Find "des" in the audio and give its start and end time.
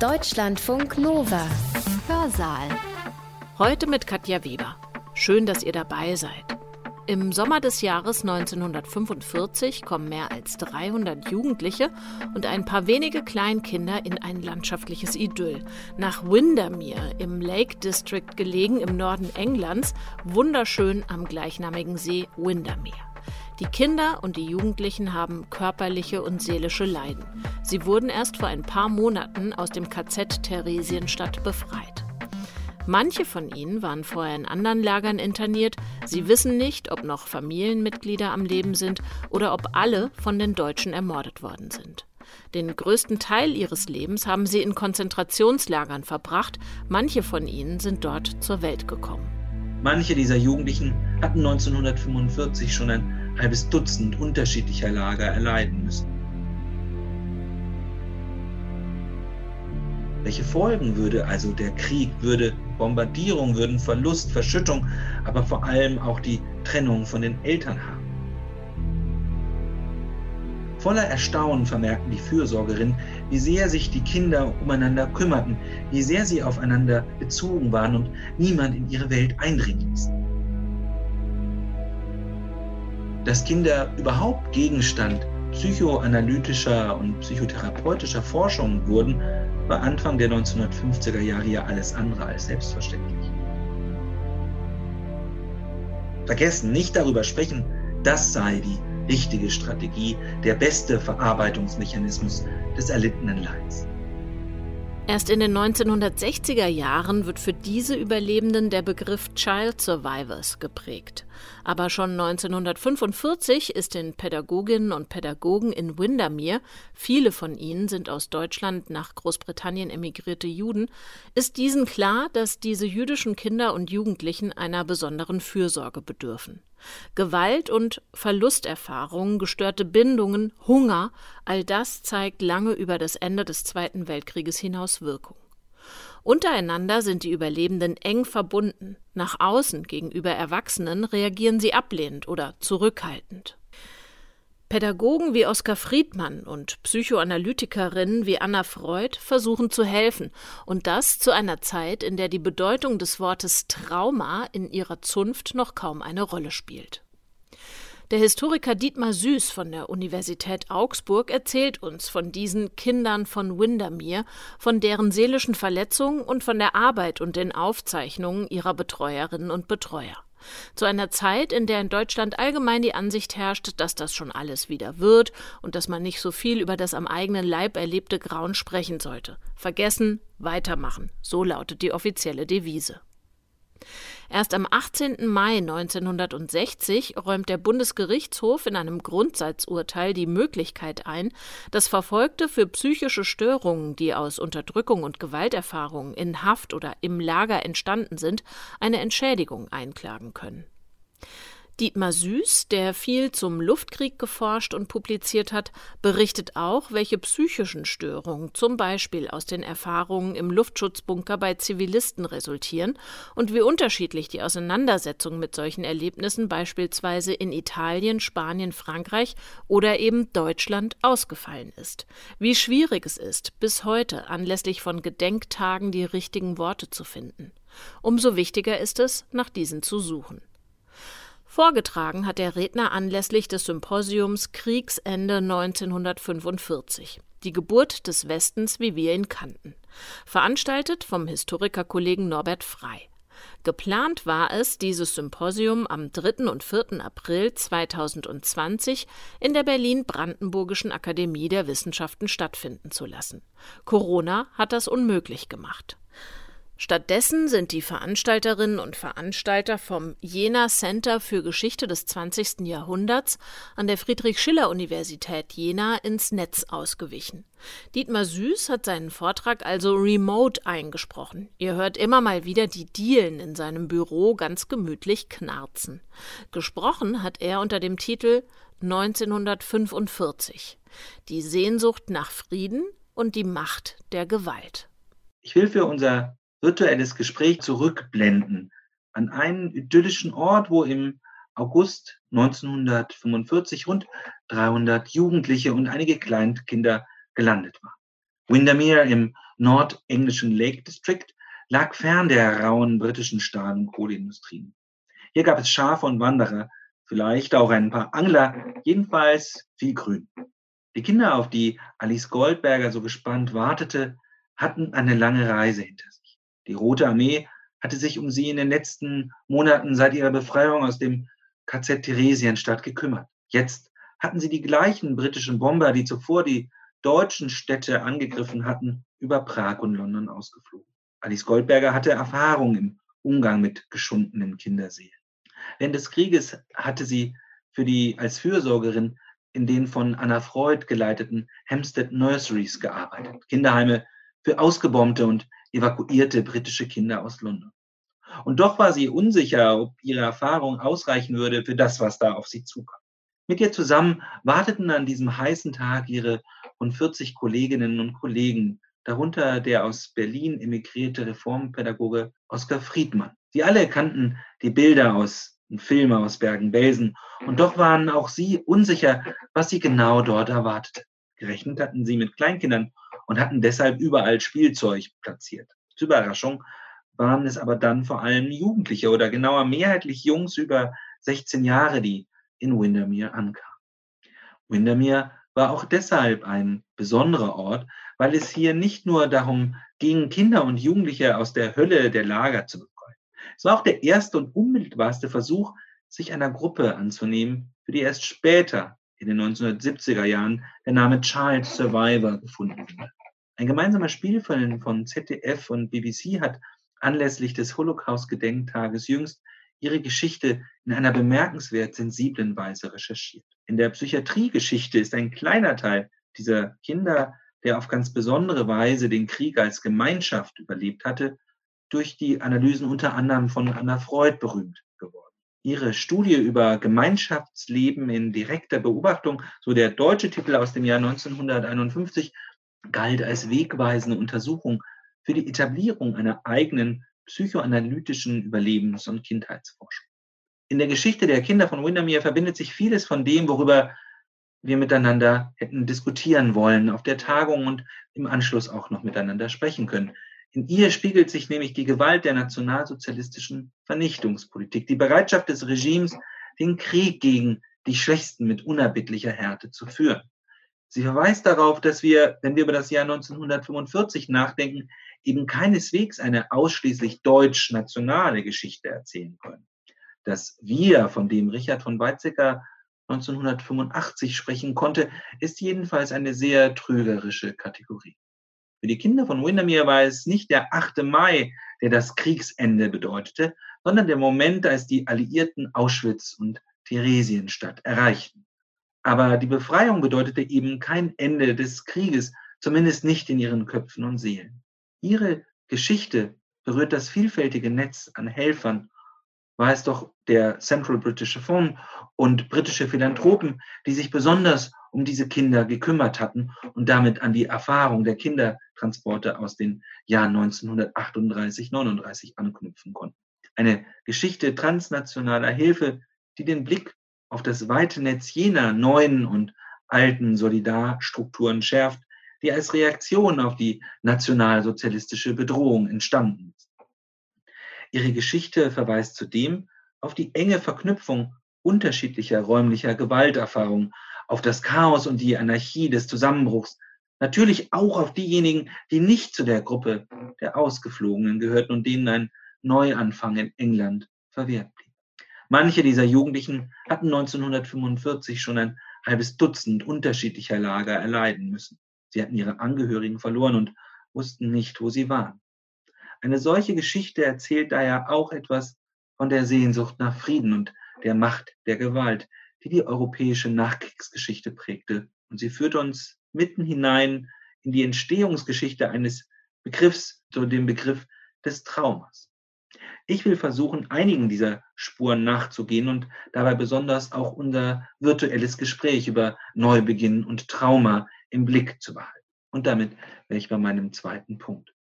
7.60-7.80, 102.76-102.90, 133.44-133.64, 152.98-153.20, 233.46-233.66, 238.08-238.26, 261.86-262.04, 335.94-336.10, 407.54-407.76, 455.48-455.66, 491.54-491.86, 535.90-536.08, 571.44-571.62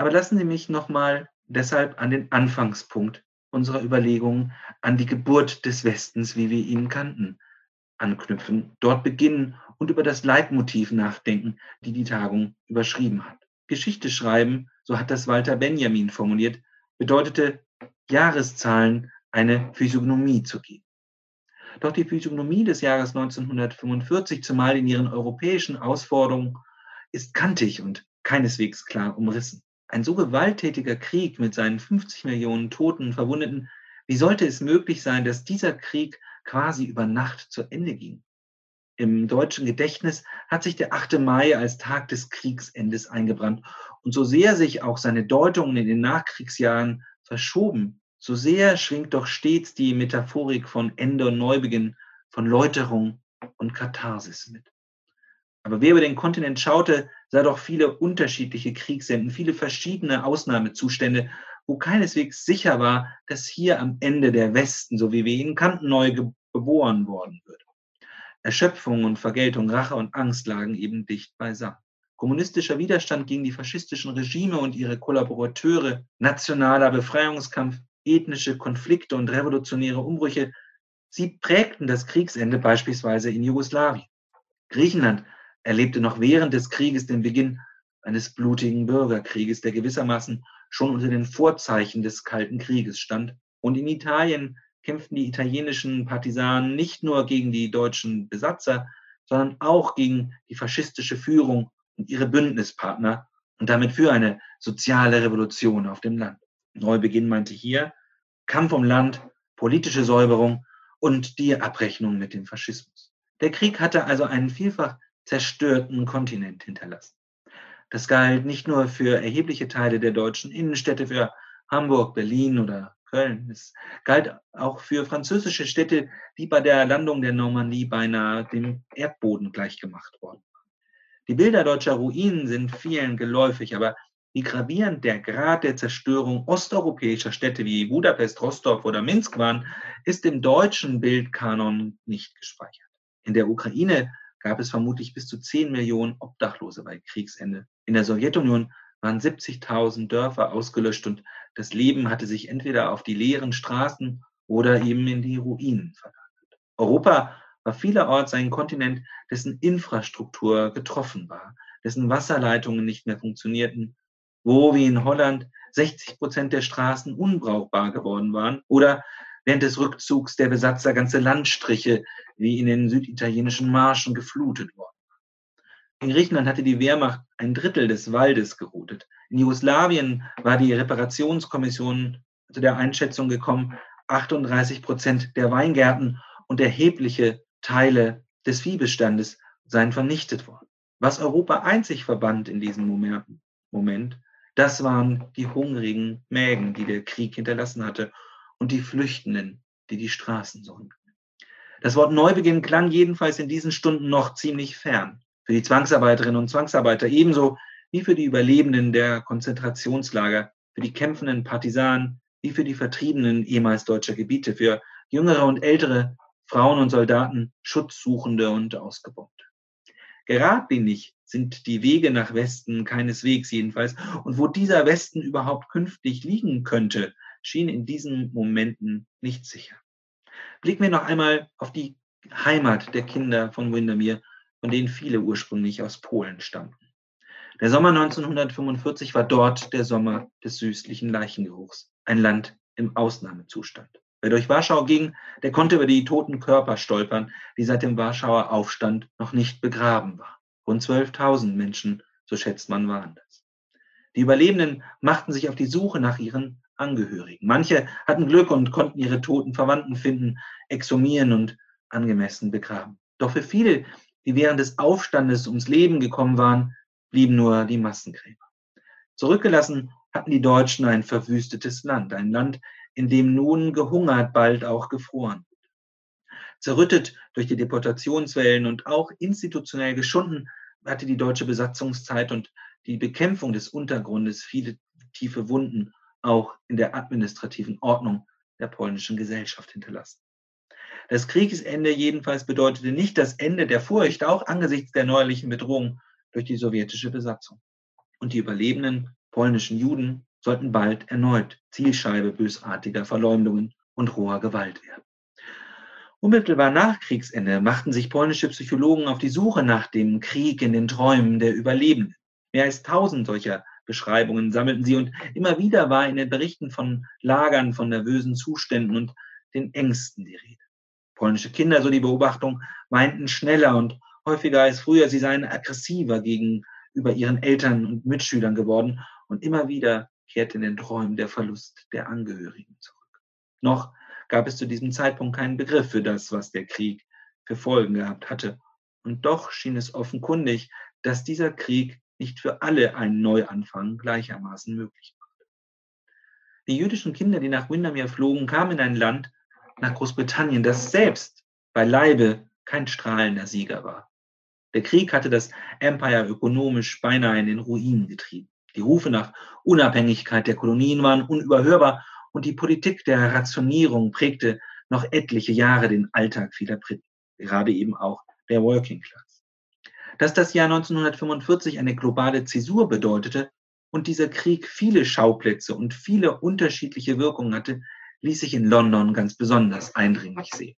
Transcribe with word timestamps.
Aber 0.00 0.10
lassen 0.10 0.38
Sie 0.38 0.44
mich 0.44 0.70
nochmal 0.70 1.28
deshalb 1.46 2.00
an 2.00 2.08
den 2.08 2.32
Anfangspunkt 2.32 3.22
unserer 3.50 3.82
Überlegungen, 3.82 4.52
an 4.80 4.96
die 4.96 5.04
Geburt 5.04 5.66
des 5.66 5.84
Westens, 5.84 6.36
wie 6.36 6.48
wir 6.48 6.56
ihn 6.56 6.88
kannten, 6.88 7.38
anknüpfen, 7.98 8.74
dort 8.80 9.04
beginnen 9.04 9.56
und 9.76 9.90
über 9.90 10.02
das 10.02 10.24
Leitmotiv 10.24 10.90
nachdenken, 10.90 11.58
die 11.82 11.92
die 11.92 12.04
Tagung 12.04 12.56
überschrieben 12.66 13.26
hat. 13.26 13.46
Geschichte 13.66 14.08
schreiben, 14.08 14.70
so 14.84 14.98
hat 14.98 15.10
das 15.10 15.26
Walter 15.28 15.54
Benjamin 15.56 16.08
formuliert, 16.08 16.62
bedeutete 16.96 17.62
Jahreszahlen 18.10 19.12
eine 19.32 19.70
Physiognomie 19.74 20.42
zu 20.44 20.62
geben. 20.62 20.84
Doch 21.80 21.92
die 21.92 22.04
Physiognomie 22.04 22.64
des 22.64 22.80
Jahres 22.80 23.14
1945, 23.14 24.42
zumal 24.44 24.78
in 24.78 24.86
ihren 24.86 25.08
europäischen 25.08 25.76
Ausforderungen, 25.76 26.56
ist 27.12 27.34
kantig 27.34 27.82
und 27.82 28.06
keineswegs 28.22 28.86
klar 28.86 29.18
umrissen. 29.18 29.62
Ein 29.90 30.04
so 30.04 30.14
gewalttätiger 30.14 30.94
Krieg 30.94 31.40
mit 31.40 31.52
seinen 31.52 31.80
50 31.80 32.24
Millionen 32.24 32.70
Toten 32.70 33.06
und 33.06 33.12
Verwundeten, 33.12 33.68
wie 34.06 34.16
sollte 34.16 34.46
es 34.46 34.60
möglich 34.60 35.02
sein, 35.02 35.24
dass 35.24 35.44
dieser 35.44 35.72
Krieg 35.72 36.20
quasi 36.44 36.84
über 36.84 37.06
Nacht 37.06 37.50
zu 37.50 37.62
Ende 37.70 37.94
ging? 37.94 38.22
Im 38.96 39.26
deutschen 39.26 39.66
Gedächtnis 39.66 40.22
hat 40.48 40.62
sich 40.62 40.76
der 40.76 40.92
8. 40.92 41.18
Mai 41.18 41.56
als 41.56 41.78
Tag 41.78 42.08
des 42.08 42.30
Kriegsendes 42.30 43.08
eingebrannt. 43.08 43.64
Und 44.02 44.12
so 44.12 44.24
sehr 44.24 44.56
sich 44.56 44.82
auch 44.82 44.98
seine 44.98 45.24
Deutungen 45.26 45.76
in 45.76 45.86
den 45.86 46.00
Nachkriegsjahren 46.00 47.04
verschoben, 47.22 48.00
so 48.18 48.34
sehr 48.34 48.76
schwingt 48.76 49.14
doch 49.14 49.26
stets 49.26 49.74
die 49.74 49.94
Metaphorik 49.94 50.68
von 50.68 50.92
Ende 50.96 51.28
und 51.28 51.38
Neubeginn, 51.38 51.96
von 52.28 52.46
Läuterung 52.46 53.22
und 53.56 53.74
Katharsis 53.74 54.48
mit. 54.48 54.70
Aber 55.62 55.80
wer 55.80 55.90
über 55.90 56.00
den 56.00 56.16
Kontinent 56.16 56.58
schaute, 56.58 57.10
sah 57.28 57.42
doch 57.42 57.58
viele 57.58 57.96
unterschiedliche 57.96 58.72
Kriegsenden, 58.72 59.30
viele 59.30 59.54
verschiedene 59.54 60.24
Ausnahmezustände, 60.24 61.30
wo 61.66 61.76
keineswegs 61.76 62.44
sicher 62.44 62.80
war, 62.80 63.08
dass 63.26 63.46
hier 63.46 63.80
am 63.80 63.98
Ende 64.00 64.32
der 64.32 64.54
Westen, 64.54 64.98
so 64.98 65.12
wie 65.12 65.24
wir 65.24 65.34
ihn 65.34 65.54
kannten, 65.54 65.88
neu 65.88 66.12
geboren 66.52 67.06
worden 67.06 67.40
würde. 67.44 67.64
Erschöpfung 68.42 69.04
und 69.04 69.18
Vergeltung, 69.18 69.68
Rache 69.70 69.94
und 69.94 70.14
Angst 70.14 70.46
lagen 70.46 70.74
eben 70.74 71.04
dicht 71.04 71.36
beisammen. 71.36 71.76
Kommunistischer 72.16 72.78
Widerstand 72.78 73.26
gegen 73.26 73.44
die 73.44 73.52
faschistischen 73.52 74.12
Regime 74.12 74.58
und 74.58 74.74
ihre 74.74 74.98
Kollaborateure, 74.98 76.04
nationaler 76.18 76.90
Befreiungskampf, 76.90 77.78
ethnische 78.04 78.56
Konflikte 78.58 79.16
und 79.16 79.30
revolutionäre 79.30 80.00
Umbrüche, 80.00 80.52
sie 81.10 81.38
prägten 81.40 81.86
das 81.86 82.06
Kriegsende 82.06 82.58
beispielsweise 82.58 83.30
in 83.30 83.42
Jugoslawien. 83.42 84.04
Griechenland 84.70 85.24
erlebte 85.62 86.00
noch 86.00 86.20
während 86.20 86.54
des 86.54 86.70
Krieges 86.70 87.06
den 87.06 87.22
Beginn 87.22 87.60
eines 88.02 88.34
blutigen 88.34 88.86
Bürgerkrieges, 88.86 89.60
der 89.60 89.72
gewissermaßen 89.72 90.44
schon 90.70 90.94
unter 90.94 91.08
den 91.08 91.24
Vorzeichen 91.24 92.02
des 92.02 92.24
Kalten 92.24 92.58
Krieges 92.58 92.98
stand. 92.98 93.34
Und 93.60 93.76
in 93.76 93.88
Italien 93.88 94.58
kämpften 94.82 95.16
die 95.16 95.26
italienischen 95.26 96.06
Partisanen 96.06 96.76
nicht 96.76 97.02
nur 97.02 97.26
gegen 97.26 97.52
die 97.52 97.70
deutschen 97.70 98.28
Besatzer, 98.28 98.88
sondern 99.26 99.56
auch 99.60 99.94
gegen 99.94 100.32
die 100.48 100.54
faschistische 100.54 101.16
Führung 101.16 101.70
und 101.96 102.08
ihre 102.08 102.26
Bündnispartner 102.26 103.28
und 103.58 103.68
damit 103.68 103.92
für 103.92 104.12
eine 104.12 104.40
soziale 104.58 105.22
Revolution 105.22 105.86
auf 105.86 106.00
dem 106.00 106.16
Land. 106.16 106.38
Neubeginn 106.72 107.28
meinte 107.28 107.52
hier 107.52 107.92
Kampf 108.46 108.72
um 108.72 108.84
Land, 108.84 109.20
politische 109.56 110.04
Säuberung 110.04 110.64
und 110.98 111.38
die 111.38 111.60
Abrechnung 111.60 112.18
mit 112.18 112.32
dem 112.32 112.46
Faschismus. 112.46 113.12
Der 113.40 113.50
Krieg 113.50 113.80
hatte 113.80 114.04
also 114.04 114.24
einen 114.24 114.50
vielfach 114.50 114.96
zerstörten 115.30 116.06
Kontinent 116.06 116.64
hinterlassen. 116.64 117.14
Das 117.88 118.08
galt 118.08 118.44
nicht 118.44 118.66
nur 118.66 118.88
für 118.88 119.22
erhebliche 119.22 119.68
Teile 119.68 120.00
der 120.00 120.10
deutschen 120.10 120.50
Innenstädte, 120.50 121.06
für 121.06 121.32
Hamburg, 121.70 122.16
Berlin 122.16 122.58
oder 122.58 122.96
Köln. 123.04 123.48
Es 123.48 123.72
galt 124.04 124.34
auch 124.52 124.80
für 124.80 125.06
französische 125.06 125.66
Städte, 125.66 126.08
die 126.36 126.48
bei 126.48 126.60
der 126.60 126.84
Landung 126.84 127.22
der 127.22 127.32
Normandie 127.32 127.84
beinahe 127.84 128.44
dem 128.46 128.82
Erdboden 128.92 129.52
gleichgemacht 129.52 130.20
worden 130.20 130.42
waren. 130.52 130.66
Die 131.28 131.34
Bilder 131.36 131.62
deutscher 131.62 131.92
Ruinen 131.92 132.48
sind 132.48 132.74
vielen 132.74 133.16
geläufig, 133.16 133.76
aber 133.76 133.94
wie 134.32 134.42
gravierend 134.42 135.04
der 135.04 135.20
Grad 135.20 135.62
der 135.62 135.76
Zerstörung 135.76 136.42
osteuropäischer 136.48 137.30
Städte 137.30 137.64
wie 137.64 137.84
Budapest, 137.84 138.42
Rostock 138.42 138.84
oder 138.84 139.00
Minsk 139.00 139.38
waren, 139.38 139.64
ist 140.04 140.26
im 140.26 140.42
deutschen 140.42 141.00
Bildkanon 141.00 142.00
nicht 142.04 142.34
gespeichert. 142.34 142.90
In 143.22 143.34
der 143.34 143.48
Ukraine 143.48 144.12
gab 144.40 144.58
es 144.60 144.70
vermutlich 144.70 145.14
bis 145.14 145.26
zu 145.26 145.38
10 145.38 145.70
Millionen 145.70 146.16
Obdachlose 146.18 146.82
bei 146.82 147.00
Kriegsende. 147.06 147.66
In 147.86 147.94
der 147.94 148.04
Sowjetunion 148.04 148.72
waren 149.00 149.20
70.000 149.20 150.08
Dörfer 150.08 150.52
ausgelöscht 150.52 151.06
und 151.06 151.22
das 151.54 151.72
Leben 151.72 152.10
hatte 152.10 152.26
sich 152.26 152.48
entweder 152.48 152.90
auf 152.92 153.02
die 153.02 153.14
leeren 153.14 153.52
Straßen 153.52 154.24
oder 154.46 154.82
eben 154.82 155.06
in 155.06 155.22
die 155.22 155.36
Ruinen 155.36 155.94
verlagert. 155.94 156.20
Europa 156.76 157.36
war 157.64 157.74
vielerorts 157.74 158.34
ein 158.34 158.50
Kontinent, 158.50 159.02
dessen 159.30 159.58
Infrastruktur 159.60 160.72
getroffen 160.72 161.28
war, 161.28 161.54
dessen 161.84 162.08
Wasserleitungen 162.08 162.84
nicht 162.84 163.06
mehr 163.06 163.18
funktionierten, 163.18 163.96
wo 164.44 164.74
wie 164.74 164.86
in 164.86 165.04
Holland 165.04 165.46
60 165.72 166.18
Prozent 166.18 166.52
der 166.52 166.62
Straßen 166.62 167.14
unbrauchbar 167.14 167.92
geworden 167.92 168.32
waren 168.32 168.62
oder 168.68 169.04
während 169.44 169.62
des 169.62 169.78
Rückzugs 169.78 170.36
der 170.36 170.48
Besatzer 170.48 170.92
ganze 170.92 171.18
Landstriche 171.18 172.04
wie 172.36 172.58
in 172.58 172.66
den 172.66 172.88
süditalienischen 172.88 173.70
Marschen 173.70 174.14
geflutet 174.14 174.76
worden. 174.76 174.96
In 176.02 176.10
Griechenland 176.10 176.48
hatte 176.48 176.62
die 176.62 176.78
Wehrmacht 176.78 177.20
ein 177.36 177.52
Drittel 177.52 177.86
des 177.86 178.10
Waldes 178.12 178.56
gerodet. 178.56 179.06
In 179.28 179.38
Jugoslawien 179.38 180.22
war 180.42 180.56
die 180.56 180.72
Reparationskommission 180.72 182.24
zu 182.52 182.60
der 182.60 182.76
Einschätzung 182.76 183.28
gekommen, 183.28 183.78
38 184.08 184.82
Prozent 184.82 185.36
der 185.36 185.50
Weingärten 185.50 186.18
und 186.48 186.60
erhebliche 186.60 187.42
Teile 187.60 188.24
des 188.46 188.62
Viehbestandes 188.62 189.38
seien 189.66 189.92
vernichtet 189.92 190.46
worden. 190.48 190.66
Was 190.98 191.20
Europa 191.20 191.60
einzig 191.60 192.04
verband 192.04 192.48
in 192.48 192.60
diesem 192.60 192.86
Moment, 193.70 194.18
das 194.54 194.82
waren 194.82 195.30
die 195.36 195.46
hungrigen 195.46 196.24
Mägen, 196.28 196.74
die 196.74 196.84
der 196.84 197.04
Krieg 197.04 197.34
hinterlassen 197.34 197.84
hatte 197.84 198.10
und 198.60 198.70
die 198.70 198.80
Flüchtenden, 198.80 199.62
die 199.90 199.96
die 199.96 200.08
Straßen 200.08 200.62
säumten. 200.62 200.94
Das 201.80 201.96
Wort 201.96 202.12
Neubeginn 202.12 202.62
klang 202.62 202.90
jedenfalls 202.90 203.38
in 203.38 203.48
diesen 203.48 203.72
Stunden 203.72 204.08
noch 204.08 204.34
ziemlich 204.34 204.76
fern. 204.76 205.20
Für 205.44 205.54
die 205.54 205.62
Zwangsarbeiterinnen 205.62 206.36
und 206.36 206.48
Zwangsarbeiter 206.48 207.08
ebenso 207.08 207.58
wie 207.90 208.02
für 208.02 208.14
die 208.14 208.24
Überlebenden 208.24 208.92
der 208.92 209.22
Konzentrationslager, 209.22 210.52
für 210.74 210.80
die 210.80 210.92
kämpfenden 210.92 211.42
Partisanen, 211.42 212.20
wie 212.42 212.50
für 212.50 212.64
die 212.64 212.74
Vertriebenen 212.74 213.44
ehemals 213.44 213.84
deutscher 213.84 214.14
Gebiete, 214.14 214.54
für 214.54 214.80
jüngere 215.08 215.46
und 215.46 215.62
ältere 215.62 216.16
Frauen 216.46 216.78
und 216.78 216.90
Soldaten, 216.90 217.52
Schutzsuchende 217.62 218.50
und 218.50 218.76
Ausgebombte. 218.76 219.44
Geradlinig 220.26 221.16
sind 221.24 221.66
die 221.66 221.82
Wege 221.82 222.10
nach 222.10 222.34
Westen 222.34 222.84
keineswegs 222.84 223.50
jedenfalls. 223.50 223.94
Und 224.24 224.36
wo 224.36 224.48
dieser 224.48 224.84
Westen 224.84 225.22
überhaupt 225.22 225.68
künftig 225.68 226.24
liegen 226.24 226.64
könnte, 226.64 227.14
schien 227.42 227.68
in 227.68 227.86
diesen 227.86 228.32
Momenten 228.32 229.06
nicht 229.20 229.46
sicher. 229.46 229.76
Blicken 230.60 230.82
wir 230.82 230.90
noch 230.90 231.04
einmal 231.04 231.48
auf 231.58 231.72
die 231.72 231.96
Heimat 232.32 232.94
der 232.94 233.02
Kinder 233.02 233.52
von 233.52 233.72
Windermere, 233.72 234.22
von 234.60 234.70
denen 234.70 234.88
viele 234.88 235.20
ursprünglich 235.20 235.82
aus 235.82 236.00
Polen 236.00 236.40
stammten. 236.40 236.76
Der 237.60 237.70
Sommer 237.70 237.90
1945 237.90 239.14
war 239.14 239.24
dort 239.24 239.72
der 239.72 239.84
Sommer 239.84 240.30
des 240.42 240.58
süßlichen 240.58 241.10
Leichengeruchs, 241.10 241.92
ein 242.04 242.18
Land 242.18 242.56
im 242.74 242.96
Ausnahmezustand. 242.96 244.00
Wer 244.22 244.30
durch 244.30 244.48
Warschau 244.48 244.84
ging, 244.84 245.14
der 245.42 245.52
konnte 245.52 245.76
über 245.76 245.86
die 245.86 246.04
toten 246.04 246.40
Körper 246.40 246.76
stolpern, 246.76 247.32
die 247.56 247.64
seit 247.64 247.82
dem 247.82 247.96
Warschauer 247.96 248.50
Aufstand 248.50 249.08
noch 249.18 249.32
nicht 249.32 249.60
begraben 249.60 250.18
waren. 250.18 250.36
Rund 250.66 250.82
12.000 250.82 251.54
Menschen, 251.54 252.02
so 252.26 252.36
schätzt 252.36 252.68
man, 252.68 252.86
waren 252.88 253.14
das. 253.14 253.44
Die 254.16 254.20
Überlebenden 254.20 254.82
machten 255.00 255.32
sich 255.32 255.48
auf 255.48 255.54
die 255.54 255.66
Suche 255.66 256.00
nach 256.00 256.18
ihren 256.18 256.59
Angehörigen. 256.80 257.46
Manche 257.46 257.86
hatten 258.06 258.26
Glück 258.26 258.50
und 258.50 258.70
konnten 258.70 258.98
ihre 258.98 259.20
toten 259.20 259.54
Verwandten 259.54 259.96
finden, 259.96 260.38
exhumieren 260.68 261.32
und 261.32 261.56
angemessen 261.88 262.50
begraben. 262.50 262.98
Doch 263.18 263.32
für 263.32 263.42
viele, 263.42 263.84
die 264.26 264.34
während 264.34 264.60
des 264.60 264.78
Aufstandes 264.78 265.46
ums 265.46 265.68
Leben 265.68 266.00
gekommen 266.00 266.38
waren, 266.38 266.74
blieben 267.10 267.36
nur 267.36 267.64
die 267.64 267.78
Massengräber. 267.78 268.46
Zurückgelassen 269.16 269.90
hatten 270.12 270.30
die 270.30 270.40
Deutschen 270.40 270.86
ein 270.86 271.02
verwüstetes 271.02 271.84
Land, 271.84 272.12
ein 272.12 272.30
Land, 272.30 272.60
in 272.94 273.08
dem 273.08 273.34
nun 273.34 273.72
gehungert, 273.72 274.32
bald 274.32 274.64
auch 274.64 274.88
gefroren 274.88 275.44
Zerrüttet 276.60 277.16
durch 277.32 277.46
die 277.46 277.56
Deportationswellen 277.56 278.66
und 278.66 278.86
auch 278.86 279.10
institutionell 279.18 279.94
geschunden, 279.94 280.48
hatte 280.84 281.06
die 281.06 281.16
deutsche 281.16 281.46
Besatzungszeit 281.46 282.30
und 282.32 282.52
die 282.86 282.98
Bekämpfung 282.98 283.52
des 283.52 283.68
Untergrundes 283.68 284.42
viele 284.42 284.78
tiefe 285.14 285.48
Wunden 285.48 285.92
auch 286.22 286.54
in 286.68 286.76
der 286.76 286.94
administrativen 286.94 287.78
Ordnung 287.80 288.26
der 288.58 288.68
polnischen 288.68 289.16
Gesellschaft 289.16 289.72
hinterlassen. 289.72 290.20
Das 291.08 291.26
Kriegsende 291.26 291.90
jedenfalls 291.90 292.46
bedeutete 292.46 292.92
nicht 292.92 293.18
das 293.18 293.34
Ende 293.34 293.66
der 293.66 293.80
Furcht, 293.80 294.24
auch 294.24 294.46
angesichts 294.46 294.92
der 294.92 295.04
neuerlichen 295.04 295.48
Bedrohung 295.48 296.00
durch 296.32 296.44
die 296.44 296.56
sowjetische 296.56 297.10
Besatzung. 297.10 297.60
Und 298.20 298.32
die 298.32 298.38
überlebenden 298.38 299.16
polnischen 299.30 299.78
Juden 299.78 300.26
sollten 300.40 300.72
bald 300.72 301.10
erneut 301.10 301.58
Zielscheibe 301.70 302.32
bösartiger 302.32 303.04
Verleumdungen 303.04 303.74
und 303.94 304.16
roher 304.16 304.40
Gewalt 304.40 304.84
werden. 304.86 305.02
Unmittelbar 306.20 306.70
nach 306.70 307.00
Kriegsende 307.00 307.60
machten 307.60 307.92
sich 307.92 308.10
polnische 308.10 308.48
Psychologen 308.50 309.08
auf 309.08 309.18
die 309.18 309.30
Suche 309.30 309.62
nach 309.62 309.86
dem 309.86 310.20
Krieg 310.20 310.60
in 310.60 310.72
den 310.72 310.86
Träumen 310.86 311.38
der 311.38 311.54
Überlebenden. 311.54 312.14
Mehr 312.52 312.64
als 312.64 312.82
tausend 312.82 313.26
solcher 313.26 313.64
Beschreibungen 313.90 314.52
sammelten 314.52 314.84
sie 314.84 314.94
und 314.94 315.10
immer 315.34 315.58
wieder 315.58 315.90
war 315.90 316.06
in 316.06 316.14
den 316.14 316.30
Berichten 316.30 316.70
von 316.70 317.06
Lagern, 317.22 317.72
von 317.72 317.88
nervösen 317.88 318.36
Zuständen 318.36 318.96
und 318.96 319.12
den 319.52 319.74
Ängsten 319.74 320.24
die 320.24 320.36
Rede. 320.36 320.62
Polnische 321.16 321.50
Kinder, 321.50 321.82
so 321.82 321.90
die 321.90 321.98
Beobachtung, 321.98 322.62
weinten 322.88 323.26
schneller 323.26 323.76
und 323.76 323.98
häufiger 324.24 324.62
als 324.62 324.78
früher. 324.78 325.08
Sie 325.08 325.18
seien 325.18 325.44
aggressiver 325.44 326.20
gegenüber 326.20 327.12
ihren 327.12 327.42
Eltern 327.42 327.84
und 327.84 328.06
Mitschülern 328.06 328.54
geworden 328.54 329.00
und 329.26 329.42
immer 329.42 329.66
wieder 329.66 330.08
kehrte 330.28 330.58
in 330.58 330.62
den 330.62 330.76
Träumen 330.76 331.16
der 331.16 331.26
Verlust 331.26 331.88
der 331.92 332.08
Angehörigen 332.08 332.76
zurück. 332.78 333.20
Noch 333.60 333.92
gab 334.28 334.46
es 334.46 334.56
zu 334.56 334.66
diesem 334.66 334.92
Zeitpunkt 334.92 335.36
keinen 335.36 335.56
Begriff 335.56 335.90
für 335.90 336.02
das, 336.02 336.30
was 336.30 336.52
der 336.52 336.64
Krieg 336.64 337.04
für 337.44 337.56
Folgen 337.56 337.94
gehabt 337.94 338.30
hatte. 338.30 338.60
Und 339.02 339.26
doch 339.26 339.50
schien 339.50 339.76
es 339.76 339.94
offenkundig, 339.94 340.70
dass 341.02 341.24
dieser 341.24 341.50
Krieg 341.50 341.99
nicht 342.20 342.38
für 342.38 342.62
alle 342.62 342.94
einen 342.94 343.22
Neuanfang 343.22 343.96
gleichermaßen 343.96 344.76
möglich 344.76 345.16
machte. 345.18 345.46
Die 346.68 346.76
jüdischen 346.76 347.14
Kinder, 347.14 347.40
die 347.40 347.48
nach 347.48 347.70
Windermere 347.70 348.08
flogen, 348.08 348.46
kamen 348.46 348.72
in 348.72 348.80
ein 348.80 348.94
Land, 348.94 349.32
nach 349.80 349.94
Großbritannien, 349.94 350.62
das 350.62 350.92
selbst 350.92 351.42
beileibe 351.72 352.48
kein 352.66 352.86
strahlender 352.86 353.46
Sieger 353.46 353.82
war. 353.82 354.10
Der 354.74 354.82
Krieg 354.82 355.12
hatte 355.12 355.30
das 355.30 355.50
Empire 355.80 356.26
ökonomisch 356.26 357.00
beinahe 357.00 357.40
in 357.40 357.46
den 357.46 357.58
Ruin 357.58 358.06
getrieben. 358.06 358.50
Die 358.76 358.80
Rufe 358.80 359.10
nach 359.10 359.32
Unabhängigkeit 359.64 360.46
der 360.46 360.54
Kolonien 360.54 361.02
waren 361.02 361.22
unüberhörbar 361.22 362.06
und 362.32 362.44
die 362.44 362.52
Politik 362.52 363.04
der 363.04 363.34
Rationierung 363.34 364.12
prägte 364.12 364.60
noch 364.90 365.04
etliche 365.10 365.52
Jahre 365.52 365.88
den 365.88 366.08
Alltag 366.12 366.54
vieler 366.54 366.76
Briten, 366.76 367.04
gerade 367.38 367.72
eben 367.72 367.96
auch 367.96 368.22
der 368.48 368.62
Working 368.62 369.00
Class. 369.00 369.29
Dass 370.18 370.34
das 370.34 370.54
Jahr 370.54 370.66
1945 370.66 371.78
eine 371.78 371.94
globale 371.94 372.44
Zäsur 372.44 372.88
bedeutete 372.88 373.50
und 373.90 374.06
dieser 374.06 374.28
Krieg 374.28 374.66
viele 374.68 375.04
Schauplätze 375.04 375.74
und 375.74 375.94
viele 375.94 376.40
unterschiedliche 376.40 377.18
Wirkungen 377.18 377.54
hatte, 377.54 377.80
ließ 378.22 378.40
sich 378.40 378.54
in 378.54 378.64
London 378.64 379.14
ganz 379.14 379.34
besonders 379.34 379.94
eindringlich 379.94 380.50
sehen. 380.54 380.76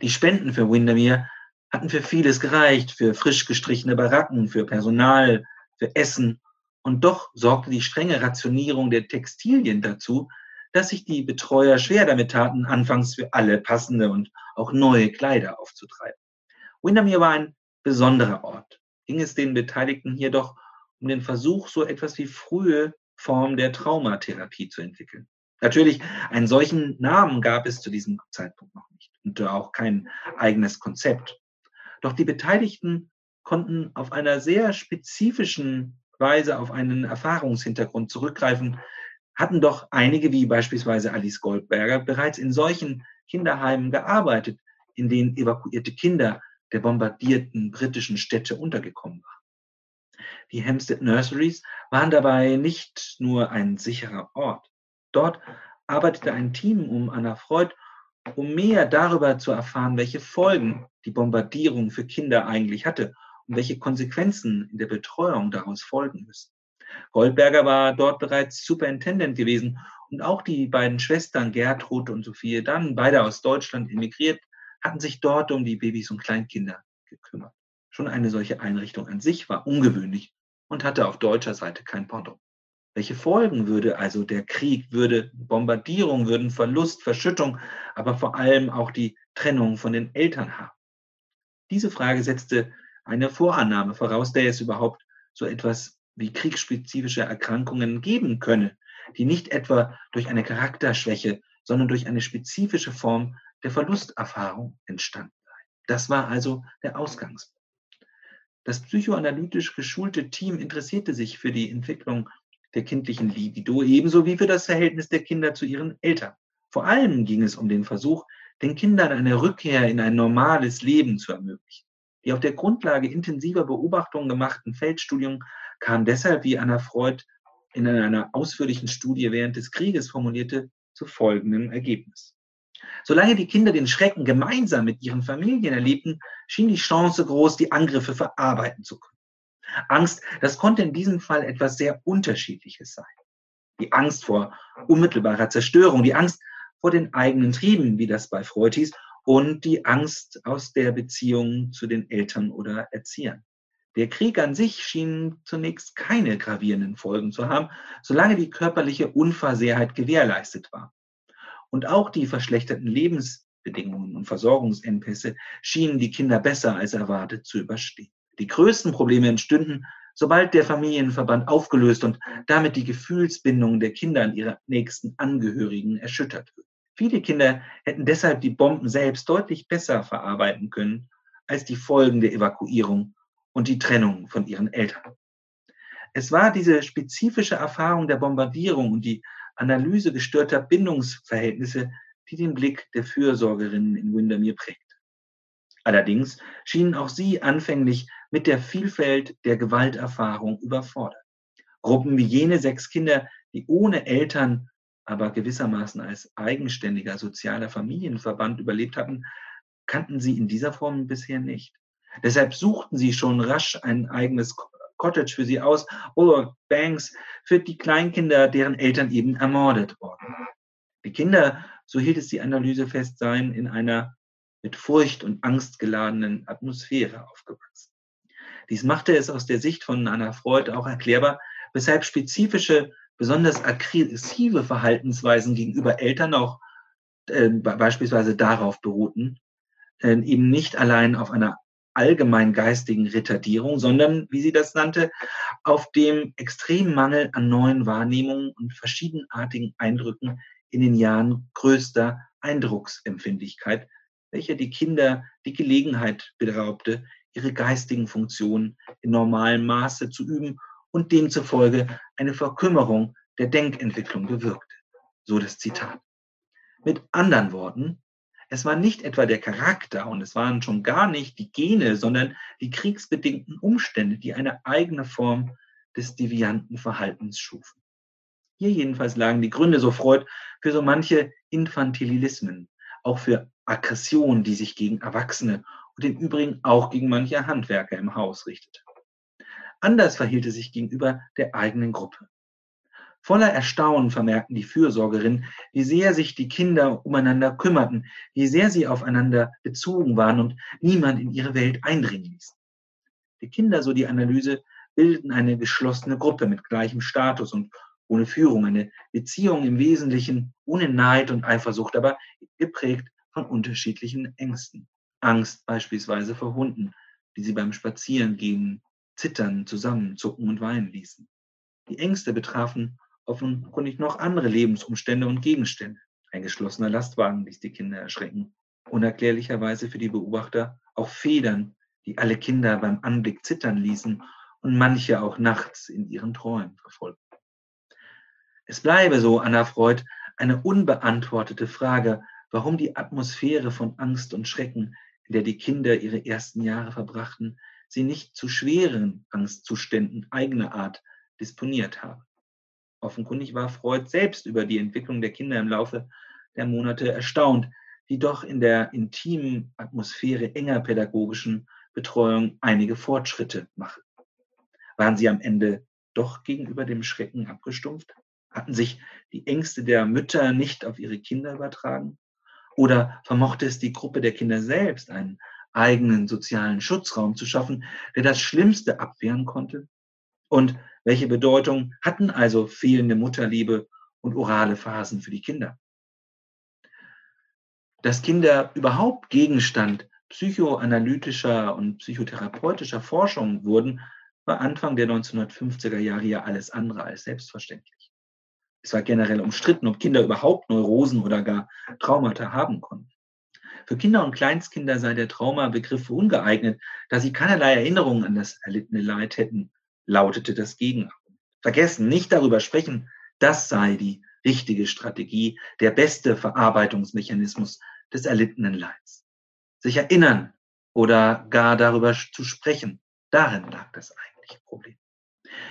Die 0.00 0.10
Spenden 0.10 0.52
für 0.52 0.70
Windermere 0.70 1.28
hatten 1.70 1.88
für 1.88 2.02
vieles 2.02 2.40
gereicht, 2.40 2.92
für 2.92 3.14
frisch 3.14 3.46
gestrichene 3.46 3.96
Baracken, 3.96 4.48
für 4.48 4.66
Personal, 4.66 5.44
für 5.78 5.94
Essen. 5.94 6.40
Und 6.82 7.04
doch 7.04 7.30
sorgte 7.34 7.70
die 7.70 7.82
strenge 7.82 8.20
Rationierung 8.22 8.90
der 8.90 9.06
Textilien 9.06 9.82
dazu, 9.82 10.28
dass 10.72 10.90
sich 10.90 11.04
die 11.04 11.22
Betreuer 11.22 11.78
schwer 11.78 12.06
damit 12.06 12.30
taten, 12.30 12.64
anfangs 12.64 13.14
für 13.16 13.32
alle 13.32 13.58
passende 13.58 14.10
und 14.10 14.30
auch 14.54 14.72
neue 14.72 15.10
Kleider 15.10 15.60
aufzutreiben. 15.60 16.18
Windermere 16.82 17.20
war 17.20 17.30
ein 17.30 17.54
besonderer 17.82 18.44
Ort. 18.44 18.80
Ging 19.06 19.20
es 19.20 19.34
den 19.34 19.54
Beteiligten 19.54 20.14
hier 20.14 20.30
doch 20.30 20.56
um 21.00 21.08
den 21.08 21.20
Versuch, 21.20 21.68
so 21.68 21.84
etwas 21.84 22.18
wie 22.18 22.26
frühe 22.26 22.94
Form 23.16 23.56
der 23.56 23.72
Traumatherapie 23.72 24.68
zu 24.68 24.82
entwickeln. 24.82 25.28
Natürlich, 25.60 26.00
einen 26.30 26.46
solchen 26.46 26.96
Namen 27.00 27.42
gab 27.42 27.66
es 27.66 27.80
zu 27.80 27.90
diesem 27.90 28.18
Zeitpunkt 28.30 28.74
noch 28.74 28.88
nicht 28.90 29.12
und 29.24 29.40
auch 29.42 29.72
kein 29.72 30.08
eigenes 30.38 30.78
Konzept. 30.78 31.38
Doch 32.00 32.12
die 32.12 32.24
Beteiligten 32.24 33.10
konnten 33.42 33.90
auf 33.94 34.12
einer 34.12 34.40
sehr 34.40 34.72
spezifischen 34.72 35.98
Weise 36.18 36.58
auf 36.58 36.70
einen 36.70 37.04
Erfahrungshintergrund 37.04 38.10
zurückgreifen, 38.10 38.78
hatten 39.34 39.60
doch 39.60 39.88
einige, 39.90 40.32
wie 40.32 40.46
beispielsweise 40.46 41.12
Alice 41.12 41.40
Goldberger, 41.40 42.00
bereits 42.00 42.38
in 42.38 42.52
solchen 42.52 43.04
Kinderheimen 43.28 43.90
gearbeitet, 43.90 44.60
in 44.94 45.08
denen 45.08 45.36
evakuierte 45.36 45.94
Kinder 45.94 46.42
der 46.72 46.80
bombardierten 46.80 47.70
britischen 47.70 48.16
Städte 48.16 48.56
untergekommen 48.56 49.22
waren. 49.22 50.24
Die 50.52 50.64
Hampstead 50.64 51.02
Nurseries 51.02 51.62
waren 51.90 52.10
dabei 52.10 52.56
nicht 52.56 53.16
nur 53.18 53.50
ein 53.50 53.78
sicherer 53.78 54.30
Ort. 54.34 54.68
Dort 55.12 55.40
arbeitete 55.86 56.32
ein 56.32 56.52
Team 56.52 56.88
um 56.88 57.10
Anna 57.10 57.36
Freud 57.36 57.74
um 58.36 58.54
mehr 58.54 58.86
darüber 58.86 59.38
zu 59.38 59.52
erfahren, 59.52 59.96
welche 59.96 60.20
Folgen 60.20 60.86
die 61.04 61.10
Bombardierung 61.10 61.90
für 61.90 62.06
Kinder 62.06 62.46
eigentlich 62.46 62.86
hatte 62.86 63.14
und 63.46 63.56
welche 63.56 63.78
Konsequenzen 63.78 64.68
in 64.70 64.78
der 64.78 64.86
Betreuung 64.86 65.50
daraus 65.50 65.82
folgen 65.82 66.24
müssen. 66.26 66.52
Goldberger 67.12 67.64
war 67.64 67.94
dort 67.94 68.18
bereits 68.18 68.64
Superintendent 68.64 69.36
gewesen 69.36 69.78
und 70.10 70.22
auch 70.22 70.42
die 70.42 70.66
beiden 70.66 70.98
Schwestern 70.98 71.52
Gertrud 71.52 72.10
und 72.10 72.24
Sophie 72.24 72.62
Dann, 72.62 72.94
beide 72.94 73.22
aus 73.22 73.42
Deutschland 73.42 73.90
emigriert, 73.90 74.40
hatten 74.82 75.00
sich 75.00 75.20
dort 75.20 75.52
um 75.52 75.64
die 75.64 75.76
Babys 75.76 76.10
und 76.10 76.22
Kleinkinder 76.22 76.82
gekümmert. 77.06 77.52
Schon 77.90 78.08
eine 78.08 78.30
solche 78.30 78.60
Einrichtung 78.60 79.08
an 79.08 79.20
sich 79.20 79.48
war 79.48 79.66
ungewöhnlich 79.66 80.32
und 80.68 80.84
hatte 80.84 81.08
auf 81.08 81.18
deutscher 81.18 81.54
Seite 81.54 81.82
kein 81.84 82.06
Pendant. 82.06 82.38
Welche 82.94 83.14
Folgen 83.14 83.66
würde 83.66 83.98
also 83.98 84.24
der 84.24 84.44
Krieg, 84.44 84.90
würde 84.92 85.30
Bombardierung, 85.34 86.26
würden 86.26 86.50
Verlust, 86.50 87.02
Verschüttung, 87.02 87.58
aber 87.94 88.16
vor 88.16 88.34
allem 88.34 88.68
auch 88.68 88.90
die 88.90 89.16
Trennung 89.34 89.76
von 89.76 89.92
den 89.92 90.14
Eltern 90.14 90.58
haben? 90.58 90.72
Diese 91.70 91.90
Frage 91.90 92.22
setzte 92.22 92.72
eine 93.04 93.30
Vorannahme 93.30 93.94
voraus, 93.94 94.32
der 94.32 94.48
es 94.48 94.60
überhaupt 94.60 95.06
so 95.32 95.46
etwas 95.46 96.00
wie 96.16 96.32
kriegsspezifische 96.32 97.22
Erkrankungen 97.22 98.00
geben 98.00 98.40
könne, 98.40 98.76
die 99.16 99.24
nicht 99.24 99.48
etwa 99.48 99.98
durch 100.12 100.28
eine 100.28 100.42
Charakterschwäche, 100.42 101.40
sondern 101.62 101.88
durch 101.88 102.08
eine 102.08 102.20
spezifische 102.20 102.92
Form 102.92 103.36
der 103.62 103.70
Verlusterfahrung 103.70 104.78
entstanden 104.86 105.32
seien. 105.44 105.66
Das 105.86 106.10
war 106.10 106.28
also 106.28 106.64
der 106.82 106.98
Ausgangspunkt. 106.98 107.60
Das 108.64 108.80
psychoanalytisch 108.82 109.74
geschulte 109.74 110.30
Team 110.30 110.58
interessierte 110.58 111.14
sich 111.14 111.38
für 111.38 111.52
die 111.52 111.70
Entwicklung 111.70 112.28
der 112.74 112.84
kindlichen 112.84 113.30
Libido, 113.30 113.82
ebenso 113.82 114.26
wie 114.26 114.36
für 114.36 114.46
das 114.46 114.66
Verhältnis 114.66 115.08
der 115.08 115.24
Kinder 115.24 115.54
zu 115.54 115.64
ihren 115.64 115.98
Eltern. 116.02 116.34
Vor 116.70 116.84
allem 116.84 117.24
ging 117.24 117.42
es 117.42 117.56
um 117.56 117.68
den 117.68 117.84
Versuch, 117.84 118.24
den 118.62 118.74
Kindern 118.74 119.12
eine 119.12 119.40
Rückkehr 119.40 119.88
in 119.88 119.98
ein 120.00 120.14
normales 120.14 120.82
Leben 120.82 121.18
zu 121.18 121.32
ermöglichen. 121.32 121.86
Die 122.24 122.32
auf 122.32 122.40
der 122.40 122.52
Grundlage 122.52 123.08
intensiver 123.08 123.64
Beobachtungen 123.64 124.28
gemachten 124.28 124.74
Feldstudien 124.74 125.42
kamen 125.80 126.04
deshalb, 126.04 126.44
wie 126.44 126.58
Anna 126.58 126.78
Freud 126.78 127.24
in 127.72 127.86
einer 127.86 128.28
ausführlichen 128.32 128.88
Studie 128.88 129.32
während 129.32 129.56
des 129.56 129.70
Krieges 129.70 130.10
formulierte, 130.10 130.70
zu 130.92 131.06
folgendem 131.06 131.72
Ergebnis. 131.72 132.34
Solange 133.04 133.34
die 133.36 133.46
Kinder 133.46 133.72
den 133.72 133.86
Schrecken 133.86 134.24
gemeinsam 134.24 134.84
mit 134.84 135.02
ihren 135.02 135.22
Familien 135.22 135.72
erlebten, 135.72 136.20
schien 136.46 136.68
die 136.68 136.76
Chance 136.76 137.24
groß, 137.24 137.56
die 137.56 137.72
Angriffe 137.72 138.14
verarbeiten 138.14 138.84
zu 138.84 138.98
können. 138.98 139.18
Angst, 139.88 140.22
das 140.40 140.58
konnte 140.58 140.82
in 140.82 140.92
diesem 140.92 141.20
Fall 141.20 141.44
etwas 141.44 141.76
sehr 141.76 142.00
Unterschiedliches 142.04 142.94
sein. 142.94 143.04
Die 143.80 143.92
Angst 143.92 144.24
vor 144.24 144.58
unmittelbarer 144.88 145.48
Zerstörung, 145.48 146.02
die 146.02 146.14
Angst 146.14 146.42
vor 146.80 146.90
den 146.90 147.14
eigenen 147.14 147.52
Trieben, 147.52 147.98
wie 147.98 148.06
das 148.06 148.28
bei 148.28 148.42
Freud 148.42 148.74
hieß, 148.74 148.92
und 149.24 149.64
die 149.64 149.84
Angst 149.84 150.40
aus 150.44 150.72
der 150.72 150.92
Beziehung 150.92 151.72
zu 151.72 151.86
den 151.86 152.10
Eltern 152.10 152.50
oder 152.50 152.88
Erziehern. 152.90 153.44
Der 153.96 154.08
Krieg 154.08 154.38
an 154.38 154.54
sich 154.54 154.82
schien 154.82 155.40
zunächst 155.44 155.96
keine 155.96 156.38
gravierenden 156.38 156.96
Folgen 156.96 157.32
zu 157.32 157.48
haben, 157.48 157.70
solange 158.02 158.36
die 158.36 158.50
körperliche 158.50 159.08
Unversehrtheit 159.08 159.94
gewährleistet 159.94 160.72
war. 160.72 160.94
Und 161.70 161.86
auch 161.86 162.10
die 162.10 162.26
verschlechterten 162.26 162.86
Lebensbedingungen 162.86 164.16
und 164.16 164.26
Versorgungsengpässe 164.26 165.36
schienen 165.62 165.98
die 165.98 166.10
Kinder 166.10 166.40
besser 166.40 166.76
als 166.76 166.94
erwartet 166.94 167.46
zu 167.46 167.58
überstehen. 167.58 168.10
Die 168.38 168.46
größten 168.46 168.92
Probleme 168.92 169.28
entstünden, 169.28 169.86
sobald 170.14 170.54
der 170.54 170.64
Familienverband 170.64 171.48
aufgelöst 171.48 172.04
und 172.04 172.18
damit 172.46 172.76
die 172.76 172.84
Gefühlsbindung 172.84 173.80
der 173.80 173.92
Kinder 173.92 174.22
an 174.22 174.34
ihre 174.34 174.58
nächsten 174.66 175.14
Angehörigen 175.16 175.98
erschüttert 175.98 176.50
wird. 176.56 176.66
Viele 176.96 177.22
Kinder 177.22 177.62
hätten 177.84 178.04
deshalb 178.04 178.40
die 178.40 178.50
Bomben 178.50 178.88
selbst 178.88 179.28
deutlich 179.28 179.68
besser 179.68 180.02
verarbeiten 180.02 180.70
können 180.70 181.08
als 181.46 181.64
die 181.64 181.76
Folgen 181.76 182.20
der 182.20 182.32
Evakuierung 182.32 183.14
und 183.52 183.68
die 183.68 183.78
Trennung 183.78 184.28
von 184.28 184.46
ihren 184.46 184.72
Eltern. 184.72 185.14
Es 186.12 186.32
war 186.32 186.52
diese 186.52 186.82
spezifische 186.82 187.54
Erfahrung 187.54 188.08
der 188.08 188.16
Bombardierung 188.16 188.92
und 188.92 189.04
die 189.04 189.22
Analyse 189.56 190.12
gestörter 190.12 190.60
Bindungsverhältnisse, 190.60 191.90
die 192.30 192.36
den 192.36 192.54
Blick 192.54 192.88
der 192.94 193.04
Fürsorgerinnen 193.04 193.96
in 193.96 194.14
Windermere 194.14 194.54
prägt. 194.54 194.98
Allerdings 195.84 196.38
schienen 196.64 196.94
auch 196.94 197.08
sie 197.08 197.42
anfänglich 197.42 198.08
mit 198.30 198.46
der 198.46 198.58
Vielfalt 198.58 199.36
der 199.44 199.56
Gewalterfahrung 199.56 200.58
überfordert. 200.60 201.22
Gruppen 201.82 202.18
wie 202.18 202.24
jene 202.24 202.58
sechs 202.58 202.90
Kinder, 202.90 203.28
die 203.52 203.64
ohne 203.66 204.06
Eltern, 204.06 204.68
aber 205.04 205.30
gewissermaßen 205.30 206.00
als 206.00 206.30
eigenständiger 206.36 207.18
sozialer 207.18 207.68
Familienverband 207.68 208.60
überlebt 208.60 208.96
hatten, 208.96 209.24
kannten 209.86 210.20
sie 210.20 210.36
in 210.38 210.46
dieser 210.46 210.72
Form 210.72 211.06
bisher 211.06 211.40
nicht. 211.40 211.74
Deshalb 212.22 212.54
suchten 212.54 212.96
sie 212.96 213.12
schon 213.12 213.40
rasch 213.40 213.78
ein 213.82 214.08
eigenes 214.08 214.54
Cottage 215.00 215.34
für 215.34 215.44
sie 215.44 215.60
aus 215.60 215.86
oder 216.14 216.56
Banks 216.68 217.14
für 217.44 217.58
die 217.58 217.78
Kleinkinder, 217.78 218.48
deren 218.48 218.78
Eltern 218.78 219.10
eben 219.10 219.34
ermordet 219.36 219.96
wurden. 219.98 220.36
Die 221.04 221.12
Kinder, 221.12 221.64
so 221.86 221.98
hielt 221.98 222.18
es 222.18 222.28
die 222.28 222.42
Analyse 222.42 222.86
fest, 222.86 223.18
seien 223.18 223.54
in 223.54 223.66
einer 223.66 224.14
mit 224.62 224.76
Furcht 224.76 225.24
und 225.24 225.42
Angst 225.42 225.78
geladenen 225.78 226.46
Atmosphäre 226.46 227.26
aufgewachsen. 227.30 227.92
Dies 228.68 228.84
machte 228.84 229.16
es 229.16 229.30
aus 229.30 229.46
der 229.46 229.58
Sicht 229.58 229.84
von 229.84 230.06
Anna 230.06 230.32
Freud 230.32 230.70
auch 230.70 230.86
erklärbar, 230.86 231.40
weshalb 231.72 232.04
spezifische, 232.04 232.92
besonders 233.16 233.64
aggressive 233.64 234.64
Verhaltensweisen 234.64 235.54
gegenüber 235.54 236.00
Eltern 236.00 236.34
auch 236.34 236.60
äh, 237.26 237.48
beispielsweise 237.48 238.36
darauf 238.36 238.82
beruhten, 238.82 239.40
äh, 240.02 240.12
eben 240.12 240.50
nicht 240.50 240.76
allein 240.76 241.16
auf 241.16 241.30
einer 241.30 241.58
allgemein 241.94 242.52
geistigen 242.52 243.06
Retardierung, 243.06 243.78
sondern, 243.78 244.26
wie 244.30 244.40
sie 244.40 244.52
das 244.52 244.74
nannte, 244.74 245.10
auf 245.64 245.90
dem 245.92 246.32
extremen 246.36 246.94
Mangel 246.94 247.30
an 247.32 247.48
neuen 247.48 247.86
Wahrnehmungen 247.86 248.52
und 248.56 248.72
verschiedenartigen 248.74 249.74
Eindrücken 249.78 250.40
in 250.70 250.80
den 250.80 250.94
Jahren 250.94 251.50
größter 251.54 252.18
Eindrucksempfindlichkeit, 252.40 253.88
welche 254.30 254.56
die 254.56 254.70
Kinder 254.70 255.24
die 255.44 255.52
Gelegenheit 255.52 256.32
beraubte, 256.38 257.04
ihre 257.34 257.52
geistigen 257.52 258.06
Funktionen 258.06 258.76
in 259.00 259.10
normalem 259.10 259.66
Maße 259.66 260.10
zu 260.10 260.24
üben 260.26 260.58
und 260.90 261.12
demzufolge 261.12 261.86
eine 262.16 262.34
Verkümmerung 262.34 263.14
der 263.38 263.48
Denkentwicklung 263.48 264.26
bewirkte. 264.26 264.74
So 265.24 265.38
das 265.38 265.58
Zitat. 265.58 266.00
Mit 266.84 267.02
anderen 267.12 267.52
Worten, 267.52 268.02
es 268.50 268.64
war 268.64 268.74
nicht 268.74 269.02
etwa 269.02 269.26
der 269.26 269.38
Charakter 269.38 270.08
und 270.08 270.20
es 270.20 270.34
waren 270.34 270.60
schon 270.60 270.82
gar 270.82 271.08
nicht 271.08 271.38
die 271.38 271.52
Gene, 271.52 271.96
sondern 271.96 272.36
die 272.60 272.70
kriegsbedingten 272.70 273.58
Umstände, 273.58 274.18
die 274.18 274.34
eine 274.34 274.64
eigene 274.66 275.04
Form 275.04 275.56
des 275.96 276.16
devianten 276.16 276.76
Verhaltens 276.76 277.38
schufen. 277.38 277.80
Hier 278.58 278.70
jedenfalls 278.70 279.16
lagen 279.16 279.40
die 279.40 279.50
Gründe, 279.50 279.78
so 279.78 279.92
Freud, 279.92 280.26
für 280.60 280.72
so 280.72 280.82
manche 280.82 281.32
Infantilismen, 281.50 282.68
auch 283.04 283.20
für 283.20 283.50
Aggression, 283.66 284.42
die 284.42 284.54
sich 284.54 284.74
gegen 284.74 285.00
Erwachsene 285.00 285.64
und 285.96 286.04
im 286.04 286.18
Übrigen 286.18 286.58
auch 286.64 286.90
gegen 286.90 287.08
manche 287.08 287.46
Handwerker 287.46 287.98
im 287.98 288.16
Haus 288.16 288.48
richtete. 288.48 288.80
Anders 289.80 290.16
verhielt 290.16 290.44
es 290.44 290.54
sich 290.54 290.72
gegenüber 290.72 291.20
der 291.36 291.54
eigenen 291.54 291.92
Gruppe. 291.92 292.28
Voller 293.22 293.48
Erstaunen 293.48 294.10
vermerkten 294.10 294.54
die 294.54 294.62
Fürsorgerinnen, 294.62 295.44
wie 295.72 295.84
sehr 295.84 296.14
sich 296.14 296.34
die 296.34 296.48
Kinder 296.48 297.04
umeinander 297.04 297.52
kümmerten, 297.52 298.06
wie 298.34 298.46
sehr 298.46 298.70
sie 298.70 298.86
aufeinander 298.86 299.52
bezogen 299.62 300.16
waren 300.16 300.40
und 300.40 300.56
niemand 300.80 301.20
in 301.20 301.30
ihre 301.30 301.54
Welt 301.54 301.80
eindringen 301.82 302.32
ließen. 302.32 302.56
Die 303.42 303.50
Kinder, 303.50 303.82
so 303.82 303.92
die 303.92 304.06
Analyse, 304.06 304.62
bildeten 304.94 305.32
eine 305.32 305.56
geschlossene 305.58 306.18
Gruppe 306.18 306.46
mit 306.46 306.64
gleichem 306.64 307.00
Status 307.00 307.52
und 307.52 307.72
ohne 308.08 308.26
Führung, 308.26 308.66
eine 308.66 308.90
Beziehung 309.12 309.64
im 309.64 309.78
Wesentlichen 309.78 310.52
ohne 310.64 310.88
Neid 310.88 311.30
und 311.30 311.44
Eifersucht, 311.44 311.96
aber 311.96 312.18
geprägt 312.58 313.08
von 313.32 313.46
unterschiedlichen 313.46 314.36
Ängsten. 314.36 314.88
Angst 315.20 315.64
beispielsweise 315.66 316.34
vor 316.34 316.54
Hunden, 316.54 316.92
die 317.36 317.44
sie 317.44 317.52
beim 317.52 317.72
Spazierengehen 317.72 318.82
zittern, 319.14 319.66
zusammenzucken 319.66 320.48
und 320.48 320.60
weinen 320.60 320.90
ließen. 320.90 321.28
Die 321.88 321.98
Ängste 321.98 322.32
betrafen 322.32 322.98
offenkundig 323.24 323.98
noch 323.98 324.18
andere 324.18 324.48
Lebensumstände 324.48 325.26
und 325.26 325.40
Gegenstände. 325.40 326.00
Ein 326.32 326.42
geschlossener 326.42 326.90
Lastwagen 326.90 327.44
ließ 327.44 327.60
die 327.60 327.72
Kinder 327.72 327.98
erschrecken. 327.98 328.54
Unerklärlicherweise 328.88 329.88
für 329.88 329.98
die 329.98 330.08
Beobachter 330.08 330.78
auch 330.94 331.08
Federn, 331.08 331.76
die 332.06 332.18
alle 332.18 332.36
Kinder 332.36 332.76
beim 332.76 333.00
Anblick 333.02 333.44
zittern 333.44 333.76
ließen 333.78 334.22
und 334.62 334.78
manche 334.78 335.22
auch 335.22 335.38
nachts 335.38 335.88
in 335.88 336.08
ihren 336.08 336.34
Träumen 336.34 336.76
verfolgten. 336.76 337.36
Es 338.64 338.80
bleibe, 338.80 339.20
so 339.20 339.40
Anna 339.40 339.64
Freud, 339.64 340.04
eine 340.36 340.62
unbeantwortete 340.62 341.66
Frage, 341.66 342.22
warum 342.50 342.76
die 342.76 342.96
Atmosphäre 342.96 343.70
von 343.70 343.98
Angst 343.98 344.34
und 344.34 344.48
Schrecken, 344.48 344.94
in 345.24 345.32
der 345.32 345.42
die 345.42 345.56
Kinder 345.56 346.00
ihre 346.00 346.24
ersten 346.24 346.62
Jahre 346.62 346.92
verbrachten, 346.92 347.58
sie 347.88 348.04
nicht 348.04 348.36
zu 348.36 348.48
schweren 348.48 349.26
Angstzuständen 349.30 350.26
eigener 350.30 350.74
Art 350.74 351.02
disponiert 351.40 352.02
habe. 352.02 352.24
Offenkundig 353.00 353.54
war 353.54 353.68
Freud 353.68 354.08
selbst 354.08 354.46
über 354.46 354.64
die 354.66 354.78
Entwicklung 354.78 355.20
der 355.20 355.32
Kinder 355.32 355.58
im 355.58 355.68
Laufe 355.68 356.08
der 356.56 356.66
Monate 356.66 357.12
erstaunt, 357.12 357.68
die 358.08 358.18
doch 358.18 358.44
in 358.44 358.60
der 358.60 358.92
intimen 358.92 359.72
Atmosphäre 359.76 360.54
enger 360.54 360.80
pädagogischen 360.80 361.68
Betreuung 361.94 362.58
einige 362.60 362.96
Fortschritte 362.96 363.68
machten. 363.76 364.02
Waren 364.96 365.16
sie 365.16 365.28
am 365.28 365.40
Ende 365.40 365.86
doch 366.14 366.42
gegenüber 366.42 366.84
dem 366.84 367.02
Schrecken 367.02 367.46
abgestumpft? 367.46 368.14
Hatten 368.50 368.74
sich 368.74 369.00
die 369.32 369.46
Ängste 369.46 369.84
der 369.84 370.04
Mütter 370.06 370.52
nicht 370.52 370.84
auf 370.84 370.98
ihre 370.98 371.18
Kinder 371.18 371.54
übertragen? 371.54 372.18
Oder 372.76 373.20
vermochte 373.24 373.66
es 373.66 373.78
die 373.78 373.92
Gruppe 373.92 374.20
der 374.20 374.32
Kinder 374.32 374.60
selbst, 374.60 375.10
einen 375.10 375.38
eigenen 375.72 376.26
sozialen 376.26 376.80
Schutzraum 376.80 377.36
zu 377.36 377.46
schaffen, 377.46 377.84
der 378.16 378.24
das 378.24 378.40
Schlimmste 378.40 378.98
abwehren 379.00 379.44
konnte? 379.44 379.88
Und 380.48 380.76
welche 381.04 381.28
Bedeutung 381.28 381.94
hatten 382.02 382.30
also 382.30 382.66
fehlende 382.66 383.14
Mutterliebe 383.14 383.88
und 384.20 384.36
orale 384.36 384.76
Phasen 384.76 385.20
für 385.20 385.30
die 385.30 385.40
Kinder? 385.40 385.78
Dass 388.02 388.22
Kinder 388.22 388.70
überhaupt 388.74 389.30
Gegenstand 389.30 390.08
psychoanalytischer 390.28 391.74
und 391.74 391.98
psychotherapeutischer 391.98 393.00
Forschung 393.00 393.64
wurden, 393.64 394.00
war 394.44 394.60
Anfang 394.60 394.96
der 394.96 395.06
1950er 395.06 395.98
Jahre 395.98 396.24
ja 396.24 396.44
alles 396.44 396.70
andere 396.70 397.04
als 397.04 397.24
selbstverständlich. 397.24 398.12
Es 398.82 398.92
war 398.94 399.02
generell 399.02 399.40
umstritten, 399.40 399.86
ob 399.86 400.00
Kinder 400.00 400.22
überhaupt 400.22 400.70
Neurosen 400.70 401.22
oder 401.22 401.42
gar 401.42 401.68
Traumata 401.98 402.52
haben 402.52 402.80
konnten. 402.80 403.10
Für 403.86 403.96
Kinder 403.96 404.24
und 404.24 404.34
Kleinstkinder 404.34 404.98
sei 404.98 405.14
der 405.14 405.28
Traumabegriff 405.28 406.08
ungeeignet, 406.10 406.80
da 407.08 407.20
sie 407.20 407.32
keinerlei 407.32 407.74
Erinnerungen 407.74 408.24
an 408.24 408.34
das 408.34 408.58
erlittene 408.62 409.02
Leid 409.02 409.36
hätten 409.36 409.70
lautete 410.10 410.54
das 410.54 410.76
Gegenargument. 410.76 411.38
Vergessen, 411.62 412.08
nicht 412.08 412.32
darüber 412.32 412.60
sprechen, 412.60 413.08
das 413.38 413.68
sei 413.68 413.94
die 413.94 414.22
richtige 414.44 414.86
Strategie, 414.86 415.58
der 415.78 415.92
beste 415.92 416.36
Verarbeitungsmechanismus 416.36 417.78
des 418.12 418.26
erlittenen 418.26 418.74
Leids. 418.74 419.24
Sich 419.78 419.96
erinnern 419.96 420.52
oder 420.94 421.46
gar 421.48 421.76
darüber 421.76 422.14
zu 422.32 422.42
sprechen, 422.44 423.00
darin 423.30 423.70
lag 423.70 423.92
das 423.92 424.14
eigentliche 424.16 424.60
Problem. 424.64 424.96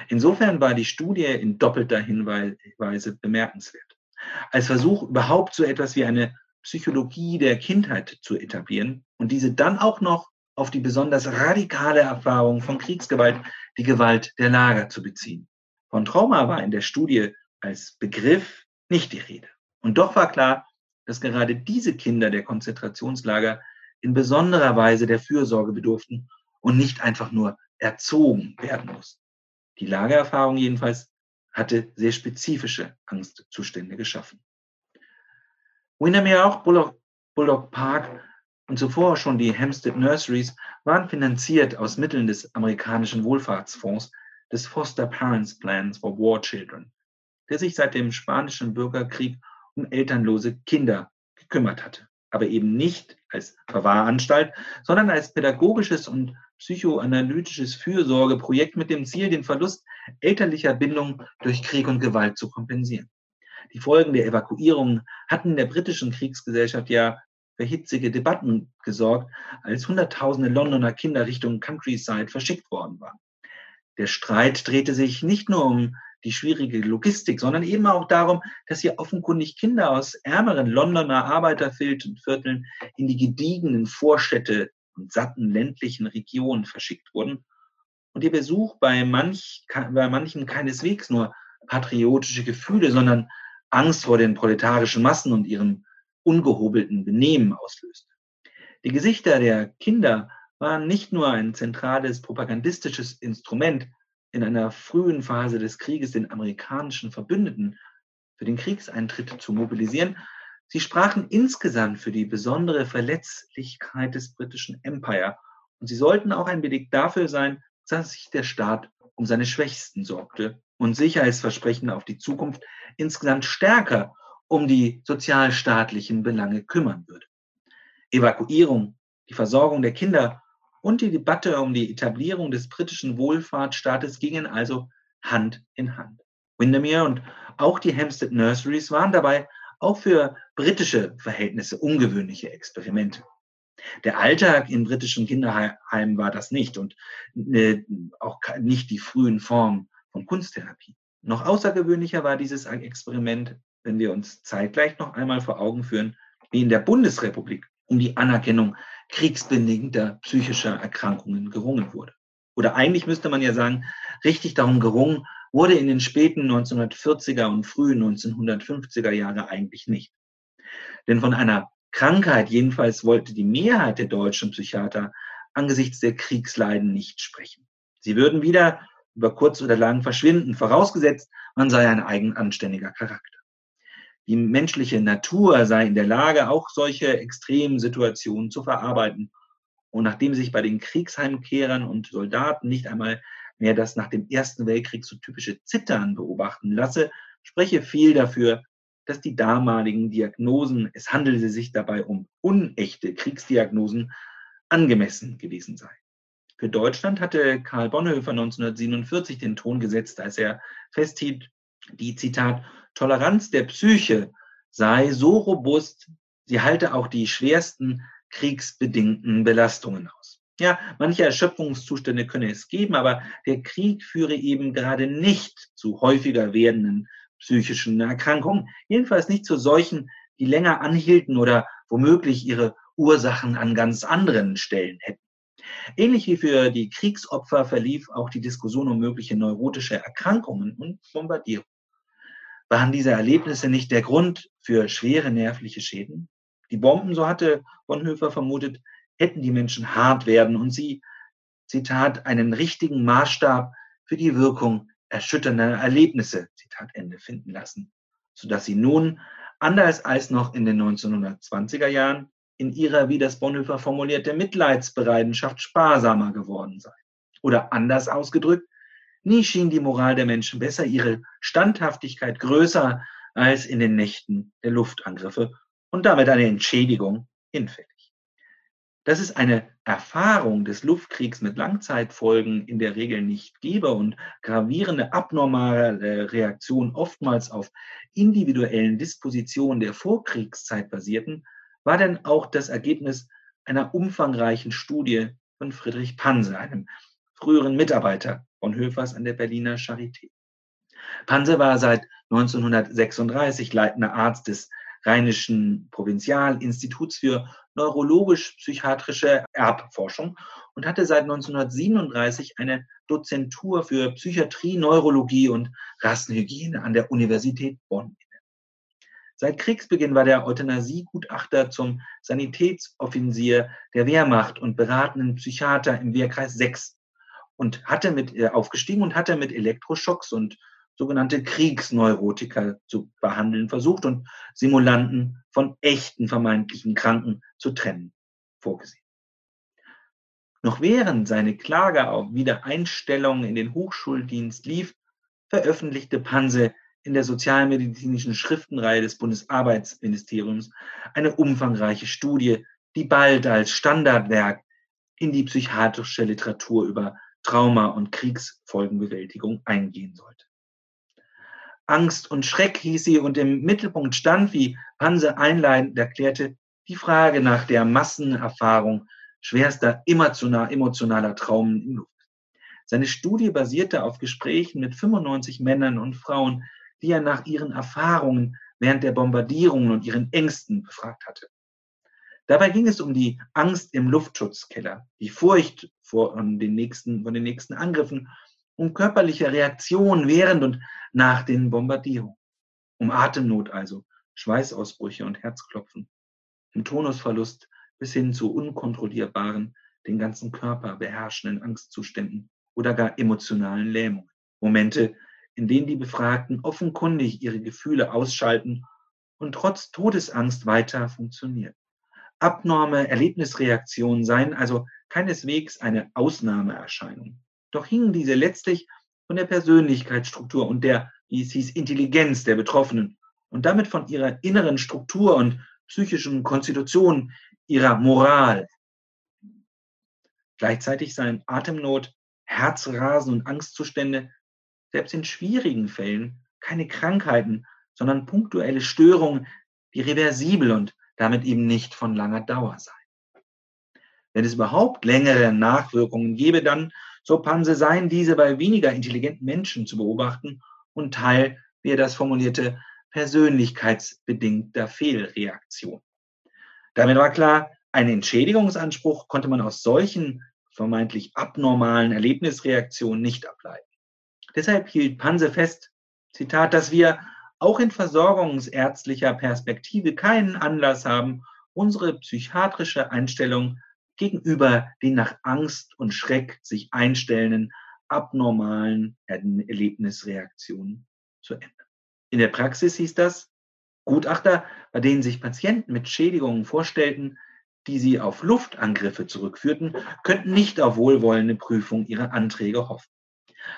Insofern 0.08 0.62
war 0.62 0.74
die 0.74 0.86
Studie 0.86 1.26
in 1.26 1.58
doppelter 1.58 2.00
Hinweise 2.00 3.18
bemerkenswert. 3.18 3.98
Als 4.52 4.68
Versuch, 4.68 5.04
überhaupt 5.04 5.54
so 5.54 5.64
etwas 5.64 5.96
wie 5.96 6.06
eine 6.06 6.36
Psychologie 6.62 7.38
der 7.38 7.58
Kindheit 7.58 8.20
zu 8.22 8.38
etablieren 8.38 9.06
und 9.18 9.32
diese 9.32 9.54
dann 9.54 9.80
auch 9.80 10.02
noch 10.02 10.30
auf 10.60 10.72
die 10.72 10.82
besonders 10.82 11.26
radikale 11.26 12.02
Erfahrung 12.02 12.62
von 12.62 12.78
Kriegsgewalt, 12.78 13.42
die 13.78 13.84
Gewalt 13.84 14.34
der 14.38 14.50
Lager 14.50 14.90
zu 14.90 15.02
beziehen. 15.02 15.48
Von 15.90 16.04
Trauma 16.04 16.50
war 16.50 16.62
in 16.62 16.70
der 16.70 16.82
Studie 16.82 17.34
als 17.62 17.94
Begriff 17.94 18.66
nicht 18.90 19.14
die 19.14 19.20
Rede. 19.20 19.48
Und 19.80 19.98
doch 19.98 20.18
war 20.18 20.30
klar, 20.30 20.68
dass 21.06 21.22
gerade 21.22 21.56
diese 21.56 21.96
Kinder 21.96 22.30
der 22.30 22.44
Konzentrationslager 22.44 23.62
in 24.02 24.14
besonderer 24.14 24.76
Weise 24.76 25.08
der 25.08 25.20
Fürsorge 25.20 25.72
bedurften 25.72 26.30
und 26.60 26.78
nicht 26.78 27.02
einfach 27.02 27.32
nur 27.32 27.58
erzogen 27.78 28.56
werden 28.60 28.92
mussten. 28.92 29.22
Die 29.80 29.86
Lagererfahrung 29.86 30.58
jedenfalls 30.58 31.10
hatte 31.54 31.92
sehr 31.96 32.12
spezifische 32.12 32.98
Angstzustände 33.06 33.96
geschaffen. 33.96 34.42
Windermere 36.00 36.44
auch 36.44 36.64
Bullock, 36.64 37.00
Bullock 37.34 37.72
Park 37.72 38.29
und 38.70 38.78
zuvor 38.78 39.18
schon 39.18 39.40
die 39.40 39.58
Hampstead 39.58 39.98
Nurseries 39.98 40.56
waren 40.84 41.10
finanziert 41.10 41.76
aus 41.76 41.98
Mitteln 41.98 42.28
des 42.28 42.54
amerikanischen 42.54 43.24
Wohlfahrtsfonds 43.24 44.12
des 44.52 44.68
Foster 44.68 45.08
Parents 45.08 45.58
Plans 45.58 45.98
for 45.98 46.18
War 46.20 46.40
Children, 46.42 46.92
der 47.50 47.58
sich 47.58 47.74
seit 47.74 47.96
dem 47.96 48.12
spanischen 48.12 48.76
Bürgerkrieg 48.76 49.38
um 49.74 49.88
elternlose 49.90 50.60
Kinder 50.68 51.10
gekümmert 51.36 51.84
hatte, 51.84 52.08
aber 52.30 52.48
eben 52.48 52.78
nicht 52.78 53.18
als 53.30 53.58
Verwahranstalt, 53.68 54.54
sondern 54.84 55.10
als 55.10 55.34
pädagogisches 55.34 56.08
und 56.08 56.36
psychoanalytisches 56.60 57.74
Fürsorgeprojekt 57.74 58.76
mit 58.76 58.92
dem 58.92 59.06
Ziel, 59.06 59.30
den 59.30 59.44
Verlust 59.44 59.84
elterlicher 60.20 60.76
Bindung 60.76 61.24
durch 61.42 61.64
Krieg 61.64 61.88
und 61.88 62.00
Gewalt 62.00 62.38
zu 62.38 62.52
kompensieren. 62.52 63.10
Die 63.74 63.80
Folgen 63.80 64.14
der 64.14 64.26
Evakuierung 64.26 65.02
hatten 65.28 65.52
in 65.52 65.58
der 65.58 65.66
britischen 65.66 66.12
Kriegsgesellschaft 66.12 66.90
ja 66.90 67.18
für 67.60 67.66
hitzige 67.66 68.10
Debatten 68.10 68.72
gesorgt, 68.86 69.30
als 69.64 69.86
Hunderttausende 69.90 70.48
Londoner 70.48 70.94
Kinder 70.94 71.28
Richtung 71.28 71.60
Countryside 71.60 72.30
verschickt 72.30 72.72
worden 72.72 73.02
waren. 73.02 73.18
Der 73.98 74.08
Streit 74.08 74.66
drehte 74.66 74.94
sich 74.94 75.24
nicht 75.24 75.50
nur 75.50 75.66
um 75.66 75.96
die 76.24 76.32
schwierige 76.32 76.80
Logistik, 76.80 77.42
sondern 77.42 77.64
eben 77.64 77.86
auch 77.86 78.08
darum, 78.08 78.42
dass 78.68 78.80
hier 78.80 78.98
offenkundig 78.98 79.58
Kinder 79.58 79.92
aus 79.92 80.16
ärmeren 80.24 80.68
Londoner 80.68 81.26
Arbeitervierteln 81.26 82.66
in 82.96 83.08
die 83.08 83.18
gediegenen 83.18 83.88
Vorstädte 83.88 84.72
und 84.96 85.12
satten 85.12 85.52
ländlichen 85.52 86.08
Regionen 86.08 86.64
verschickt 86.64 87.14
wurden 87.14 87.44
und 88.14 88.24
ihr 88.24 88.32
Besuch 88.32 88.78
bei, 88.80 89.04
manch, 89.04 89.66
bei 89.74 90.08
manchen 90.08 90.46
keineswegs 90.46 91.10
nur 91.10 91.36
patriotische 91.68 92.46
Gefühle, 92.46 92.92
sondern 92.92 93.28
Angst 93.70 94.06
vor 94.06 94.18
den 94.18 94.34
proletarischen 94.34 95.04
Massen 95.04 95.34
und 95.34 95.46
ihrem 95.46 95.84
ungehobelten 96.30 97.06
Benehmen 97.06 97.54
auslöste. 97.54 98.14
Die 98.86 98.92
Gesichter 98.92 99.40
der 99.40 99.70
Kinder 99.80 100.30
waren 100.60 100.86
nicht 100.86 101.12
nur 101.12 101.28
ein 101.28 101.56
zentrales 101.56 102.22
propagandistisches 102.22 103.14
Instrument 103.14 103.88
in 104.32 104.44
einer 104.44 104.70
frühen 104.70 105.24
Phase 105.24 105.58
des 105.58 105.80
Krieges 105.80 106.12
den 106.12 106.30
amerikanischen 106.30 107.12
Verbündeten 107.12 107.80
für 108.38 108.46
den 108.46 108.58
Kriegseintritt 108.58 109.42
zu 109.42 109.54
mobilisieren, 109.54 110.18
sie 110.68 110.80
sprachen 110.80 111.28
insgesamt 111.30 112.00
für 112.00 112.12
die 112.12 112.26
besondere 112.26 112.86
Verletzlichkeit 112.86 114.14
des 114.14 114.36
britischen 114.36 114.80
Empire 114.84 115.36
und 115.80 115.88
sie 115.88 115.96
sollten 115.96 116.32
auch 116.32 116.46
ein 116.46 116.62
Beleg 116.62 116.92
dafür 116.92 117.28
sein, 117.28 117.64
dass 117.88 118.12
sich 118.12 118.30
der 118.32 118.44
Staat 118.44 118.92
um 119.16 119.26
seine 119.26 119.48
Schwächsten 119.48 120.06
sorgte 120.06 120.62
und 120.78 120.94
Sicherheitsversprechen 120.94 121.90
auf 121.90 122.06
die 122.06 122.20
Zukunft 122.20 122.64
insgesamt 122.98 123.46
stärker 123.46 124.14
um 124.50 124.68
die 124.68 125.02
sozialstaatlichen 125.06 126.24
Belange 126.24 126.64
kümmern 126.64 127.06
würde. 127.08 127.26
Evakuierung, 128.12 128.98
die 129.30 129.36
Versorgung 129.36 129.82
der 129.82 129.94
Kinder 129.94 130.42
und 130.82 131.02
die 131.02 131.12
Debatte 131.12 131.62
um 131.62 131.74
die 131.74 131.92
Etablierung 131.92 132.52
des 132.52 132.68
britischen 132.68 133.18
Wohlfahrtsstaates 133.18 134.20
gingen 134.20 134.48
also 134.48 134.90
Hand 135.24 135.64
in 135.76 135.96
Hand. 135.96 136.22
Windermere 136.58 137.06
und 137.06 137.22
auch 137.58 137.80
die 137.80 137.96
Hampstead 137.96 138.32
Nurseries 138.32 138.92
waren 138.92 139.12
dabei 139.12 139.48
auch 139.80 139.98
für 139.98 140.36
britische 140.56 141.16
Verhältnisse 141.20 141.78
ungewöhnliche 141.78 142.52
Experimente. 142.52 143.24
Der 144.04 144.20
Alltag 144.20 144.70
in 144.70 144.84
britischen 144.84 145.26
Kinderheimen 145.26 146.18
war 146.18 146.32
das 146.32 146.52
nicht 146.52 146.78
und 146.78 146.96
äh, 147.36 147.84
auch 148.20 148.40
nicht 148.60 148.90
die 148.90 149.00
frühen 149.00 149.40
Formen 149.40 149.90
von 150.12 150.26
Kunsttherapie. 150.26 150.96
Noch 151.22 151.46
außergewöhnlicher 151.46 152.24
war 152.24 152.36
dieses 152.36 152.66
Experiment, 152.66 153.58
wenn 153.84 154.00
wir 154.00 154.12
uns 154.12 154.44
zeitgleich 154.44 155.00
noch 155.00 155.14
einmal 155.14 155.42
vor 155.42 155.60
Augen 155.60 155.84
führen, 155.84 156.16
wie 156.52 156.62
in 156.62 156.70
der 156.70 156.80
Bundesrepublik 156.80 157.68
um 157.86 158.00
die 158.00 158.18
Anerkennung 158.18 158.76
kriegsbedingter 159.10 160.20
psychischer 160.22 160.76
Erkrankungen 160.76 161.50
gerungen 161.50 161.94
wurde. 161.94 162.14
Oder 162.56 162.76
eigentlich 162.76 163.08
müsste 163.08 163.30
man 163.30 163.42
ja 163.42 163.54
sagen, 163.54 163.86
richtig 164.24 164.54
darum 164.54 164.80
gerungen 164.80 165.26
wurde 165.52 165.74
in 165.74 165.88
den 165.88 166.00
späten 166.00 166.50
1940er 166.52 167.46
und 167.46 167.66
frühen 167.66 168.04
1950er 168.04 169.12
Jahre 169.12 169.50
eigentlich 169.50 169.88
nicht. 169.88 170.14
Denn 171.08 171.22
von 171.22 171.34
einer 171.34 171.72
Krankheit 171.92 172.50
jedenfalls 172.50 173.04
wollte 173.04 173.34
die 173.34 173.44
Mehrheit 173.44 173.98
der 173.98 174.06
deutschen 174.06 174.52
Psychiater 174.52 175.12
angesichts 175.54 176.00
der 176.00 176.16
Kriegsleiden 176.16 176.94
nicht 176.94 177.22
sprechen. 177.22 177.68
Sie 178.00 178.16
würden 178.16 178.42
wieder 178.42 178.82
über 179.16 179.34
kurz 179.36 179.62
oder 179.62 179.76
lang 179.76 180.04
verschwinden, 180.04 180.54
vorausgesetzt, 180.54 181.32
man 181.56 181.70
sei 181.70 181.88
ein 181.90 182.04
eigenanständiger 182.04 182.92
Charakter. 182.92 183.39
Die 184.30 184.36
menschliche 184.36 185.02
Natur 185.02 185.66
sei 185.66 185.88
in 185.88 185.96
der 185.96 186.06
Lage, 186.06 186.52
auch 186.52 186.70
solche 186.70 187.20
extremen 187.20 187.80
Situationen 187.80 188.52
zu 188.52 188.64
verarbeiten. 188.64 189.32
Und 189.90 190.04
nachdem 190.04 190.36
sich 190.36 190.52
bei 190.52 190.62
den 190.62 190.80
Kriegsheimkehrern 190.80 191.82
und 191.82 192.06
Soldaten 192.06 192.70
nicht 192.70 192.86
einmal 192.86 193.24
mehr 193.58 193.74
das 193.74 193.96
nach 193.96 194.08
dem 194.08 194.30
Ersten 194.30 194.68
Weltkrieg 194.68 195.04
so 195.04 195.16
typische 195.16 195.64
Zittern 195.64 196.14
beobachten 196.14 196.72
lasse, 196.72 197.10
spreche 197.42 197.82
viel 197.82 198.14
dafür, 198.14 198.62
dass 199.06 199.20
die 199.20 199.36
damaligen 199.36 200.12
Diagnosen, 200.12 200.92
es 200.94 201.12
handelte 201.12 201.50
sich 201.50 201.72
dabei 201.72 202.04
um 202.04 202.28
unechte 202.42 203.16
Kriegsdiagnosen, 203.16 204.12
angemessen 204.70 205.40
gewesen 205.40 205.76
sei. 205.76 205.90
Für 206.60 206.70
Deutschland 206.70 207.20
hatte 207.20 207.64
Karl 207.64 207.90
Bonhoeffer 207.90 208.30
1947 208.30 209.40
den 209.40 209.56
Ton 209.56 209.80
gesetzt, 209.80 210.22
als 210.22 210.38
er 210.38 210.62
festhielt, 210.92 211.50
die 211.94 212.16
Zitat 212.16 212.64
Toleranz 212.96 213.50
der 213.50 213.64
Psyche 213.64 214.32
sei 214.72 215.12
so 215.12 215.38
robust, 215.38 216.10
sie 216.46 216.62
halte 216.62 216.94
auch 216.94 217.08
die 217.08 217.28
schwersten 217.28 218.04
kriegsbedingten 218.30 219.44
Belastungen 219.44 220.10
aus. 220.10 220.42
Ja, 220.60 220.78
manche 221.00 221.24
Erschöpfungszustände 221.24 222.28
könne 222.28 222.52
es 222.52 222.68
geben, 222.68 222.96
aber 222.96 223.22
der 223.46 223.62
Krieg 223.62 224.04
führe 224.04 224.36
eben 224.36 224.74
gerade 224.74 225.08
nicht 225.08 225.70
zu 225.76 226.02
häufiger 226.02 226.54
werdenden 226.54 227.08
psychischen 227.40 228.02
Erkrankungen, 228.02 228.68
jedenfalls 228.90 229.30
nicht 229.30 229.46
zu 229.46 229.56
solchen, 229.56 230.10
die 230.38 230.46
länger 230.46 230.82
anhielten 230.82 231.38
oder 231.38 231.66
womöglich 231.88 232.46
ihre 232.46 232.76
Ursachen 232.98 233.56
an 233.56 233.74
ganz 233.74 234.04
anderen 234.04 234.58
Stellen 234.58 234.98
hätten. 235.02 235.22
Ähnlich 235.96 236.28
wie 236.28 236.38
für 236.38 236.70
die 236.72 236.90
Kriegsopfer 236.90 237.64
verlief 237.64 238.10
auch 238.10 238.30
die 238.30 238.42
Diskussion 238.42 238.90
um 238.90 239.00
mögliche 239.00 239.38
neurotische 239.38 239.96
Erkrankungen 239.96 240.76
und 240.78 241.00
Bombardierungen. 241.14 241.68
Waren 242.70 242.92
diese 242.92 243.12
Erlebnisse 243.12 243.68
nicht 243.68 243.92
der 243.92 244.04
Grund 244.04 244.50
für 244.62 244.88
schwere 244.90 245.32
nervliche 245.32 245.82
Schäden? 245.82 246.30
Die 246.72 246.78
Bomben, 246.78 247.16
so 247.16 247.28
hatte 247.28 247.64
Bonhoeffer 247.88 248.32
vermutet, 248.32 248.80
hätten 249.18 249.42
die 249.42 249.52
Menschen 249.52 249.96
hart 249.96 250.28
werden 250.28 250.56
und 250.56 250.70
sie, 250.70 251.02
Zitat, 251.68 252.26
einen 252.26 252.54
richtigen 252.54 253.04
Maßstab 253.04 253.74
für 254.06 254.18
die 254.18 254.36
Wirkung 254.36 254.90
erschütternder 255.10 255.78
Erlebnisse, 255.78 256.48
Zitat 256.56 256.92
Ende, 256.94 257.18
finden 257.18 257.52
lassen, 257.52 257.92
sodass 258.36 258.66
sie 258.66 258.76
nun, 258.76 259.20
anders 259.60 260.06
als 260.06 260.30
noch 260.30 260.54
in 260.54 260.66
den 260.66 260.82
1920er 260.82 261.88
Jahren, 261.88 262.32
in 262.58 262.72
ihrer, 262.72 263.10
wie 263.10 263.18
das 263.18 263.40
Bonhoeffer 263.40 263.80
formulierte, 263.80 264.34
Mitleidsbereitschaft 264.34 265.62
sparsamer 265.62 266.34
geworden 266.34 266.80
sei. 266.80 266.92
Oder 267.42 267.72
anders 267.74 268.08
ausgedrückt, 268.08 268.68
nie 269.30 269.44
schien 269.44 269.70
die 269.70 269.80
Moral 269.80 270.16
der 270.16 270.26
Menschen 270.26 270.60
besser, 270.60 270.86
ihre 270.86 271.22
Standhaftigkeit 271.40 272.40
größer 272.40 273.02
als 273.36 273.66
in 273.66 273.80
den 273.80 273.96
Nächten 273.96 274.52
der 274.64 274.72
Luftangriffe 274.72 275.52
und 275.92 276.06
damit 276.06 276.28
eine 276.28 276.46
Entschädigung 276.46 277.28
hinfällig. 277.54 278.14
Dass 279.06 279.20
es 279.20 279.36
eine 279.36 279.70
Erfahrung 279.86 280.66
des 280.66 280.84
Luftkriegs 280.84 281.42
mit 281.42 281.58
Langzeitfolgen 281.58 282.68
in 282.68 282.80
der 282.80 282.96
Regel 282.96 283.22
nicht 283.22 283.62
gebe 283.62 283.92
und 283.92 284.18
gravierende 284.42 285.14
abnormale 285.14 286.32
Reaktionen 286.32 286.94
oftmals 286.94 287.50
auf 287.50 287.72
individuellen 288.14 288.98
Dispositionen 288.98 289.80
der 289.80 289.94
Vorkriegszeit 289.94 290.90
basierten, 290.90 291.46
war 291.84 291.98
denn 291.98 292.26
auch 292.26 292.46
das 292.48 292.70
Ergebnis 292.70 293.28
einer 293.66 293.96
umfangreichen 293.96 294.72
Studie 294.72 295.30
von 295.58 295.72
Friedrich 295.72 296.18
Panse, 296.18 296.60
einem 296.60 296.88
früheren 297.40 297.76
Mitarbeiter 297.76 298.46
von 298.60 298.76
Höfers 298.76 299.16
an 299.16 299.24
der 299.24 299.34
Berliner 299.34 299.78
Charité. 299.78 300.30
Panse 301.26 301.60
war 301.60 301.78
seit 301.78 302.06
1936 302.30 303.74
leitender 303.74 304.14
Arzt 304.14 304.48
des 304.48 304.70
Rheinischen 305.06 305.88
Provinzialinstituts 305.92 307.18
für 307.18 307.48
neurologisch-psychiatrische 307.76 309.46
Erbforschung 309.54 310.38
und 310.76 310.86
hatte 310.86 311.06
seit 311.06 311.24
1937 311.24 312.56
eine 312.58 312.86
Dozentur 313.08 313.84
für 313.84 314.12
Psychiatrie, 314.12 314.78
Neurologie 314.78 315.48
und 315.48 315.72
Rassenhygiene 316.02 316.84
an 316.84 316.92
der 316.92 317.12
Universität 317.12 317.80
Bonn. 317.88 318.18
Seit 319.38 319.58
Kriegsbeginn 319.58 320.16
war 320.16 320.26
der 320.26 320.46
Euthanasiegutachter 320.46 321.70
zum 321.70 322.02
Sanitätsoffensier 322.22 323.70
der 323.94 324.06
Wehrmacht 324.06 324.60
und 324.60 324.76
beratenden 324.76 325.36
Psychiater 325.36 325.98
im 326.02 326.14
Wehrkreis 326.14 326.56
6 326.56 326.99
und 327.60 327.84
hatte 327.84 328.12
mit 328.12 328.34
äh, 328.36 328.48
aufgestiegen 328.48 329.02
und 329.02 329.16
hatte 329.16 329.36
mit 329.36 329.52
Elektroschocks 329.52 330.32
und 330.32 330.58
sogenannte 330.98 331.44
Kriegsneurotiker 331.44 332.80
zu 332.88 333.12
behandeln 333.20 333.68
versucht 333.68 334.06
und 334.06 334.28
Simulanten 334.54 335.44
von 335.52 335.76
echten 335.82 336.30
vermeintlichen 336.30 336.96
Kranken 336.96 337.42
zu 337.58 337.72
trennen 337.72 338.14
vorgesehen. 338.62 339.04
Noch 340.62 340.80
während 340.80 341.28
seine 341.28 341.58
Klage 341.58 342.10
auf 342.10 342.34
Wiedereinstellung 342.34 343.44
in 343.44 343.56
den 343.56 343.74
Hochschuldienst 343.74 344.66
lief, 344.66 344.96
veröffentlichte 345.50 346.20
Panse 346.20 346.74
in 347.04 347.14
der 347.14 347.26
sozialmedizinischen 347.26 348.36
Schriftenreihe 348.36 349.02
des 349.02 349.18
Bundesarbeitsministeriums 349.18 350.72
eine 351.14 351.36
umfangreiche 351.36 352.08
Studie, 352.08 352.66
die 352.96 353.06
bald 353.06 353.48
als 353.48 353.72
Standardwerk 353.72 354.64
in 355.18 355.34
die 355.34 355.44
psychiatrische 355.44 356.24
Literatur 356.24 356.86
über 356.86 357.16
Trauma- 357.44 357.88
und 357.88 358.12
Kriegsfolgenbewältigung 358.12 359.62
eingehen 359.66 360.16
sollte. 360.16 360.46
Angst 361.88 362.30
und 362.30 362.46
Schreck 362.46 362.78
hieß 362.78 363.04
sie 363.04 363.18
und 363.18 363.38
im 363.38 363.62
Mittelpunkt 363.62 364.14
stand, 364.14 364.54
wie 364.54 364.78
Panse 365.00 365.38
einleitend 365.38 365.98
erklärte, 365.98 366.56
die 366.88 366.96
Frage 366.96 367.42
nach 367.42 367.66
der 367.66 367.86
Massenerfahrung 367.86 369.08
schwerster 369.42 370.04
emotionaler 370.06 371.36
Traumen 371.36 371.82
in 371.82 371.96
Luft. 371.96 372.12
Seine 372.86 373.06
Studie 373.06 373.52
basierte 373.52 374.04
auf 374.04 374.18
Gesprächen 374.20 374.82
mit 374.82 374.96
95 374.96 375.60
Männern 375.60 375.98
und 375.98 376.16
Frauen, 376.16 376.64
die 377.02 377.12
er 377.12 377.22
nach 377.22 377.46
ihren 377.46 377.72
Erfahrungen 377.72 378.58
während 378.80 379.04
der 379.04 379.12
Bombardierungen 379.12 379.92
und 379.92 380.06
ihren 380.06 380.32
Ängsten 380.32 380.84
befragt 380.84 381.26
hatte. 381.28 381.48
Dabei 382.50 382.72
ging 382.72 382.88
es 382.88 383.00
um 383.00 383.14
die 383.14 383.40
Angst 383.54 383.94
im 383.94 384.10
Luftschutzkeller, 384.10 385.08
die 385.20 385.30
Furcht 385.30 385.92
vor 386.02 386.36
den 386.36 386.74
nächsten, 386.74 387.24
von 387.24 387.36
den 387.36 387.44
nächsten 387.44 387.76
Angriffen, 387.76 388.28
um 388.76 388.96
körperliche 388.96 389.52
Reaktionen 389.52 390.28
während 390.28 390.64
und 390.64 390.82
nach 391.14 391.44
den 391.44 391.70
Bombardierungen, 391.70 392.36
um 392.98 393.12
Atemnot 393.12 393.70
also, 393.70 394.04
Schweißausbrüche 394.34 395.28
und 395.28 395.44
Herzklopfen, 395.44 396.10
um 396.74 396.84
Tonusverlust 396.84 397.70
bis 398.00 398.14
hin 398.14 398.34
zu 398.34 398.52
unkontrollierbaren 398.52 399.76
den 400.08 400.18
ganzen 400.18 400.52
Körper 400.52 400.96
beherrschenden 400.96 401.62
Angstzuständen 401.62 402.50
oder 402.74 402.96
gar 402.96 403.20
emotionalen 403.20 403.92
Lähmungen. 403.92 404.32
Momente, 404.60 405.14
in 405.54 405.68
denen 405.68 405.86
die 405.86 405.98
Befragten 405.98 406.62
offenkundig 406.62 407.44
ihre 407.44 407.62
Gefühle 407.62 408.12
ausschalten 408.12 408.86
und 409.38 409.54
trotz 409.54 409.92
Todesangst 409.92 410.66
weiter 410.66 411.10
funktionieren. 411.10 411.76
Abnorme 412.40 413.10
Erlebnisreaktionen 413.10 414.24
seien 414.24 414.54
also 414.54 414.88
keineswegs 415.10 415.80
eine 415.80 416.10
Ausnahmeerscheinung. 416.14 417.40
Doch 417.72 417.86
hingen 417.86 418.14
diese 418.14 418.34
letztlich 418.34 418.88
von 419.28 419.36
der 419.36 419.46
Persönlichkeitsstruktur 419.46 420.68
und 420.68 420.84
der, 420.84 421.12
wie 421.28 421.42
es 421.44 421.52
hieß, 421.52 421.72
Intelligenz 421.72 422.44
der 422.44 422.56
Betroffenen 422.56 423.18
und 423.50 423.66
damit 423.66 423.88
von 423.88 424.08
ihrer 424.08 424.44
inneren 424.44 424.78
Struktur 424.78 425.36
und 425.36 425.60
psychischen 425.88 426.44
Konstitution, 426.44 427.34
ihrer 427.68 427.96
Moral. 427.96 428.68
Gleichzeitig 430.58 431.16
seien 431.16 431.44
Atemnot, 431.46 432.14
Herzrasen 432.46 433.34
und 433.34 433.48
Angstzustände 433.48 434.32
selbst 434.92 435.14
in 435.14 435.24
schwierigen 435.24 435.88
Fällen 435.88 436.40
keine 436.60 436.88
Krankheiten, 436.88 437.66
sondern 437.94 438.26
punktuelle 438.26 438.82
Störungen, 438.82 439.48
die 439.94 440.02
reversibel 440.02 440.72
und 440.72 440.96
damit 441.20 441.44
eben 441.44 441.68
nicht 441.68 441.94
von 441.94 442.16
langer 442.16 442.42
Dauer 442.42 442.78
seien. 442.80 442.96
Wenn 444.34 444.46
es 444.46 444.54
überhaupt 444.54 445.04
längere 445.04 445.52
Nachwirkungen 445.52 446.36
gäbe, 446.36 446.64
dann, 446.64 446.92
so 447.24 447.40
Panse, 447.40 447.76
seien 447.76 448.08
diese 448.08 448.36
bei 448.36 448.58
weniger 448.58 448.94
intelligenten 448.94 449.46
Menschen 449.46 449.86
zu 449.86 449.98
beobachten 449.98 450.62
und 450.94 451.14
Teil, 451.14 451.58
wie 451.82 451.92
er 451.92 451.98
das 451.98 452.16
formulierte, 452.16 452.82
persönlichkeitsbedingter 453.12 454.88
Fehlreaktion. 454.88 456.02
Damit 456.94 457.18
war 457.18 457.32
klar, 457.32 457.72
einen 457.92 458.10
Entschädigungsanspruch 458.12 459.28
konnte 459.28 459.50
man 459.50 459.62
aus 459.62 459.84
solchen 459.84 460.44
vermeintlich 460.72 461.32
abnormalen 461.36 462.14
Erlebnisreaktionen 462.14 463.22
nicht 463.22 463.48
ableiten. 463.50 463.86
Deshalb 464.56 464.88
hielt 464.88 465.18
Panse 465.18 465.52
fest, 465.52 465.92
Zitat, 466.32 466.74
dass 466.74 466.92
wir 466.92 467.20
auch 467.60 467.80
in 467.80 467.92
versorgungsärztlicher 467.92 469.34
Perspektive 469.34 470.16
keinen 470.16 470.56
Anlass 470.56 471.06
haben, 471.06 471.44
unsere 471.74 472.18
psychiatrische 472.20 473.12
Einstellung 473.12 473.80
gegenüber 474.18 474.90
den 475.02 475.16
nach 475.16 475.38
Angst 475.44 475.94
und 475.98 476.14
Schreck 476.14 476.60
sich 476.64 476.90
einstellenden 476.92 477.72
abnormalen 478.08 479.18
Erlebnisreaktionen 479.28 481.06
zu 481.42 481.54
ändern. 481.56 481.72
In 482.32 482.40
der 482.40 482.48
Praxis 482.48 482.96
hieß 482.96 483.14
das, 483.14 483.52
Gutachter, 484.06 484.66
bei 484.92 485.00
denen 485.00 485.22
sich 485.22 485.40
Patienten 485.40 485.94
mit 485.94 486.10
Schädigungen 486.10 486.66
vorstellten, 486.66 487.38
die 487.88 488.00
sie 488.00 488.20
auf 488.20 488.44
Luftangriffe 488.44 489.28
zurückführten, 489.28 489.96
könnten 490.24 490.52
nicht 490.54 490.82
auf 490.82 490.98
wohlwollende 490.98 491.56
Prüfung 491.56 492.06
ihrer 492.08 492.34
Anträge 492.34 492.90
hoffen. 492.90 493.10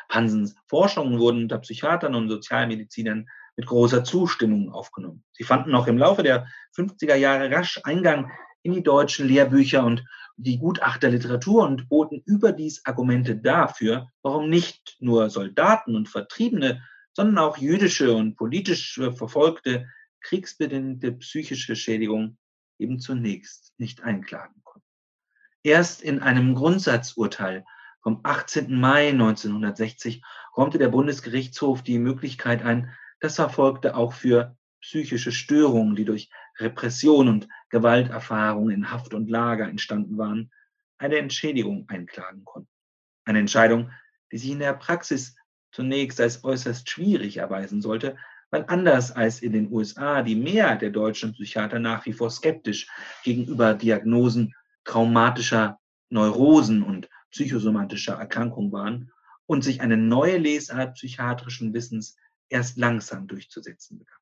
Hansens 0.09 0.55
Forschungen 0.67 1.19
wurden 1.19 1.43
unter 1.43 1.59
Psychiatern 1.59 2.15
und 2.15 2.29
Sozialmedizinern 2.29 3.27
mit 3.61 3.67
großer 3.67 4.03
Zustimmung 4.03 4.71
aufgenommen. 4.71 5.23
Sie 5.33 5.43
fanden 5.43 5.75
auch 5.75 5.85
im 5.85 5.99
Laufe 5.99 6.23
der 6.23 6.47
50er 6.75 7.13
Jahre 7.13 7.51
rasch 7.51 7.79
Eingang 7.83 8.31
in 8.63 8.73
die 8.73 8.81
deutschen 8.81 9.27
Lehrbücher 9.27 9.85
und 9.85 10.03
die 10.35 10.57
Gutachterliteratur 10.57 11.63
und 11.63 11.87
boten 11.87 12.23
überdies 12.25 12.83
Argumente 12.85 13.35
dafür, 13.35 14.09
warum 14.23 14.49
nicht 14.49 14.97
nur 14.99 15.29
Soldaten 15.29 15.95
und 15.95 16.09
Vertriebene, 16.09 16.81
sondern 17.13 17.37
auch 17.37 17.57
jüdische 17.57 18.15
und 18.15 18.35
politisch 18.35 18.99
verfolgte 19.15 19.87
kriegsbedingte 20.21 21.11
psychische 21.11 21.75
Schädigung 21.75 22.37
eben 22.79 22.99
zunächst 22.99 23.73
nicht 23.77 24.01
einklagen 24.01 24.55
konnten. 24.63 24.87
Erst 25.61 26.01
in 26.01 26.19
einem 26.19 26.55
Grundsatzurteil 26.55 27.63
vom 28.01 28.21
18. 28.23 28.73
Mai 28.79 29.09
1960 29.09 30.23
räumte 30.57 30.79
der 30.79 30.89
Bundesgerichtshof 30.89 31.83
die 31.83 31.99
Möglichkeit 31.99 32.63
ein, 32.63 32.91
dass 33.21 33.35
Verfolgte 33.35 33.95
auch 33.95 34.13
für 34.13 34.57
psychische 34.81 35.31
Störungen, 35.31 35.95
die 35.95 36.05
durch 36.05 36.29
Repression 36.59 37.27
und 37.29 37.47
Gewalterfahrungen 37.69 38.75
in 38.75 38.91
Haft 38.91 39.13
und 39.13 39.29
Lager 39.29 39.69
entstanden 39.69 40.17
waren, 40.17 40.51
eine 40.97 41.17
Entschädigung 41.17 41.85
einklagen 41.87 42.43
konnten. 42.43 42.69
Eine 43.25 43.39
Entscheidung, 43.39 43.91
die 44.31 44.37
sich 44.37 44.51
in 44.51 44.59
der 44.59 44.73
Praxis 44.73 45.35
zunächst 45.71 46.19
als 46.19 46.43
äußerst 46.43 46.89
schwierig 46.89 47.37
erweisen 47.37 47.81
sollte, 47.81 48.17
weil 48.49 48.65
anders 48.67 49.11
als 49.11 49.41
in 49.41 49.53
den 49.53 49.71
USA 49.71 50.21
die 50.21 50.35
Mehrheit 50.35 50.81
der 50.81 50.89
deutschen 50.89 51.33
Psychiater 51.33 51.79
nach 51.79 52.05
wie 52.05 52.13
vor 52.13 52.29
skeptisch 52.29 52.87
gegenüber 53.23 53.73
Diagnosen 53.73 54.53
traumatischer 54.83 55.79
Neurosen 56.09 56.83
und 56.83 57.07
psychosomatischer 57.29 58.15
Erkrankungen 58.15 58.71
waren 58.71 59.11
und 59.45 59.63
sich 59.63 59.79
eine 59.79 59.95
neue 59.95 60.37
Lesart 60.37 60.95
psychiatrischen 60.95 61.73
Wissens 61.73 62.17
erst 62.51 62.77
langsam 62.77 63.27
durchzusetzen 63.27 63.97
begann. 63.97 64.19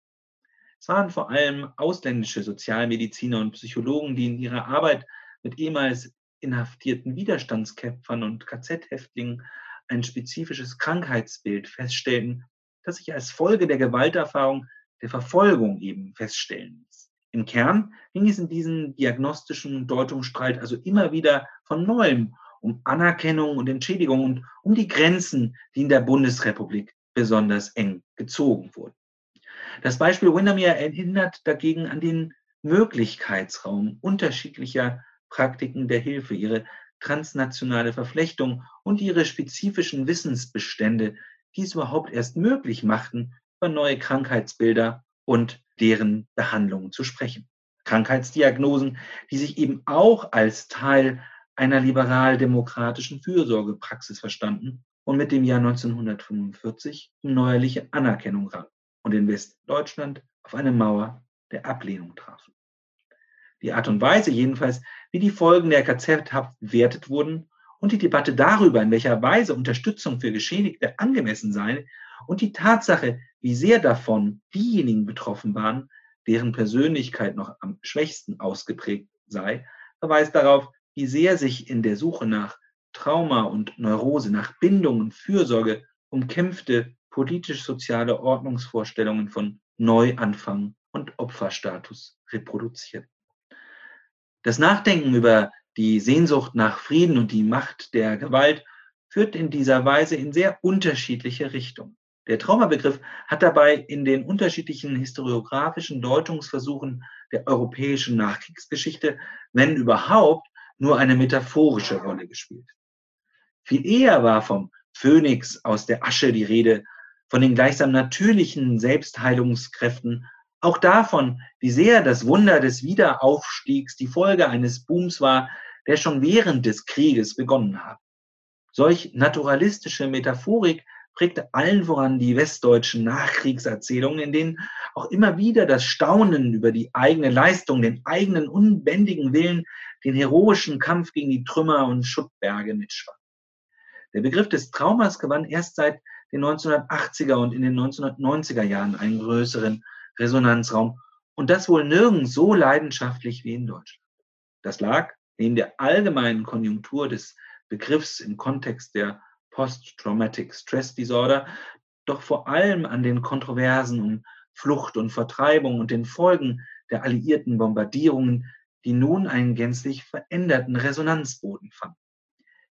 Es 0.80 0.88
waren 0.88 1.10
vor 1.10 1.30
allem 1.30 1.70
ausländische 1.76 2.42
Sozialmediziner 2.42 3.40
und 3.40 3.52
Psychologen, 3.52 4.16
die 4.16 4.28
in 4.28 4.40
ihrer 4.40 4.68
Arbeit 4.68 5.06
mit 5.44 5.60
ehemals 5.60 6.14
inhaftierten 6.40 7.16
Widerstandskämpfern 7.16 8.24
und 8.24 8.48
KZ-Häftlingen 8.48 9.46
ein 9.90 10.04
spezifisches 10.04 10.78
Krankheitsbild 10.78 11.68
feststellten, 11.68 12.46
das 12.84 12.98
sich 12.98 13.14
als 13.14 13.32
Folge 13.32 13.68
der 13.68 13.78
Gewalterfahrung 13.78 14.68
der 15.02 15.10
Verfolgung 15.10 15.80
eben 15.82 16.14
feststellen 16.16 16.86
ließ. 16.86 17.12
Im 17.32 17.46
Kern 17.46 17.94
ging 18.14 18.28
es 18.28 18.40
in 18.40 18.50
diesem 18.50 18.96
diagnostischen 18.96 19.86
Deutungsstreit 19.86 20.60
also 20.60 20.78
immer 20.78 21.12
wieder 21.12 21.48
von 21.64 21.86
neuem 21.86 22.36
um 22.62 22.82
Anerkennung 22.84 23.58
und 23.58 23.70
Entschädigung 23.70 24.24
und 24.24 24.46
um 24.64 24.76
die 24.76 24.88
Grenzen, 24.88 25.56
die 25.76 25.82
in 25.82 25.90
der 25.90 26.02
Bundesrepublik 26.02 26.94
besonders 27.20 27.76
eng 27.76 28.02
gezogen 28.16 28.72
wurden. 28.76 28.96
Das 29.82 29.98
Beispiel 29.98 30.34
Windermere 30.34 30.78
erinnert 30.78 31.42
dagegen 31.44 31.86
an 31.86 32.00
den 32.00 32.34
Möglichkeitsraum 32.62 33.98
unterschiedlicher 34.00 35.04
Praktiken 35.28 35.90
der 35.90 36.00
Hilfe, 36.00 36.34
ihre 36.34 36.64
transnationale 37.02 37.92
Verflechtung 37.92 38.64
und 38.84 39.02
ihre 39.02 39.26
spezifischen 39.26 40.08
Wissensbestände, 40.08 41.16
die 41.58 41.64
es 41.64 41.74
überhaupt 41.74 42.10
erst 42.14 42.38
möglich 42.38 42.84
machten, 42.84 43.34
über 43.60 43.68
neue 43.68 44.00
Krankheitsbilder 44.00 45.04
und 45.26 45.62
deren 45.82 46.26
Behandlungen 46.36 46.94
zu 46.94 47.04
sprechen. 47.04 47.50
Krankheitsdiagnosen, 47.84 48.98
die 49.30 49.38
sich 49.38 49.58
eben 49.58 49.82
auch 49.86 50.32
als 50.32 50.70
Teil 50.70 51.22
einer 51.58 51.82
liberal-demokratischen 51.82 53.22
Fürsorgepraxis 53.22 54.22
verstanden 54.22 54.86
und 55.10 55.18
mit 55.18 55.32
dem 55.32 55.44
Jahr 55.44 55.58
1945 55.58 57.12
um 57.24 57.34
neuerliche 57.34 57.88
Anerkennung 57.90 58.48
rang 58.50 58.68
und 59.02 59.16
in 59.16 59.28
Westdeutschland 59.28 60.22
auf 60.44 60.54
eine 60.54 60.72
Mauer 60.72 61.26
der 61.50 61.66
Ablehnung 61.66 62.16
trafen. 62.16 62.54
Die 63.64 63.74
Art 63.74 63.88
und 63.88 64.02
Weise 64.02 64.30
jedenfalls, 64.30 64.84
wie 65.12 65.18
die 65.18 65.32
Folgen 65.32 65.72
der 65.72 65.84
KZ-Haft 65.84 66.60
bewertet 66.60 67.10
wurden 67.10 67.50
und 67.80 67.92
die 67.92 67.98
Debatte 67.98 68.36
darüber, 68.36 68.84
in 68.84 68.92
welcher 68.92 69.20
Weise 69.20 69.56
Unterstützung 69.56 70.20
für 70.20 70.32
Geschädigte 70.32 71.00
angemessen 71.00 71.54
sei 71.54 71.88
und 72.28 72.42
die 72.42 72.52
Tatsache, 72.52 73.20
wie 73.42 73.56
sehr 73.56 73.80
davon 73.80 74.42
diejenigen 74.54 75.08
betroffen 75.08 75.56
waren, 75.56 75.90
deren 76.28 76.52
Persönlichkeit 76.52 77.36
noch 77.36 77.56
am 77.62 77.80
schwächsten 77.82 78.40
ausgeprägt 78.40 79.10
sei, 79.26 79.66
verweist 79.98 80.36
darauf, 80.36 80.70
wie 80.94 81.08
sehr 81.08 81.36
sich 81.40 81.68
in 81.68 81.82
der 81.82 81.96
Suche 81.96 82.28
nach 82.28 82.59
Trauma 82.94 83.44
und 83.44 83.78
Neurose, 83.78 84.32
nach 84.32 84.58
Bindung 84.60 85.00
und 85.00 85.14
Fürsorge 85.14 85.84
umkämpfte 86.10 86.96
politisch-soziale 87.10 88.20
Ordnungsvorstellungen 88.20 89.30
von 89.30 89.62
Neuanfang 89.78 90.76
und 90.92 91.14
Opferstatus 91.18 92.20
reproduziert. 92.32 93.06
Das 94.44 94.60
Nachdenken 94.60 95.14
über 95.14 95.52
die 95.78 96.00
Sehnsucht 96.00 96.56
nach 96.56 96.80
Frieden 96.80 97.18
und 97.18 97.32
die 97.32 97.44
Macht 97.44 97.94
der 97.94 98.18
Gewalt 98.18 98.64
führt 99.08 99.36
in 99.36 99.50
dieser 99.50 99.86
Weise 99.86 100.16
in 100.16 100.34
sehr 100.34 100.60
unterschiedliche 100.62 101.54
Richtungen. 101.54 101.98
Der 102.28 102.38
Traumabegriff 102.38 103.00
hat 103.28 103.42
dabei 103.42 103.74
in 103.76 104.06
den 104.06 104.24
unterschiedlichen 104.24 104.96
historiografischen 104.96 106.02
Deutungsversuchen 106.02 107.04
der 107.32 107.48
europäischen 107.48 108.18
Nachkriegsgeschichte, 108.18 109.18
wenn 109.52 109.76
überhaupt, 109.76 110.48
nur 110.78 110.98
eine 110.98 111.16
metaphorische 111.16 111.98
Rolle 111.98 112.28
gespielt. 112.28 112.66
Viel 113.70 113.86
eher 113.86 114.24
war 114.24 114.42
vom 114.42 114.72
Phönix 114.94 115.64
aus 115.64 115.86
der 115.86 116.04
Asche 116.04 116.34
die 116.34 116.44
Rede, 116.44 116.84
von 117.30 117.42
den 117.42 117.54
gleichsam 117.54 117.92
natürlichen 117.92 118.80
Selbstheilungskräften, 118.80 120.26
auch 120.60 120.80
davon, 120.80 121.40
wie 121.60 121.70
sehr 121.70 122.02
das 122.02 122.26
Wunder 122.26 122.62
des 122.62 122.82
Wiederaufstiegs 122.82 123.96
die 123.96 124.08
Folge 124.08 124.50
eines 124.50 124.84
Booms 124.88 125.22
war, 125.22 125.52
der 125.86 125.98
schon 125.98 126.24
während 126.24 126.66
des 126.66 126.88
Krieges 126.88 127.36
begonnen 127.36 127.86
hat. 127.86 128.00
Solch 128.72 129.12
naturalistische 129.14 130.08
Metaphorik 130.08 130.84
prägte 131.14 131.54
allen 131.54 131.84
voran 131.84 132.18
die 132.18 132.36
westdeutschen 132.36 133.04
Nachkriegserzählungen, 133.04 134.20
in 134.20 134.32
denen 134.32 134.58
auch 134.96 135.12
immer 135.12 135.38
wieder 135.38 135.68
das 135.68 135.84
Staunen 135.84 136.56
über 136.56 136.72
die 136.72 136.90
eigene 136.94 137.30
Leistung, 137.30 137.84
den 137.84 138.02
eigenen 138.06 138.48
unbändigen 138.48 139.32
Willen, 139.32 139.64
den 140.04 140.16
heroischen 140.16 140.80
Kampf 140.80 141.12
gegen 141.12 141.30
die 141.30 141.44
Trümmer 141.44 141.86
und 141.86 142.04
Schuttberge 142.04 142.74
mitschwang. 142.74 143.14
Der 144.14 144.22
Begriff 144.22 144.50
des 144.50 144.72
Traumas 144.72 145.20
gewann 145.20 145.46
erst 145.46 145.76
seit 145.76 146.02
den 146.32 146.44
1980er 146.44 147.36
und 147.36 147.54
in 147.54 147.62
den 147.62 147.80
1990er 147.80 148.64
Jahren 148.64 148.96
einen 148.96 149.20
größeren 149.20 149.84
Resonanzraum 150.18 151.00
und 151.36 151.50
das 151.50 151.70
wohl 151.70 151.84
nirgends 151.86 152.34
so 152.34 152.54
leidenschaftlich 152.54 153.44
wie 153.44 153.54
in 153.54 153.68
Deutschland. 153.68 154.04
Das 154.62 154.80
lag 154.80 155.14
neben 155.38 155.56
der 155.56 155.80
allgemeinen 155.80 156.44
Konjunktur 156.44 157.08
des 157.08 157.36
Begriffs 157.70 158.20
im 158.20 158.36
Kontext 158.36 158.96
der 158.96 159.22
Post-Traumatic 159.52 160.54
Stress 160.54 160.96
Disorder 160.96 161.48
doch 162.06 162.22
vor 162.22 162.48
allem 162.48 162.86
an 162.86 163.04
den 163.04 163.22
Kontroversen 163.22 164.02
um 164.02 164.24
Flucht 164.54 164.98
und 164.98 165.12
Vertreibung 165.12 165.80
und 165.80 165.92
den 165.92 166.06
Folgen 166.06 166.66
der 166.92 167.04
alliierten 167.04 167.58
Bombardierungen, 167.58 168.46
die 168.84 168.94
nun 168.94 169.28
einen 169.28 169.56
gänzlich 169.56 170.04
veränderten 170.04 170.76
Resonanzboden 170.76 171.72
fanden. 171.72 171.98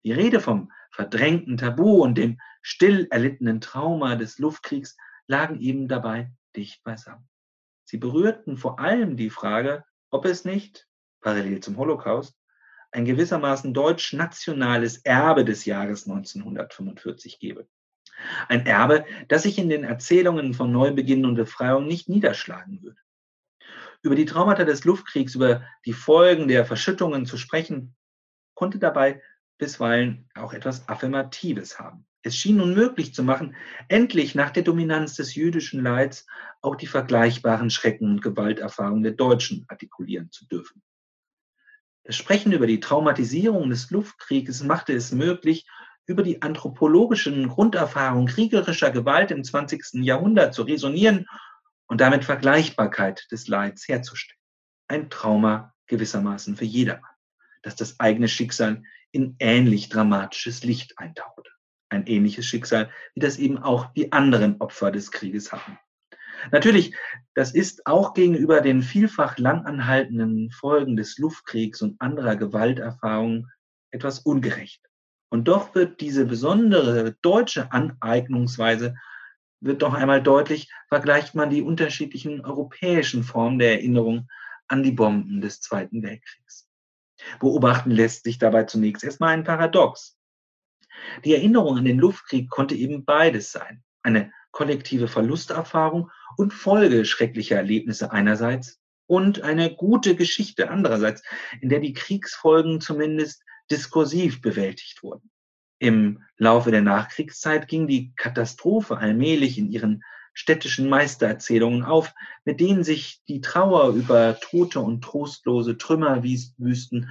Die 0.04 0.12
Rede 0.12 0.40
vom 0.40 0.70
verdrängten 0.94 1.56
Tabu 1.56 2.02
und 2.04 2.16
dem 2.16 2.38
still 2.62 3.08
erlittenen 3.10 3.60
Trauma 3.60 4.14
des 4.14 4.38
Luftkriegs 4.38 4.96
lagen 5.26 5.60
eben 5.60 5.88
dabei 5.88 6.30
dicht 6.54 6.84
beisammen. 6.84 7.28
Sie 7.84 7.98
berührten 7.98 8.56
vor 8.56 8.78
allem 8.78 9.16
die 9.16 9.30
Frage, 9.30 9.84
ob 10.10 10.24
es 10.24 10.44
nicht, 10.44 10.86
parallel 11.20 11.58
zum 11.60 11.76
Holocaust, 11.78 12.38
ein 12.92 13.04
gewissermaßen 13.04 13.74
deutsch-nationales 13.74 14.98
Erbe 14.98 15.44
des 15.44 15.64
Jahres 15.64 16.06
1945 16.06 17.40
gebe. 17.40 17.66
Ein 18.48 18.64
Erbe, 18.64 19.04
das 19.26 19.42
sich 19.42 19.58
in 19.58 19.68
den 19.68 19.82
Erzählungen 19.82 20.54
von 20.54 20.70
Neubeginn 20.70 21.26
und 21.26 21.34
Befreiung 21.34 21.88
nicht 21.88 22.08
niederschlagen 22.08 22.82
würde. 22.82 23.00
Über 24.02 24.14
die 24.14 24.26
Traumata 24.26 24.62
des 24.62 24.84
Luftkriegs, 24.84 25.34
über 25.34 25.66
die 25.86 25.92
Folgen 25.92 26.46
der 26.46 26.64
Verschüttungen 26.64 27.26
zu 27.26 27.36
sprechen, 27.36 27.96
konnte 28.54 28.78
dabei 28.78 29.20
bisweilen 29.58 30.28
auch 30.34 30.52
etwas 30.52 30.88
Affirmatives 30.88 31.78
haben. 31.78 32.06
Es 32.22 32.36
schien 32.36 32.60
unmöglich 32.60 33.14
zu 33.14 33.22
machen, 33.22 33.54
endlich 33.88 34.34
nach 34.34 34.50
der 34.50 34.62
Dominanz 34.62 35.14
des 35.14 35.34
jüdischen 35.34 35.82
Leids 35.82 36.26
auch 36.62 36.74
die 36.74 36.86
vergleichbaren 36.86 37.68
Schrecken 37.68 38.10
und 38.10 38.22
Gewalterfahrungen 38.22 39.02
der 39.02 39.12
Deutschen 39.12 39.66
artikulieren 39.68 40.30
zu 40.30 40.46
dürfen. 40.46 40.82
Das 42.04 42.16
Sprechen 42.16 42.52
über 42.52 42.66
die 42.66 42.80
Traumatisierung 42.80 43.68
des 43.70 43.90
Luftkrieges 43.90 44.62
machte 44.62 44.94
es 44.94 45.12
möglich, 45.12 45.66
über 46.06 46.22
die 46.22 46.42
anthropologischen 46.42 47.48
Grunderfahrungen 47.48 48.26
kriegerischer 48.26 48.90
Gewalt 48.90 49.30
im 49.30 49.42
20. 49.42 50.02
Jahrhundert 50.04 50.54
zu 50.54 50.62
resonieren 50.62 51.26
und 51.86 52.00
damit 52.00 52.24
Vergleichbarkeit 52.24 53.26
des 53.30 53.48
Leids 53.48 53.88
herzustellen. 53.88 54.40
Ein 54.88 55.10
Trauma 55.10 55.74
gewissermaßen 55.86 56.56
für 56.56 56.64
jedermann, 56.64 57.10
dass 57.62 57.76
das 57.76 58.00
eigene 58.00 58.28
Schicksal 58.28 58.82
in 59.14 59.36
ähnlich 59.38 59.88
dramatisches 59.88 60.64
Licht 60.64 60.98
eintauchte. 60.98 61.50
Ein 61.88 62.06
ähnliches 62.06 62.46
Schicksal, 62.46 62.90
wie 63.14 63.20
das 63.20 63.38
eben 63.38 63.58
auch 63.58 63.92
die 63.92 64.12
anderen 64.12 64.60
Opfer 64.60 64.90
des 64.90 65.12
Krieges 65.12 65.52
hatten. 65.52 65.78
Natürlich, 66.50 66.94
das 67.34 67.54
ist 67.54 67.86
auch 67.86 68.12
gegenüber 68.14 68.60
den 68.60 68.82
vielfach 68.82 69.38
langanhaltenden 69.38 70.50
Folgen 70.50 70.96
des 70.96 71.16
Luftkriegs 71.18 71.80
und 71.80 72.00
anderer 72.00 72.36
Gewalterfahrungen 72.36 73.50
etwas 73.90 74.18
ungerecht. 74.18 74.82
Und 75.30 75.48
doch 75.48 75.74
wird 75.74 76.00
diese 76.00 76.26
besondere 76.26 77.16
deutsche 77.22 77.72
Aneignungsweise 77.72 78.94
wird 79.60 79.82
doch 79.82 79.94
einmal 79.94 80.22
deutlich, 80.22 80.70
vergleicht 80.88 81.34
man 81.34 81.50
die 81.50 81.62
unterschiedlichen 81.62 82.42
europäischen 82.42 83.22
Formen 83.22 83.58
der 83.58 83.72
Erinnerung 83.72 84.28
an 84.68 84.82
die 84.82 84.92
Bomben 84.92 85.40
des 85.40 85.60
Zweiten 85.60 86.02
Weltkriegs. 86.02 86.63
Beobachten 87.40 87.90
lässt 87.90 88.24
sich 88.24 88.38
dabei 88.38 88.64
zunächst 88.64 89.04
erstmal 89.04 89.34
ein 89.34 89.44
Paradox. 89.44 90.16
Die 91.24 91.34
Erinnerung 91.34 91.78
an 91.78 91.84
den 91.84 91.98
Luftkrieg 91.98 92.48
konnte 92.48 92.74
eben 92.74 93.04
beides 93.04 93.52
sein. 93.52 93.82
Eine 94.02 94.32
kollektive 94.52 95.08
Verlusterfahrung 95.08 96.10
und 96.36 96.52
Folge 96.52 97.04
schrecklicher 97.04 97.56
Erlebnisse 97.56 98.12
einerseits 98.12 98.80
und 99.06 99.42
eine 99.42 99.74
gute 99.74 100.16
Geschichte 100.16 100.70
andererseits, 100.70 101.22
in 101.60 101.68
der 101.68 101.80
die 101.80 101.92
Kriegsfolgen 101.92 102.80
zumindest 102.80 103.42
diskursiv 103.70 104.40
bewältigt 104.40 105.02
wurden. 105.02 105.30
Im 105.78 106.22
Laufe 106.36 106.70
der 106.70 106.82
Nachkriegszeit 106.82 107.68
ging 107.68 107.86
die 107.86 108.14
Katastrophe 108.14 108.96
allmählich 108.96 109.58
in 109.58 109.70
ihren 109.70 110.02
städtischen 110.34 110.88
Meistererzählungen 110.88 111.84
auf, 111.84 112.12
mit 112.44 112.60
denen 112.60 112.84
sich 112.84 113.22
die 113.28 113.40
Trauer 113.40 113.94
über 113.94 114.38
tote 114.40 114.80
und 114.80 115.02
trostlose 115.02 115.78
Trümmerwüsten 115.78 117.10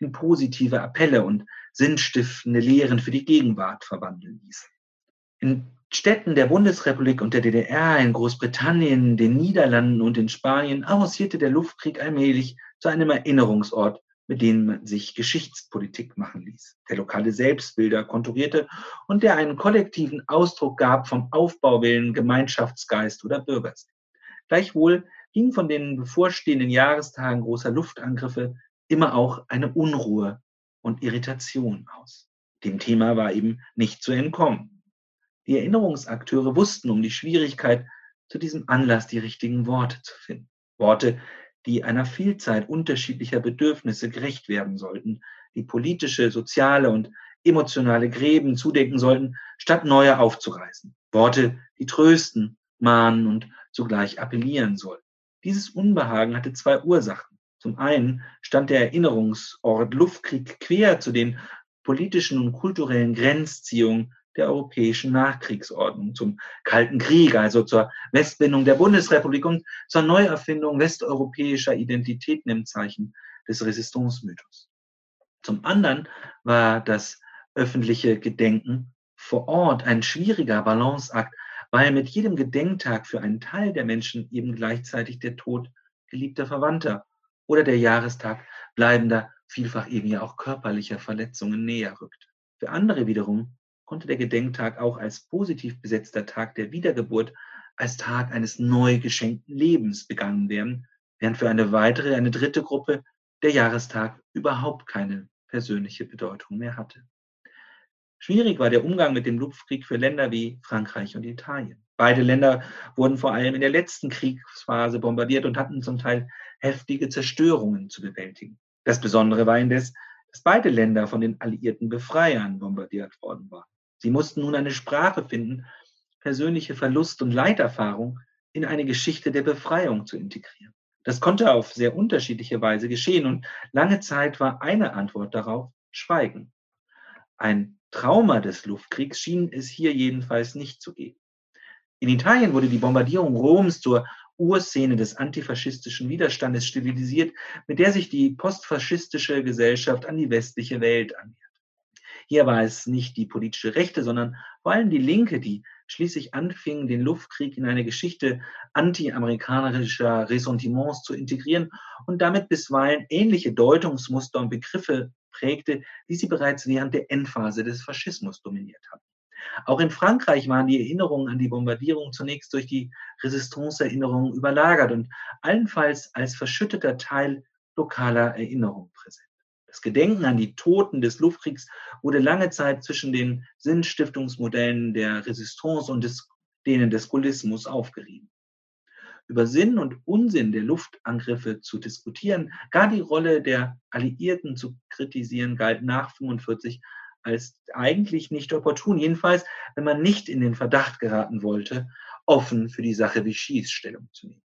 in 0.00 0.12
positive 0.12 0.82
Appelle 0.82 1.24
und 1.24 1.46
sinnstiftende 1.72 2.60
Lehren 2.60 2.98
für 2.98 3.10
die 3.10 3.24
Gegenwart 3.24 3.84
verwandeln 3.84 4.40
ließ. 4.44 4.68
In 5.38 5.66
Städten 5.92 6.34
der 6.34 6.46
Bundesrepublik 6.46 7.22
und 7.22 7.34
der 7.34 7.40
DDR, 7.40 7.98
in 7.98 8.12
Großbritannien, 8.12 9.16
den 9.16 9.36
Niederlanden 9.36 10.00
und 10.00 10.18
in 10.18 10.28
Spanien 10.28 10.84
avancierte 10.84 11.38
der 11.38 11.50
Luftkrieg 11.50 12.02
allmählich 12.02 12.56
zu 12.80 12.88
einem 12.88 13.10
Erinnerungsort, 13.10 14.00
mit 14.26 14.40
dem 14.40 14.66
man 14.66 14.86
sich 14.86 15.14
Geschichtspolitik 15.14 16.16
machen 16.16 16.42
ließ, 16.42 16.78
der 16.88 16.96
lokale 16.96 17.32
Selbstbilder 17.32 18.04
konturierte 18.04 18.68
und 19.06 19.22
der 19.22 19.36
einen 19.36 19.56
kollektiven 19.56 20.26
Ausdruck 20.28 20.78
gab 20.78 21.08
vom 21.08 21.28
Aufbauwillen, 21.30 22.14
Gemeinschaftsgeist 22.14 23.24
oder 23.24 23.40
Bürgers. 23.40 23.88
Gleichwohl 24.48 25.06
ging 25.32 25.52
von 25.52 25.68
den 25.68 25.96
bevorstehenden 25.96 26.70
Jahrestagen 26.70 27.42
großer 27.42 27.70
Luftangriffe 27.70 28.54
immer 28.88 29.14
auch 29.14 29.44
eine 29.48 29.72
Unruhe 29.72 30.40
und 30.80 31.02
Irritation 31.02 31.86
aus. 32.00 32.28
Dem 32.62 32.78
Thema 32.78 33.16
war 33.16 33.32
eben 33.32 33.60
nicht 33.74 34.02
zu 34.02 34.12
entkommen. 34.12 34.82
Die 35.46 35.58
Erinnerungsakteure 35.58 36.56
wussten 36.56 36.90
um 36.90 37.02
die 37.02 37.10
Schwierigkeit, 37.10 37.86
zu 38.28 38.38
diesem 38.38 38.64
Anlass 38.68 39.06
die 39.06 39.18
richtigen 39.18 39.66
Worte 39.66 40.00
zu 40.02 40.14
finden. 40.18 40.48
Worte, 40.78 41.20
die 41.66 41.84
einer 41.84 42.04
Vielzahl 42.04 42.64
unterschiedlicher 42.64 43.40
Bedürfnisse 43.40 44.10
gerecht 44.10 44.48
werden 44.48 44.76
sollten, 44.76 45.22
die 45.54 45.62
politische, 45.62 46.30
soziale 46.30 46.90
und 46.90 47.10
emotionale 47.44 48.08
Gräben 48.08 48.56
zudecken 48.56 48.98
sollten, 48.98 49.36
statt 49.58 49.84
neue 49.84 50.18
aufzureißen. 50.18 50.94
Worte, 51.12 51.58
die 51.78 51.86
trösten, 51.86 52.56
mahnen 52.78 53.26
und 53.26 53.48
zugleich 53.72 54.20
appellieren 54.20 54.76
sollten. 54.76 55.04
Dieses 55.44 55.70
Unbehagen 55.70 56.36
hatte 56.36 56.52
zwei 56.52 56.82
Ursachen. 56.82 57.38
Zum 57.58 57.78
einen 57.78 58.22
stand 58.40 58.70
der 58.70 58.80
Erinnerungsort 58.80 59.94
Luftkrieg 59.94 60.60
quer 60.60 61.00
zu 61.00 61.12
den 61.12 61.38
politischen 61.82 62.38
und 62.38 62.52
kulturellen 62.52 63.14
Grenzziehungen 63.14 64.14
der 64.36 64.46
europäischen 64.46 65.12
Nachkriegsordnung, 65.12 66.14
zum 66.14 66.38
Kalten 66.64 66.98
Krieg, 66.98 67.34
also 67.34 67.62
zur 67.62 67.90
Westbindung 68.12 68.64
der 68.64 68.74
Bundesrepublik 68.74 69.44
und 69.44 69.64
zur 69.88 70.02
Neuerfindung 70.02 70.78
westeuropäischer 70.78 71.74
Identitäten 71.74 72.50
im 72.50 72.66
Zeichen 72.66 73.14
des 73.48 73.64
Resistance-Mythos. 73.64 74.68
Zum 75.42 75.64
anderen 75.64 76.08
war 76.42 76.80
das 76.80 77.20
öffentliche 77.54 78.18
Gedenken 78.18 78.94
vor 79.14 79.48
Ort 79.48 79.84
ein 79.84 80.02
schwieriger 80.02 80.62
Balanceakt, 80.62 81.34
weil 81.70 81.92
mit 81.92 82.08
jedem 82.08 82.36
Gedenktag 82.36 83.06
für 83.06 83.20
einen 83.20 83.40
Teil 83.40 83.72
der 83.72 83.84
Menschen 83.84 84.28
eben 84.30 84.54
gleichzeitig 84.54 85.18
der 85.18 85.36
Tod 85.36 85.70
geliebter 86.08 86.46
Verwandter 86.46 87.04
oder 87.46 87.62
der 87.62 87.78
Jahrestag 87.78 88.44
bleibender, 88.74 89.30
vielfach 89.48 89.88
eben 89.88 90.08
ja 90.08 90.22
auch 90.22 90.36
körperlicher 90.36 90.98
Verletzungen 90.98 91.64
näher 91.64 92.00
rückt. 92.00 92.28
Für 92.58 92.70
andere 92.70 93.06
wiederum 93.06 93.56
konnte 93.84 94.06
der 94.06 94.16
Gedenktag 94.16 94.78
auch 94.78 94.98
als 94.98 95.20
positiv 95.26 95.80
besetzter 95.80 96.26
Tag 96.26 96.54
der 96.54 96.72
Wiedergeburt, 96.72 97.32
als 97.76 97.96
Tag 97.96 98.32
eines 98.32 98.58
neu 98.58 98.98
geschenkten 98.98 99.56
Lebens 99.56 100.06
begangen 100.06 100.48
werden, 100.48 100.86
während 101.18 101.36
für 101.36 101.48
eine 101.48 101.72
weitere, 101.72 102.14
eine 102.14 102.30
dritte 102.30 102.62
Gruppe 102.62 103.02
der 103.42 103.50
Jahrestag 103.50 104.20
überhaupt 104.32 104.86
keine 104.86 105.28
persönliche 105.48 106.04
Bedeutung 106.04 106.58
mehr 106.58 106.76
hatte. 106.76 107.04
Schwierig 108.18 108.58
war 108.58 108.70
der 108.70 108.84
Umgang 108.84 109.12
mit 109.12 109.26
dem 109.26 109.38
Luftkrieg 109.38 109.84
für 109.84 109.96
Länder 109.96 110.30
wie 110.30 110.58
Frankreich 110.62 111.14
und 111.14 111.24
Italien. 111.24 111.84
Beide 111.96 112.22
Länder 112.22 112.62
wurden 112.96 113.18
vor 113.18 113.34
allem 113.34 113.54
in 113.54 113.60
der 113.60 113.70
letzten 113.70 114.08
Kriegsphase 114.08 114.98
bombardiert 114.98 115.44
und 115.44 115.56
hatten 115.56 115.82
zum 115.82 115.98
Teil 115.98 116.28
heftige 116.58 117.08
Zerstörungen 117.08 117.90
zu 117.90 118.00
bewältigen. 118.00 118.58
Das 118.84 119.00
Besondere 119.00 119.46
war 119.46 119.58
indes, 119.58 119.92
dass 120.32 120.42
beide 120.42 120.70
Länder 120.70 121.06
von 121.06 121.20
den 121.20 121.40
alliierten 121.40 121.88
Befreiern 121.88 122.58
bombardiert 122.58 123.14
worden 123.22 123.50
waren. 123.50 123.68
Sie 124.04 124.10
mussten 124.10 124.42
nun 124.42 124.54
eine 124.54 124.70
Sprache 124.70 125.26
finden, 125.26 125.64
persönliche 126.20 126.74
Verlust- 126.74 127.22
und 127.22 127.30
Leiterfahrung 127.30 128.20
in 128.52 128.66
eine 128.66 128.84
Geschichte 128.84 129.32
der 129.32 129.40
Befreiung 129.40 130.04
zu 130.04 130.18
integrieren. 130.18 130.74
Das 131.04 131.20
konnte 131.22 131.50
auf 131.50 131.72
sehr 131.72 131.96
unterschiedliche 131.96 132.60
Weise 132.60 132.90
geschehen 132.90 133.24
und 133.24 133.46
lange 133.72 134.00
Zeit 134.00 134.40
war 134.40 134.60
eine 134.60 134.92
Antwort 134.92 135.34
darauf 135.34 135.72
Schweigen. 135.90 136.52
Ein 137.38 137.78
Trauma 137.90 138.40
des 138.40 138.66
Luftkriegs 138.66 139.20
schien 139.20 139.50
es 139.50 139.70
hier 139.70 139.94
jedenfalls 139.94 140.54
nicht 140.54 140.82
zu 140.82 140.92
geben. 140.92 141.18
In 141.98 142.10
Italien 142.10 142.52
wurde 142.52 142.68
die 142.68 142.76
Bombardierung 142.76 143.34
Roms 143.34 143.80
zur 143.80 144.06
Urszene 144.36 144.96
des 144.96 145.16
antifaschistischen 145.16 146.10
Widerstandes 146.10 146.66
stilisiert, 146.66 147.34
mit 147.66 147.78
der 147.78 147.90
sich 147.90 148.10
die 148.10 148.32
postfaschistische 148.32 149.42
Gesellschaft 149.42 150.04
an 150.04 150.18
die 150.18 150.28
westliche 150.28 150.82
Welt 150.82 151.16
annähert. 151.16 151.43
Hier 152.26 152.46
war 152.46 152.62
es 152.62 152.86
nicht 152.86 153.16
die 153.16 153.26
politische 153.26 153.74
Rechte, 153.74 154.02
sondern 154.02 154.36
vor 154.62 154.72
allem 154.72 154.90
die 154.90 154.98
Linke, 154.98 155.40
die 155.40 155.62
schließlich 155.86 156.34
anfing, 156.34 156.86
den 156.86 157.02
Luftkrieg 157.02 157.58
in 157.58 157.66
eine 157.66 157.84
Geschichte 157.84 158.40
anti-amerikanischer 158.72 160.28
Ressentiments 160.30 161.02
zu 161.02 161.14
integrieren 161.14 161.70
und 162.06 162.22
damit 162.22 162.48
bisweilen 162.48 163.06
ähnliche 163.10 163.52
Deutungsmuster 163.52 164.40
und 164.40 164.48
Begriffe 164.48 165.12
prägte, 165.30 165.82
wie 166.06 166.16
sie 166.16 166.28
bereits 166.28 166.66
während 166.66 166.94
der 166.94 167.10
Endphase 167.10 167.64
des 167.64 167.82
Faschismus 167.82 168.40
dominiert 168.42 168.82
hatten. 168.90 169.04
Auch 169.66 169.80
in 169.80 169.90
Frankreich 169.90 170.48
waren 170.48 170.66
die 170.66 170.80
Erinnerungen 170.80 171.28
an 171.28 171.38
die 171.38 171.48
Bombardierung 171.48 172.12
zunächst 172.12 172.52
durch 172.54 172.66
die 172.66 172.90
Resistance-Erinnerungen 173.22 174.32
überlagert 174.32 174.92
und 174.92 175.08
allenfalls 175.42 176.14
als 176.14 176.34
verschütteter 176.34 176.96
Teil 176.96 177.44
lokaler 177.76 178.36
Erinnerung 178.36 178.90
präsent. 178.94 179.28
Das 179.74 179.82
Gedenken 179.82 180.24
an 180.24 180.36
die 180.36 180.54
Toten 180.54 181.00
des 181.00 181.18
Luftkriegs 181.18 181.66
wurde 182.00 182.20
lange 182.20 182.48
Zeit 182.50 182.84
zwischen 182.84 183.12
den 183.12 183.44
Sinnstiftungsmodellen 183.58 184.94
der 184.94 185.26
Resistance 185.26 185.90
und 185.90 186.04
des, 186.04 186.28
denen 186.64 186.90
des 186.90 187.08
Gaullismus 187.08 187.66
aufgerieben. 187.66 188.30
Über 189.26 189.48
Sinn 189.48 189.78
und 189.78 189.96
Unsinn 190.04 190.52
der 190.52 190.62
Luftangriffe 190.62 191.60
zu 191.60 191.78
diskutieren, 191.78 192.52
gar 192.70 192.86
die 192.88 193.00
Rolle 193.00 193.42
der 193.42 193.76
Alliierten 193.90 194.56
zu 194.56 194.76
kritisieren, 194.90 195.56
galt 195.56 195.82
nach 195.82 196.10
1945 196.20 196.80
als 197.22 197.60
eigentlich 197.72 198.30
nicht 198.30 198.52
opportun. 198.52 198.98
Jedenfalls, 198.98 199.44
wenn 199.74 199.82
man 199.82 200.02
nicht 200.02 200.28
in 200.28 200.40
den 200.40 200.54
Verdacht 200.54 201.00
geraten 201.00 201.42
wollte, 201.42 201.88
offen 202.26 202.68
für 202.68 202.82
die 202.82 202.94
Sache 202.94 203.24
wie 203.24 203.34
Schießstellung 203.34 204.08
zu 204.12 204.28
nehmen. 204.28 204.42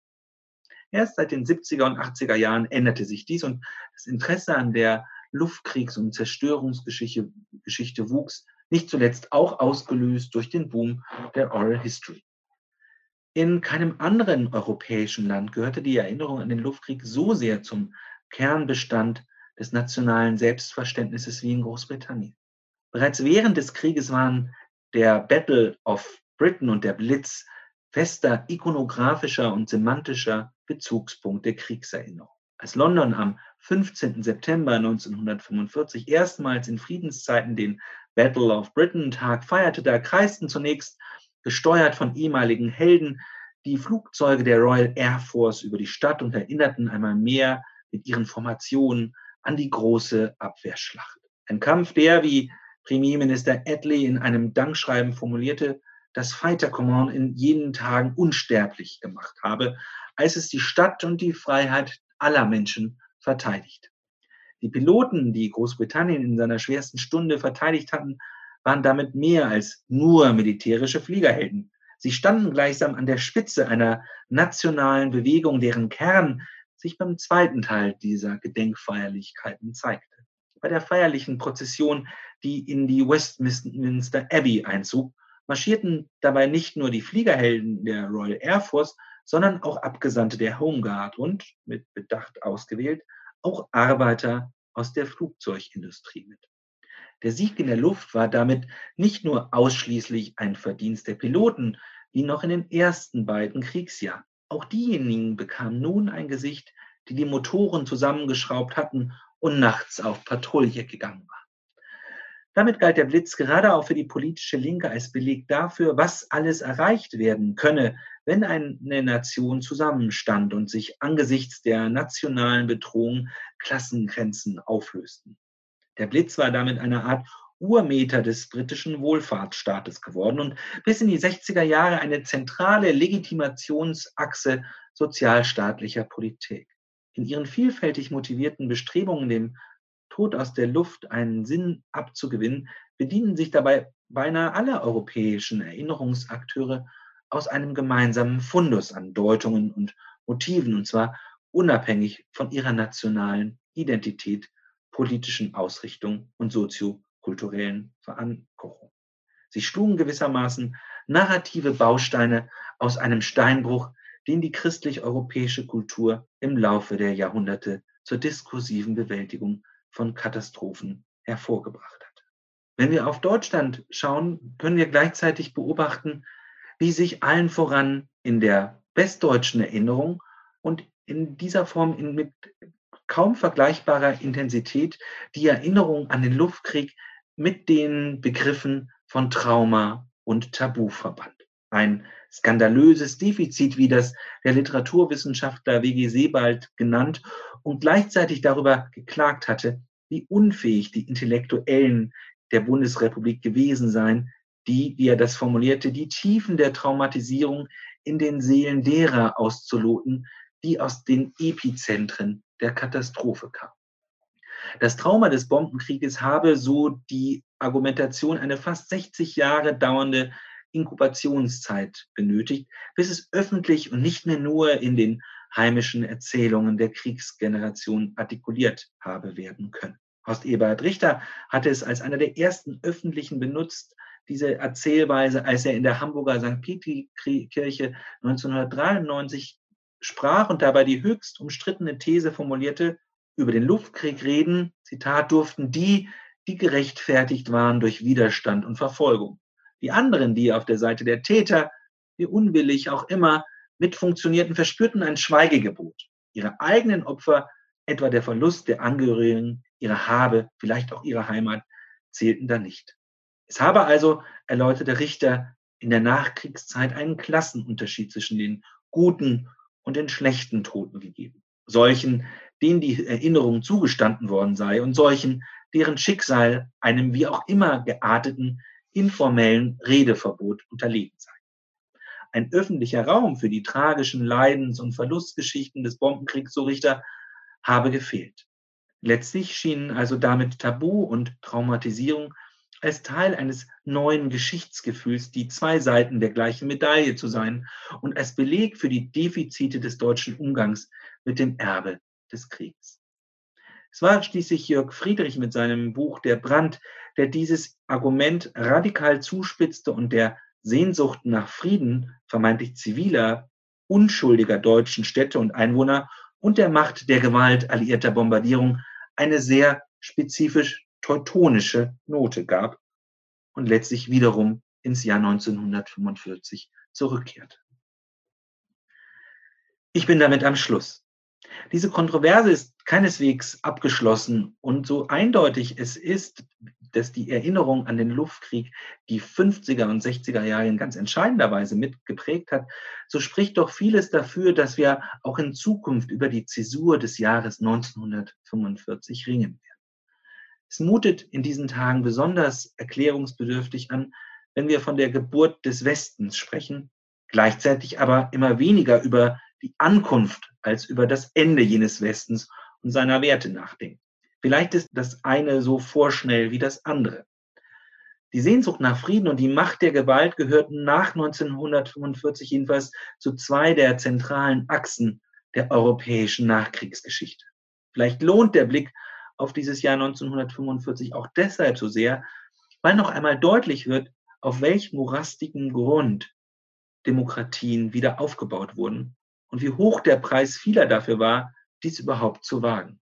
Erst 0.91 1.17
seit 1.17 1.33
den 1.33 1.47
70er 1.47 1.87
und 1.87 1.99
80er 1.99 2.35
Jahren 2.35 2.67
änderte 2.67 3.07
sich 3.07 3.25
dies 3.25 3.43
und 3.43 3.65
das 3.95 4.05
Interesse 4.05 4.55
an 4.55 4.75
der 4.75 5.07
Luftkriegs- 5.35 5.99
und 5.99 6.15
Zerstörungsgeschichte 6.15 7.33
Geschichte 7.65 8.09
wuchs, 8.09 8.47
nicht 8.71 8.89
zuletzt 8.89 9.33
auch 9.33 9.59
ausgelöst 9.59 10.35
durch 10.35 10.49
den 10.49 10.69
Boom 10.69 11.05
der 11.35 11.53
Oral 11.53 11.81
History. 11.81 12.25
In 13.35 13.61
keinem 13.61 13.97
anderen 13.99 14.55
europäischen 14.55 15.27
Land 15.27 15.53
gehörte 15.53 15.83
die 15.83 15.97
Erinnerung 15.97 16.41
an 16.41 16.49
den 16.49 16.61
Luftkrieg 16.61 17.03
so 17.05 17.35
sehr 17.35 17.63
zum 17.63 17.93
Kernbestand 18.31 19.27
des 19.59 19.73
nationalen 19.73 20.39
Selbstverständnisses 20.39 21.43
wie 21.43 21.53
in 21.53 21.63
Großbritannien. 21.63 22.37
Bereits 22.93 23.25
während 23.25 23.57
des 23.57 23.75
Krieges 23.75 24.13
waren 24.13 24.55
der 24.95 25.21
Battle 25.21 25.77
of 25.85 26.23
Britain 26.39 26.69
und 26.69 26.85
der 26.85 26.93
Blitz 26.93 27.45
fester 27.91 28.45
ikonografischer 28.49 29.53
und 29.53 29.69
semantischer 29.69 30.53
Bezugspunkt 30.67 31.45
der 31.45 31.57
Kriegserinnerung. 31.57 32.31
Als 32.59 32.75
London 32.75 33.15
am 33.15 33.39
15. 33.59 34.23
September 34.23 34.75
1945 34.75 36.09
erstmals 36.09 36.69
in 36.69 36.79
Friedenszeiten 36.79 37.57
den 37.57 37.81
Battle 38.15 38.53
of 38.53 38.73
Britain 38.75 39.11
Tag 39.11 39.45
feierte, 39.45 39.83
da 39.83 39.99
kreisten 39.99 40.49
zunächst, 40.49 40.99
gesteuert 41.43 41.95
von 41.95 42.15
ehemaligen 42.15 42.69
Helden, 42.69 43.21
die 43.65 43.77
Flugzeuge 43.77 44.45
der 44.45 44.59
Royal 44.59 44.93
Air 44.95 45.19
Force 45.19 45.63
über 45.63 45.79
die 45.79 45.87
Stadt 45.87 46.23
und 46.23 46.35
erinnerten 46.35 46.89
einmal 46.89 47.15
mehr 47.15 47.63
mit 47.91 48.07
ihren 48.07 48.27
Formationen 48.27 49.15
an 49.43 49.57
die 49.57 49.71
große 49.71 50.35
Abwehrschlacht. 50.39 51.19
Ein 51.47 51.61
Kampf, 51.61 51.93
der, 51.93 52.23
wie 52.23 52.51
Premierminister 52.85 53.63
Attlee 53.67 54.05
in 54.05 54.19
einem 54.19 54.53
Dankschreiben 54.53 55.13
formulierte, 55.13 55.81
das 56.13 56.33
Fighter 56.33 56.71
Command 56.71 57.13
in 57.15 57.35
jenen 57.35 57.73
Tagen 57.73 58.13
unsterblich 58.15 59.01
gemacht 59.01 59.37
habe, 59.43 59.77
als 60.17 60.37
es 60.37 60.49
die 60.49 60.61
Stadt 60.61 61.03
und 61.05 61.21
die 61.21 61.33
Freiheit 61.33 62.01
aller 62.19 62.47
Menschen 62.47 63.01
verteidigt. 63.19 63.91
Die 64.63 64.69
Piloten, 64.69 65.33
die 65.33 65.51
Großbritannien 65.51 66.23
in 66.23 66.39
seiner 66.39 66.59
schwersten 66.59 66.99
Stunde 66.99 67.39
verteidigt 67.39 67.93
hatten, 67.93 68.19
waren 68.63 68.83
damit 68.83 69.15
mehr 69.15 69.49
als 69.49 69.85
nur 69.89 70.33
militärische 70.33 71.01
Fliegerhelden. 71.01 71.71
Sie 71.99 72.13
standen 72.13 72.51
gleichsam 72.51 72.95
an 72.95 73.07
der 73.07 73.19
Spitze 73.19 73.69
einer 73.69 74.03
nationalen 74.29 75.11
Bewegung, 75.11 75.61
deren 75.61 75.89
Kern 75.89 76.43
sich 76.77 76.99
beim 76.99 77.19
zweiten 77.19 77.63
Teil 77.63 77.95
dieser 78.03 78.39
Gedenkfeierlichkeiten 78.39 79.75
zeigte. 79.75 80.17
Bei 80.61 80.69
der 80.69 80.81
feierlichen 80.81 81.39
Prozession, 81.39 82.09
die 82.43 82.61
in 82.61 82.87
die 82.87 83.07
Westminster 83.07 84.27
Abbey 84.31 84.65
einzog, 84.65 85.13
marschierten 85.47 86.09
dabei 86.21 86.47
nicht 86.47 86.77
nur 86.77 86.91
die 86.91 87.03
Fliegerhelden 87.03 87.85
der 87.85 88.07
Royal 88.09 88.39
Air 88.41 88.61
Force, 88.61 88.97
sondern 89.25 89.63
auch 89.63 89.79
Abgesandte 89.79 90.39
der 90.39 90.61
Home 90.61 90.81
Guard 90.81 91.19
und, 91.19 91.45
mit 91.65 91.87
Bedacht 91.95 92.43
ausgewählt, 92.43 93.03
auch 93.43 93.69
Arbeiter 93.73 94.53
aus 94.73 94.93
der 94.93 95.07
Flugzeugindustrie 95.07 96.27
mit. 96.29 96.41
Der 97.23 97.33
Sieg 97.33 97.59
in 97.59 97.69
der 97.69 97.77
Luft 97.77 98.15
war 98.15 98.29
damit 98.29 98.67
nicht 98.97 99.25
nur 99.25 99.49
ausschließlich 99.53 100.35
ein 100.37 100.57
Verdienst 100.57 101.07
der 101.07 101.15
Piloten, 101.15 101.79
wie 102.13 102.23
noch 102.23 102.45
in 102.45 102.51
den 102.51 102.71
ersten 102.71 103.25
beiden 103.25 103.63
Kriegsjahren. 103.63 104.25
Auch 104.49 104.65
diejenigen 104.65 105.37
bekamen 105.37 105.81
nun 105.81 106.09
ein 106.09 106.29
Gesicht, 106.29 106.73
die 107.09 107.15
die 107.15 107.25
Motoren 107.25 107.87
zusammengeschraubt 107.87 108.77
hatten 108.77 109.13
und 109.39 109.59
nachts 109.59 110.01
auf 110.01 110.25
Patrouille 110.25 110.85
gegangen 110.85 111.27
waren. 111.29 111.35
Damit 112.55 112.79
galt 112.79 112.97
der 112.97 113.05
Blitz 113.05 113.37
gerade 113.37 113.75
auch 113.75 113.87
für 113.87 113.95
die 113.95 114.05
politische 114.05 114.57
Linke 114.57 114.89
als 114.89 115.11
Beleg 115.11 115.49
dafür, 115.49 115.97
was 115.97 116.31
alles 116.31 116.61
erreicht 116.61 117.19
werden 117.19 117.57
könne, 117.57 117.99
wenn 118.27 118.45
eine 118.45 119.03
Nation 119.03 119.61
zusammenstand 119.61 120.55
und 120.55 120.71
sich 120.71 121.01
angesichts 121.03 121.63
der 121.63 121.89
nationalen 121.91 122.67
Bedrohung 122.67 123.29
Klassengrenzen 123.59 124.59
auflösten. 124.59 125.37
Der 125.99 126.07
Blitz 126.07 126.39
war 126.39 126.51
damit 126.51 126.79
eine 126.79 127.05
Art 127.05 127.29
Urmeter 127.59 128.23
des 128.23 128.49
britischen 128.49 129.01
Wohlfahrtsstaates 129.01 130.01
geworden 130.01 130.41
und 130.41 130.55
bis 130.85 131.01
in 131.01 131.09
die 131.09 131.19
60er 131.19 131.63
Jahre 131.63 132.01
eine 132.01 132.23
zentrale 132.23 132.93
Legitimationsachse 132.93 134.65
sozialstaatlicher 134.93 136.05
Politik. 136.05 136.69
In 137.15 137.25
ihren 137.25 137.47
vielfältig 137.47 138.11
motivierten 138.11 138.69
Bestrebungen, 138.69 139.29
dem 139.29 139.57
Tod 140.11 140.35
aus 140.35 140.53
der 140.53 140.67
Luft 140.67 141.11
einen 141.11 141.45
Sinn 141.45 141.85
abzugewinnen, 141.93 142.69
bedienen 142.99 143.37
sich 143.37 143.51
dabei 143.51 143.93
beinahe 144.09 144.53
alle 144.53 144.83
europäischen 144.83 145.61
Erinnerungsakteure 145.61 146.87
aus 147.35 147.49
einem 147.49 147.75
gemeinsamen 147.75 148.41
Fundus 148.41 148.93
an 148.93 149.13
Deutungen 149.13 149.73
und 149.73 149.97
Motiven, 150.27 150.75
und 150.75 150.87
zwar 150.87 151.19
unabhängig 151.51 152.27
von 152.33 152.51
ihrer 152.53 152.73
nationalen 152.73 153.59
Identität, 153.75 154.51
politischen 154.93 155.55
Ausrichtung 155.55 156.31
und 156.37 156.53
soziokulturellen 156.53 157.93
Verankerung. 158.03 158.93
Sie 159.51 159.63
schlugen 159.63 159.97
gewissermaßen 159.97 160.77
narrative 161.09 161.73
Bausteine 161.73 162.49
aus 162.79 162.97
einem 162.97 163.21
Steinbruch, 163.21 163.91
den 164.29 164.41
die 164.41 164.53
christlich-europäische 164.53 165.67
Kultur 165.67 166.29
im 166.39 166.57
Laufe 166.57 166.97
der 166.97 167.15
Jahrhunderte 167.15 167.83
zur 168.05 168.19
diskursiven 168.19 168.95
Bewältigung 168.95 169.65
von 169.91 170.15
Katastrophen 170.15 171.05
hervorgebracht 171.23 172.01
hat. 172.01 172.25
Wenn 172.77 172.91
wir 172.91 173.07
auf 173.09 173.21
Deutschland 173.21 173.85
schauen, 173.91 174.55
können 174.59 174.77
wir 174.77 174.89
gleichzeitig 174.89 175.55
beobachten, 175.55 176.25
wie 176.79 176.93
sich 176.93 177.23
allen 177.23 177.49
voran 177.49 178.09
in 178.23 178.41
der 178.41 178.83
westdeutschen 178.95 179.61
Erinnerung 179.61 180.23
und 180.61 180.85
in 181.07 181.37
dieser 181.37 181.67
Form 181.67 181.99
in, 181.99 182.15
mit 182.15 182.33
kaum 183.07 183.35
vergleichbarer 183.35 184.21
Intensität 184.23 184.99
die 185.35 185.47
Erinnerung 185.49 186.11
an 186.11 186.23
den 186.23 186.33
Luftkrieg 186.33 186.95
mit 187.37 187.69
den 187.69 188.21
Begriffen 188.21 188.91
von 189.07 189.31
Trauma 189.31 190.09
und 190.25 190.53
Tabu 190.53 190.89
verband. 190.89 191.35
Ein 191.71 192.07
skandalöses 192.31 193.19
Defizit, 193.19 193.77
wie 193.77 193.89
das 193.89 194.15
der 194.45 194.55
Literaturwissenschaftler 194.55 195.83
W.G. 195.83 196.09
Sebald 196.09 196.71
genannt 196.77 197.23
und 197.63 197.81
gleichzeitig 197.81 198.41
darüber 198.41 198.89
geklagt 198.93 199.49
hatte, 199.49 199.81
wie 200.09 200.27
unfähig 200.29 200.93
die 200.93 201.09
Intellektuellen 201.09 202.13
der 202.53 202.61
Bundesrepublik 202.61 203.43
gewesen 203.43 203.91
seien, 203.91 204.31
die, 204.67 204.95
wie 204.97 205.09
er 205.09 205.17
das 205.17 205.37
formulierte, 205.37 205.93
die 205.93 206.09
Tiefen 206.09 206.57
der 206.57 206.73
Traumatisierung 206.73 207.69
in 208.05 208.19
den 208.19 208.41
Seelen 208.41 208.83
derer 208.83 209.39
auszuloten, 209.39 210.27
die 210.63 210.81
aus 210.81 211.05
den 211.05 211.33
Epizentren 211.39 212.43
der 212.61 212.73
Katastrophe 212.73 213.51
kamen. 213.51 213.73
Das 214.81 214.97
Trauma 214.97 215.29
des 215.29 215.49
Bombenkrieges 215.49 216.21
habe, 216.21 216.57
so 216.57 217.01
die 217.11 217.45
Argumentation, 217.59 218.39
eine 218.39 218.57
fast 218.57 218.89
60 218.89 219.37
Jahre 219.37 219.77
dauernde 219.77 220.33
Inkubationszeit 220.73 222.07
benötigt, 222.15 222.69
bis 222.97 223.11
es 223.11 223.29
öffentlich 223.33 223.93
und 223.93 224.03
nicht 224.03 224.27
mehr 224.27 224.39
nur 224.39 224.81
in 224.81 224.97
den 224.97 225.23
heimischen 225.55 226.03
Erzählungen 226.03 226.77
der 226.77 226.91
Kriegsgeneration 226.91 228.13
artikuliert 228.17 228.91
habe 229.01 229.37
werden 229.37 229.71
können. 229.71 229.99
Horst 230.27 230.45
Eberhard 230.45 230.83
Richter 230.83 231.21
hatte 231.49 231.69
es 231.71 231.83
als 231.83 232.01
einer 232.01 232.19
der 232.19 232.39
ersten 232.39 232.81
öffentlichen 232.83 233.41
benutzt, 233.41 233.95
diese 234.29 234.59
Erzählweise, 234.59 235.45
als 235.45 235.67
er 235.67 235.75
in 235.75 235.83
der 235.83 236.01
Hamburger 236.01 236.41
St. 236.41 236.63
Petri-Kirche 236.63 237.95
1993 238.23 239.59
sprach 240.01 240.51
und 240.51 240.63
dabei 240.63 240.85
die 240.85 241.03
höchst 241.03 241.41
umstrittene 241.41 241.99
These 241.99 242.33
formulierte, 242.33 242.99
über 243.37 243.53
den 243.53 243.65
Luftkrieg 243.65 244.23
reden, 244.23 244.73
Zitat, 244.83 245.33
durften 245.33 245.71
die, 245.71 246.09
die 246.47 246.57
gerechtfertigt 246.57 247.51
waren 247.51 247.81
durch 247.81 248.05
Widerstand 248.05 248.65
und 248.65 248.77
Verfolgung. 248.77 249.41
Die 249.81 249.91
anderen, 249.91 250.35
die 250.35 250.53
auf 250.53 250.65
der 250.65 250.79
Seite 250.79 251.05
der 251.05 251.23
Täter, 251.23 251.71
wie 252.17 252.27
unwillig 252.27 252.91
auch 252.91 253.09
immer, 253.09 253.45
mitfunktionierten, 253.79 254.55
verspürten 254.55 255.03
ein 255.03 255.17
Schweigegebot. 255.17 255.95
Ihre 256.33 256.61
eigenen 256.61 257.03
Opfer, 257.03 257.49
etwa 257.87 258.09
der 258.09 258.23
Verlust 258.23 258.69
der 258.69 258.81
Angehörigen, 258.81 259.64
ihre 259.79 260.07
Habe, 260.07 260.49
vielleicht 260.59 260.93
auch 260.93 261.05
ihre 261.05 261.29
Heimat, 261.29 261.63
zählten 262.11 262.49
da 262.49 262.59
nicht. 262.59 262.97
Es 263.47 263.61
habe 263.61 263.85
also, 263.85 264.23
erläuterte 264.47 264.99
Richter, 264.99 265.55
in 265.79 265.91
der 265.91 266.01
Nachkriegszeit 266.01 266.95
einen 266.95 267.17
Klassenunterschied 267.17 268.11
zwischen 268.11 268.39
den 268.39 268.65
guten 268.91 269.49
und 269.83 269.97
den 269.97 270.09
schlechten 270.09 270.65
Toten 270.65 271.01
gegeben. 271.01 271.43
Solchen, 271.67 272.27
denen 272.63 272.81
die 272.81 273.07
Erinnerung 273.07 273.63
zugestanden 273.63 274.29
worden 274.29 274.57
sei 274.57 274.81
und 274.81 274.95
solchen, 274.95 275.45
deren 275.75 275.99
Schicksal 275.99 276.71
einem 276.81 277.13
wie 277.13 277.27
auch 277.27 277.47
immer 277.49 277.85
gearteten 277.85 278.63
informellen 278.93 279.79
Redeverbot 279.83 280.63
unterlegen 280.71 281.19
sei. 281.19 281.33
Ein 282.33 282.53
öffentlicher 282.53 283.05
Raum 283.05 283.37
für 283.37 283.49
die 283.49 283.63
tragischen 283.63 284.25
Leidens- 284.25 284.81
und 284.81 284.93
Verlustgeschichten 284.93 285.85
des 285.85 285.99
Bombenkriegs, 285.99 286.53
so 286.53 286.65
Richter, 286.65 287.03
habe 287.63 287.91
gefehlt. 287.91 288.47
Letztlich 289.07 289.55
schienen 289.55 289.91
also 289.91 290.17
damit 290.17 290.61
Tabu 290.61 291.03
und 291.03 291.37
Traumatisierung 291.43 292.33
als 292.81 293.03
Teil 293.03 293.35
eines 293.35 293.67
neuen 293.85 294.31
Geschichtsgefühls 294.31 295.31
die 295.31 295.47
zwei 295.49 295.79
Seiten 295.79 296.21
der 296.21 296.31
gleichen 296.31 296.69
Medaille 296.69 297.15
zu 297.15 297.29
sein 297.29 297.69
und 298.01 298.17
als 298.17 298.35
Beleg 298.35 298.79
für 298.79 298.89
die 298.89 299.13
Defizite 299.13 299.79
des 299.79 299.99
deutschen 299.99 300.37
Umgangs 300.37 300.89
mit 301.23 301.39
dem 301.39 301.59
Erbe 301.59 302.01
des 302.33 302.49
Kriegs. 302.49 302.99
Es 303.93 304.01
war 304.01 304.23
schließlich 304.23 304.69
Jörg 304.69 304.95
Friedrich 304.95 305.37
mit 305.37 305.53
seinem 305.53 305.93
Buch 305.93 306.21
Der 306.21 306.37
Brand, 306.37 306.81
der 307.19 307.27
dieses 307.27 307.79
Argument 307.87 308.53
radikal 308.55 309.21
zuspitzte 309.21 309.93
und 309.93 310.15
der 310.15 310.39
Sehnsucht 310.63 311.21
nach 311.25 311.49
Frieden 311.49 312.17
vermeintlich 312.27 312.75
ziviler, 312.77 313.51
unschuldiger 313.87 314.57
deutschen 314.57 315.05
Städte 315.05 315.39
und 315.41 315.55
Einwohner 315.55 316.09
und 316.41 316.57
der 316.57 316.71
Macht 316.71 317.11
der 317.11 317.21
Gewalt 317.21 317.69
alliierter 317.69 318.11
Bombardierung 318.11 318.81
eine 319.17 319.41
sehr 319.41 319.83
spezifisch 320.01 320.87
teutonische 321.01 321.97
Note 322.07 322.45
gab 322.45 322.81
und 323.53 323.69
letztlich 323.69 324.11
wiederum 324.11 324.63
ins 324.83 325.05
Jahr 325.05 325.19
1945 325.19 326.71
zurückkehrte. 326.93 327.59
Ich 329.93 330.07
bin 330.07 330.19
damit 330.19 330.45
am 330.45 330.57
Schluss. 330.57 331.04
Diese 331.73 331.91
Kontroverse 331.91 332.51
ist 332.51 332.85
keineswegs 332.85 333.59
abgeschlossen 333.63 334.57
und 334.61 334.87
so 334.87 335.09
eindeutig 335.09 335.79
es 335.79 335.97
ist, 335.97 336.45
dass 336.93 337.13
die 337.13 337.31
Erinnerung 337.31 337.87
an 337.87 337.97
den 337.97 338.11
Luftkrieg 338.11 338.73
die 339.09 339.21
50er 339.21 339.89
und 339.89 340.03
60er 340.03 340.43
Jahre 340.43 340.69
in 340.69 340.79
ganz 340.79 340.97
entscheidender 340.97 341.51
Weise 341.51 341.77
mitgeprägt 341.77 342.53
hat, 342.53 342.67
so 343.09 343.21
spricht 343.21 343.59
doch 343.59 343.71
vieles 343.71 344.11
dafür, 344.11 344.53
dass 344.53 344.77
wir 344.77 345.03
auch 345.23 345.39
in 345.39 345.55
Zukunft 345.55 346.11
über 346.11 346.29
die 346.29 346.47
Zäsur 346.47 346.99
des 346.99 347.19
Jahres 347.19 347.61
1945 347.61 349.27
ringen 349.27 349.43
werden. 349.43 349.61
Es 350.69 350.81
mutet 350.81 351.23
in 351.23 351.43
diesen 351.43 351.69
Tagen 351.69 352.03
besonders 352.03 352.75
erklärungsbedürftig 352.77 353.91
an, 353.91 354.13
wenn 354.55 354.69
wir 354.69 354.81
von 354.81 354.97
der 354.97 355.11
Geburt 355.11 355.65
des 355.65 355.85
Westens 355.85 356.37
sprechen, 356.37 356.91
gleichzeitig 357.29 358.01
aber 358.01 358.31
immer 358.33 358.59
weniger 358.59 359.03
über 359.03 359.41
die 359.65 359.75
Ankunft 359.79 360.53
als 360.61 360.85
über 360.85 361.07
das 361.07 361.31
Ende 361.33 361.63
jenes 361.63 362.03
Westens 362.03 362.51
und 362.83 362.91
seiner 362.91 363.23
Werte 363.23 363.49
nachdenken. 363.49 363.99
Vielleicht 364.43 364.75
ist 364.75 364.91
das 364.93 365.25
eine 365.25 365.63
so 365.63 365.79
vorschnell 365.79 366.51
wie 366.51 366.59
das 366.59 366.85
andere. 366.85 367.25
Die 368.35 368.43
Sehnsucht 368.43 368.81
nach 368.81 368.99
Frieden 368.99 369.27
und 369.27 369.41
die 369.41 369.49
Macht 369.49 369.81
der 369.81 369.93
Gewalt 369.93 370.37
gehörten 370.37 370.85
nach 370.85 371.15
1945 371.15 372.51
jedenfalls 372.51 372.93
zu 373.19 373.37
zwei 373.37 373.73
der 373.73 373.97
zentralen 373.97 374.67
Achsen 374.69 375.23
der 375.55 375.71
europäischen 375.71 376.47
Nachkriegsgeschichte. 376.47 377.47
Vielleicht 377.95 378.23
lohnt 378.23 378.55
der 378.55 378.67
Blick 378.67 378.93
auf 379.39 379.55
dieses 379.55 379.81
Jahr 379.81 379.95
1945 379.95 381.15
auch 381.15 381.29
deshalb 381.35 381.79
so 381.79 381.89
sehr, 381.89 382.23
weil 382.83 382.97
noch 382.97 383.09
einmal 383.09 383.39
deutlich 383.39 383.87
wird, 383.87 384.11
auf 384.43 384.61
welch 384.61 384.93
morastigen 384.93 385.73
Grund 385.73 386.35
Demokratien 387.07 387.95
wieder 387.95 388.21
aufgebaut 388.21 388.77
wurden 388.77 389.17
und 389.55 389.63
wie 389.63 389.71
hoch 389.71 390.01
der 390.01 390.17
Preis 390.17 390.57
vieler 390.57 390.87
dafür 390.87 391.21
war, 391.21 391.55
dies 391.85 392.01
überhaupt 392.01 392.45
zu 392.45 392.61
wagen. 392.63 392.99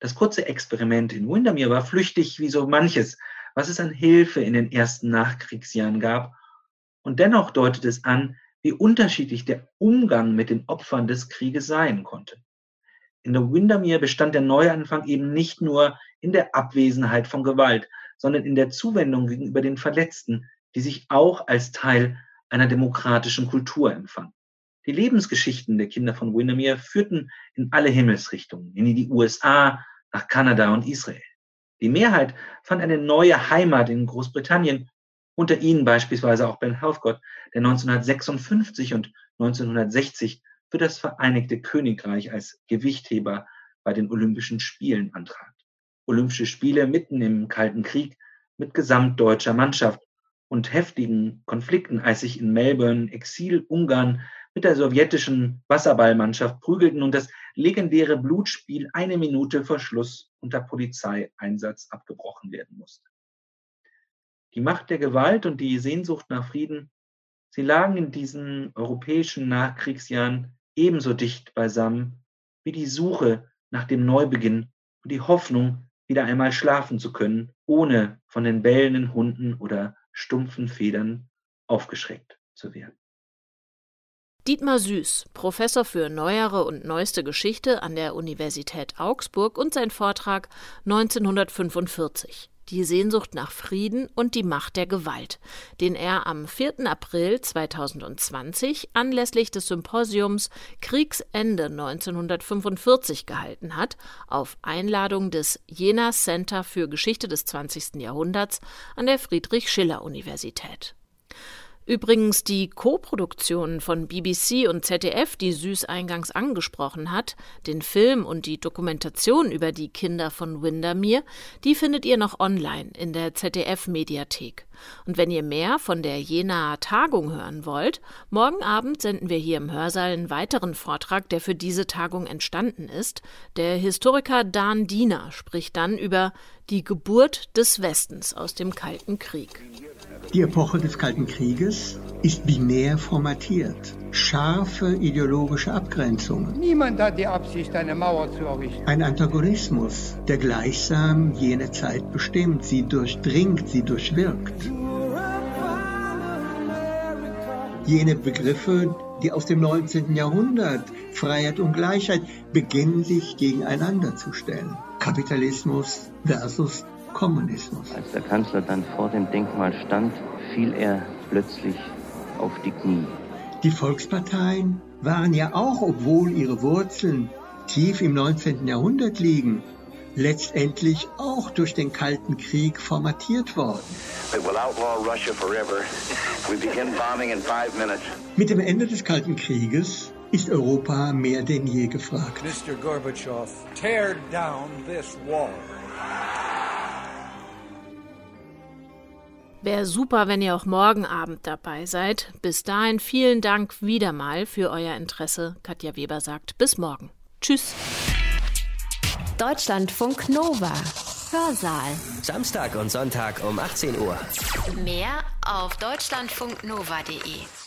Das 0.00 0.16
kurze 0.16 0.46
Experiment 0.46 1.12
in 1.12 1.28
Windermere 1.28 1.70
war 1.70 1.86
flüchtig 1.86 2.40
wie 2.40 2.48
so 2.48 2.66
manches, 2.66 3.16
was 3.54 3.68
es 3.68 3.78
an 3.78 3.90
Hilfe 3.90 4.40
in 4.42 4.54
den 4.54 4.72
ersten 4.72 5.10
Nachkriegsjahren 5.10 6.00
gab. 6.00 6.34
Und 7.02 7.20
dennoch 7.20 7.52
deutet 7.52 7.84
es 7.84 8.02
an, 8.02 8.36
wie 8.62 8.72
unterschiedlich 8.72 9.44
der 9.44 9.68
Umgang 9.78 10.34
mit 10.34 10.50
den 10.50 10.64
Opfern 10.66 11.06
des 11.06 11.28
Krieges 11.28 11.68
sein 11.68 12.02
konnte. 12.02 12.42
In 13.22 13.32
der 13.32 13.52
Windermere 13.52 14.00
bestand 14.00 14.34
der 14.34 14.42
Neuanfang 14.42 15.06
eben 15.06 15.32
nicht 15.32 15.60
nur 15.60 15.96
in 16.20 16.32
der 16.32 16.56
Abwesenheit 16.56 17.28
von 17.28 17.44
Gewalt, 17.44 17.88
sondern 18.16 18.44
in 18.44 18.56
der 18.56 18.70
Zuwendung 18.70 19.28
gegenüber 19.28 19.60
den 19.60 19.76
Verletzten, 19.76 20.50
die 20.74 20.80
sich 20.80 21.06
auch 21.08 21.46
als 21.46 21.70
Teil 21.70 22.18
einer 22.48 22.66
demokratischen 22.66 23.46
Kultur 23.46 23.92
empfanden. 23.92 24.34
Die 24.86 24.92
Lebensgeschichten 24.92 25.78
der 25.78 25.88
Kinder 25.88 26.14
von 26.14 26.34
Windermere 26.34 26.78
führten 26.78 27.30
in 27.54 27.68
alle 27.70 27.88
Himmelsrichtungen, 27.88 28.74
in 28.74 28.96
die 28.96 29.08
USA, 29.08 29.84
nach 30.12 30.28
Kanada 30.28 30.72
und 30.74 30.86
Israel. 30.86 31.22
Die 31.80 31.88
Mehrheit 31.88 32.34
fand 32.62 32.82
eine 32.82 32.98
neue 32.98 33.50
Heimat 33.50 33.88
in 33.88 34.06
Großbritannien, 34.06 34.90
unter 35.34 35.58
ihnen 35.58 35.84
beispielsweise 35.84 36.46
auch 36.46 36.58
Ben 36.58 36.80
Helfgott, 36.80 37.20
der 37.54 37.60
1956 37.60 38.94
und 38.94 39.12
1960 39.38 40.42
für 40.70 40.78
das 40.78 40.98
Vereinigte 40.98 41.60
Königreich 41.60 42.32
als 42.32 42.60
Gewichtheber 42.68 43.46
bei 43.84 43.92
den 43.92 44.10
Olympischen 44.10 44.60
Spielen 44.60 45.12
antrat. 45.14 45.54
Olympische 46.06 46.46
Spiele 46.46 46.86
mitten 46.86 47.20
im 47.22 47.48
Kalten 47.48 47.82
Krieg 47.82 48.16
mit 48.58 48.74
gesamtdeutscher 48.74 49.54
Mannschaft 49.54 50.00
und 50.48 50.72
heftigen 50.72 51.42
Konflikten, 51.46 52.00
als 52.00 52.20
sich 52.20 52.38
in 52.38 52.52
Melbourne 52.52 53.10
Exil-Ungarn 53.10 54.20
mit 54.54 54.64
der 54.64 54.76
sowjetischen 54.76 55.62
Wasserballmannschaft 55.68 56.60
prügelten 56.60 57.02
und 57.02 57.14
das 57.14 57.28
legendäre 57.54 58.16
Blutspiel 58.16 58.88
eine 58.92 59.16
Minute 59.16 59.64
vor 59.64 59.78
Schluss 59.78 60.30
unter 60.40 60.60
Polizeieinsatz 60.60 61.88
abgebrochen 61.90 62.52
werden 62.52 62.76
musste. 62.78 63.08
Die 64.54 64.60
Macht 64.60 64.90
der 64.90 64.98
Gewalt 64.98 65.46
und 65.46 65.60
die 65.60 65.78
Sehnsucht 65.78 66.26
nach 66.28 66.48
Frieden, 66.48 66.90
sie 67.50 67.62
lagen 67.62 67.96
in 67.96 68.10
diesen 68.10 68.72
europäischen 68.74 69.48
Nachkriegsjahren 69.48 70.58
ebenso 70.76 71.14
dicht 71.14 71.54
beisammen 71.54 72.22
wie 72.64 72.72
die 72.72 72.86
Suche 72.86 73.50
nach 73.70 73.84
dem 73.84 74.04
Neubeginn 74.04 74.70
und 75.02 75.12
die 75.12 75.20
Hoffnung, 75.20 75.88
wieder 76.06 76.24
einmal 76.24 76.52
schlafen 76.52 76.98
zu 76.98 77.12
können, 77.12 77.52
ohne 77.64 78.20
von 78.26 78.44
den 78.44 78.62
bellenden 78.62 79.14
Hunden 79.14 79.54
oder 79.54 79.96
stumpfen 80.12 80.68
Federn 80.68 81.30
aufgeschreckt 81.66 82.38
zu 82.54 82.74
werden. 82.74 83.01
Dietmar 84.48 84.80
Süß, 84.80 85.26
Professor 85.34 85.84
für 85.84 86.08
neuere 86.08 86.64
und 86.64 86.84
neueste 86.84 87.22
Geschichte 87.22 87.80
an 87.84 87.94
der 87.94 88.16
Universität 88.16 88.98
Augsburg 88.98 89.56
und 89.56 89.72
sein 89.72 89.92
Vortrag 89.92 90.48
1945 90.84 92.50
die 92.68 92.82
Sehnsucht 92.82 93.34
nach 93.34 93.52
Frieden 93.52 94.08
und 94.16 94.34
die 94.34 94.42
Macht 94.42 94.76
der 94.76 94.86
Gewalt, 94.86 95.38
den 95.80 95.94
er 95.94 96.26
am 96.26 96.48
4. 96.48 96.86
April 96.86 97.40
2020 97.40 98.90
anlässlich 98.94 99.52
des 99.52 99.68
Symposiums 99.68 100.50
Kriegsende 100.80 101.66
1945 101.66 103.26
gehalten 103.26 103.76
hat, 103.76 103.96
auf 104.26 104.56
Einladung 104.62 105.30
des 105.30 105.60
Jena 105.68 106.10
Center 106.10 106.64
für 106.64 106.88
Geschichte 106.88 107.28
des 107.28 107.44
20. 107.44 107.96
Jahrhunderts 107.96 108.60
an 108.96 109.06
der 109.06 109.18
Friedrich-Schiller-Universität. 109.18 110.96
Übrigens 111.84 112.44
die 112.44 112.68
Co-Produktionen 112.68 113.80
von 113.80 114.06
BBC 114.06 114.68
und 114.68 114.84
ZDF, 114.84 115.36
die 115.36 115.52
Süß 115.52 115.84
eingangs 115.86 116.30
angesprochen 116.30 117.10
hat, 117.10 117.36
den 117.66 117.82
Film 117.82 118.24
und 118.24 118.46
die 118.46 118.58
Dokumentation 118.58 119.50
über 119.50 119.72
die 119.72 119.88
Kinder 119.88 120.30
von 120.30 120.62
Windermere, 120.62 121.24
die 121.64 121.74
findet 121.74 122.04
ihr 122.06 122.16
noch 122.16 122.38
online 122.38 122.90
in 122.96 123.12
der 123.12 123.34
ZDF-Mediathek. 123.34 124.66
Und 125.06 125.16
wenn 125.16 125.30
ihr 125.30 125.42
mehr 125.42 125.78
von 125.78 126.02
der 126.02 126.20
Jenaer 126.20 126.80
Tagung 126.80 127.32
hören 127.32 127.66
wollt, 127.66 128.00
morgen 128.30 128.62
Abend 128.62 129.02
senden 129.02 129.28
wir 129.28 129.38
hier 129.38 129.56
im 129.56 129.70
Hörsaal 129.70 130.12
einen 130.12 130.30
weiteren 130.30 130.74
Vortrag, 130.74 131.28
der 131.28 131.40
für 131.40 131.54
diese 131.54 131.86
Tagung 131.86 132.26
entstanden 132.26 132.88
ist. 132.88 133.22
Der 133.56 133.76
Historiker 133.76 134.44
Dan 134.44 134.86
Diener 134.86 135.32
spricht 135.32 135.76
dann 135.76 135.98
über 135.98 136.32
die 136.70 136.84
Geburt 136.84 137.56
des 137.56 137.82
Westens 137.82 138.34
aus 138.34 138.54
dem 138.54 138.74
Kalten 138.74 139.18
Krieg. 139.18 139.60
Die 140.32 140.42
Epoche 140.42 140.78
des 140.78 140.98
Kalten 140.98 141.26
Krieges 141.26 141.98
ist 142.22 142.46
binär 142.46 142.98
formatiert. 142.98 143.94
Scharfe 144.12 144.94
ideologische 144.94 145.72
Abgrenzungen. 145.72 146.58
Niemand 146.58 147.00
hat 147.00 147.18
die 147.18 147.26
Absicht, 147.26 147.74
eine 147.74 147.94
Mauer 147.94 148.30
zu 148.32 148.44
errichten. 148.44 148.86
Ein 148.86 149.02
Antagonismus, 149.02 150.14
der 150.28 150.38
gleichsam 150.38 151.32
jene 151.32 151.70
Zeit 151.70 152.12
bestimmt, 152.12 152.64
sie 152.64 152.82
durchdringt, 152.82 153.68
sie 153.68 153.82
durchwirkt. 153.82 154.70
Jene 157.86 158.14
Begriffe, 158.14 158.94
die 159.22 159.32
aus 159.32 159.46
dem 159.46 159.60
19. 159.60 160.14
Jahrhundert, 160.14 160.84
Freiheit 161.12 161.58
und 161.58 161.72
Gleichheit, 161.72 162.22
beginnen 162.52 163.02
sich 163.02 163.36
gegeneinander 163.36 164.14
zu 164.14 164.32
stellen. 164.32 164.76
Kapitalismus 165.00 166.10
versus 166.24 166.84
Kommunismus. 167.12 167.92
Als 167.94 168.12
der 168.12 168.22
Kanzler 168.22 168.62
dann 168.62 168.84
vor 168.96 169.08
dem 169.08 169.30
Denkmal 169.30 169.72
stand, 169.86 170.12
fiel 170.54 170.72
er 170.74 171.02
plötzlich 171.30 171.76
auf 172.42 172.52
die 172.64 172.72
Knie. 172.72 173.06
Die 173.62 173.70
Volksparteien 173.70 174.80
waren 175.00 175.32
ja 175.34 175.54
auch, 175.54 175.80
obwohl 175.82 176.32
ihre 176.32 176.62
Wurzeln 176.62 177.30
tief 177.68 178.00
im 178.00 178.14
19. 178.14 178.66
Jahrhundert 178.66 179.18
liegen, 179.18 179.62
letztendlich 180.14 181.08
auch 181.18 181.50
durch 181.50 181.74
den 181.74 181.92
Kalten 181.92 182.36
Krieg 182.36 182.80
formatiert 182.80 183.56
worden. 183.56 183.80
Mit 188.36 188.50
dem 188.50 188.60
Ende 188.60 188.86
des 188.86 189.04
Kalten 189.04 189.36
Krieges 189.36 190.12
ist 190.32 190.50
Europa 190.50 191.12
mehr 191.12 191.42
denn 191.42 191.66
je 191.66 191.86
gefragt. 191.86 192.42
Mr. 192.42 192.74
Gorbatschow, 192.74 193.48
tear 193.74 194.16
down 194.30 194.68
this 194.86 195.16
wall. 195.26 195.50
Wäre 199.62 199.86
super, 199.86 200.26
wenn 200.26 200.42
ihr 200.42 200.56
auch 200.56 200.66
morgen 200.66 201.06
Abend 201.06 201.46
dabei 201.46 201.86
seid. 201.86 202.32
Bis 202.42 202.64
dahin 202.64 202.98
vielen 202.98 203.40
Dank 203.40 203.80
wieder 203.80 204.12
mal 204.12 204.44
für 204.44 204.70
euer 204.70 204.96
Interesse. 204.96 205.54
Katja 205.62 205.94
Weber 205.94 206.20
sagt 206.20 206.58
bis 206.58 206.78
morgen. 206.78 207.10
Tschüss. 207.40 207.74
Deutschlandfunk 209.38 210.28
Nova. 210.28 210.72
Hörsaal. 211.30 211.94
Samstag 212.22 212.74
und 212.74 212.90
Sonntag 212.90 213.42
um 213.44 213.58
18 213.58 213.98
Uhr. 213.98 214.18
Mehr 214.84 215.24
auf 215.46 215.76
deutschlandfunknova.de. 215.76 217.61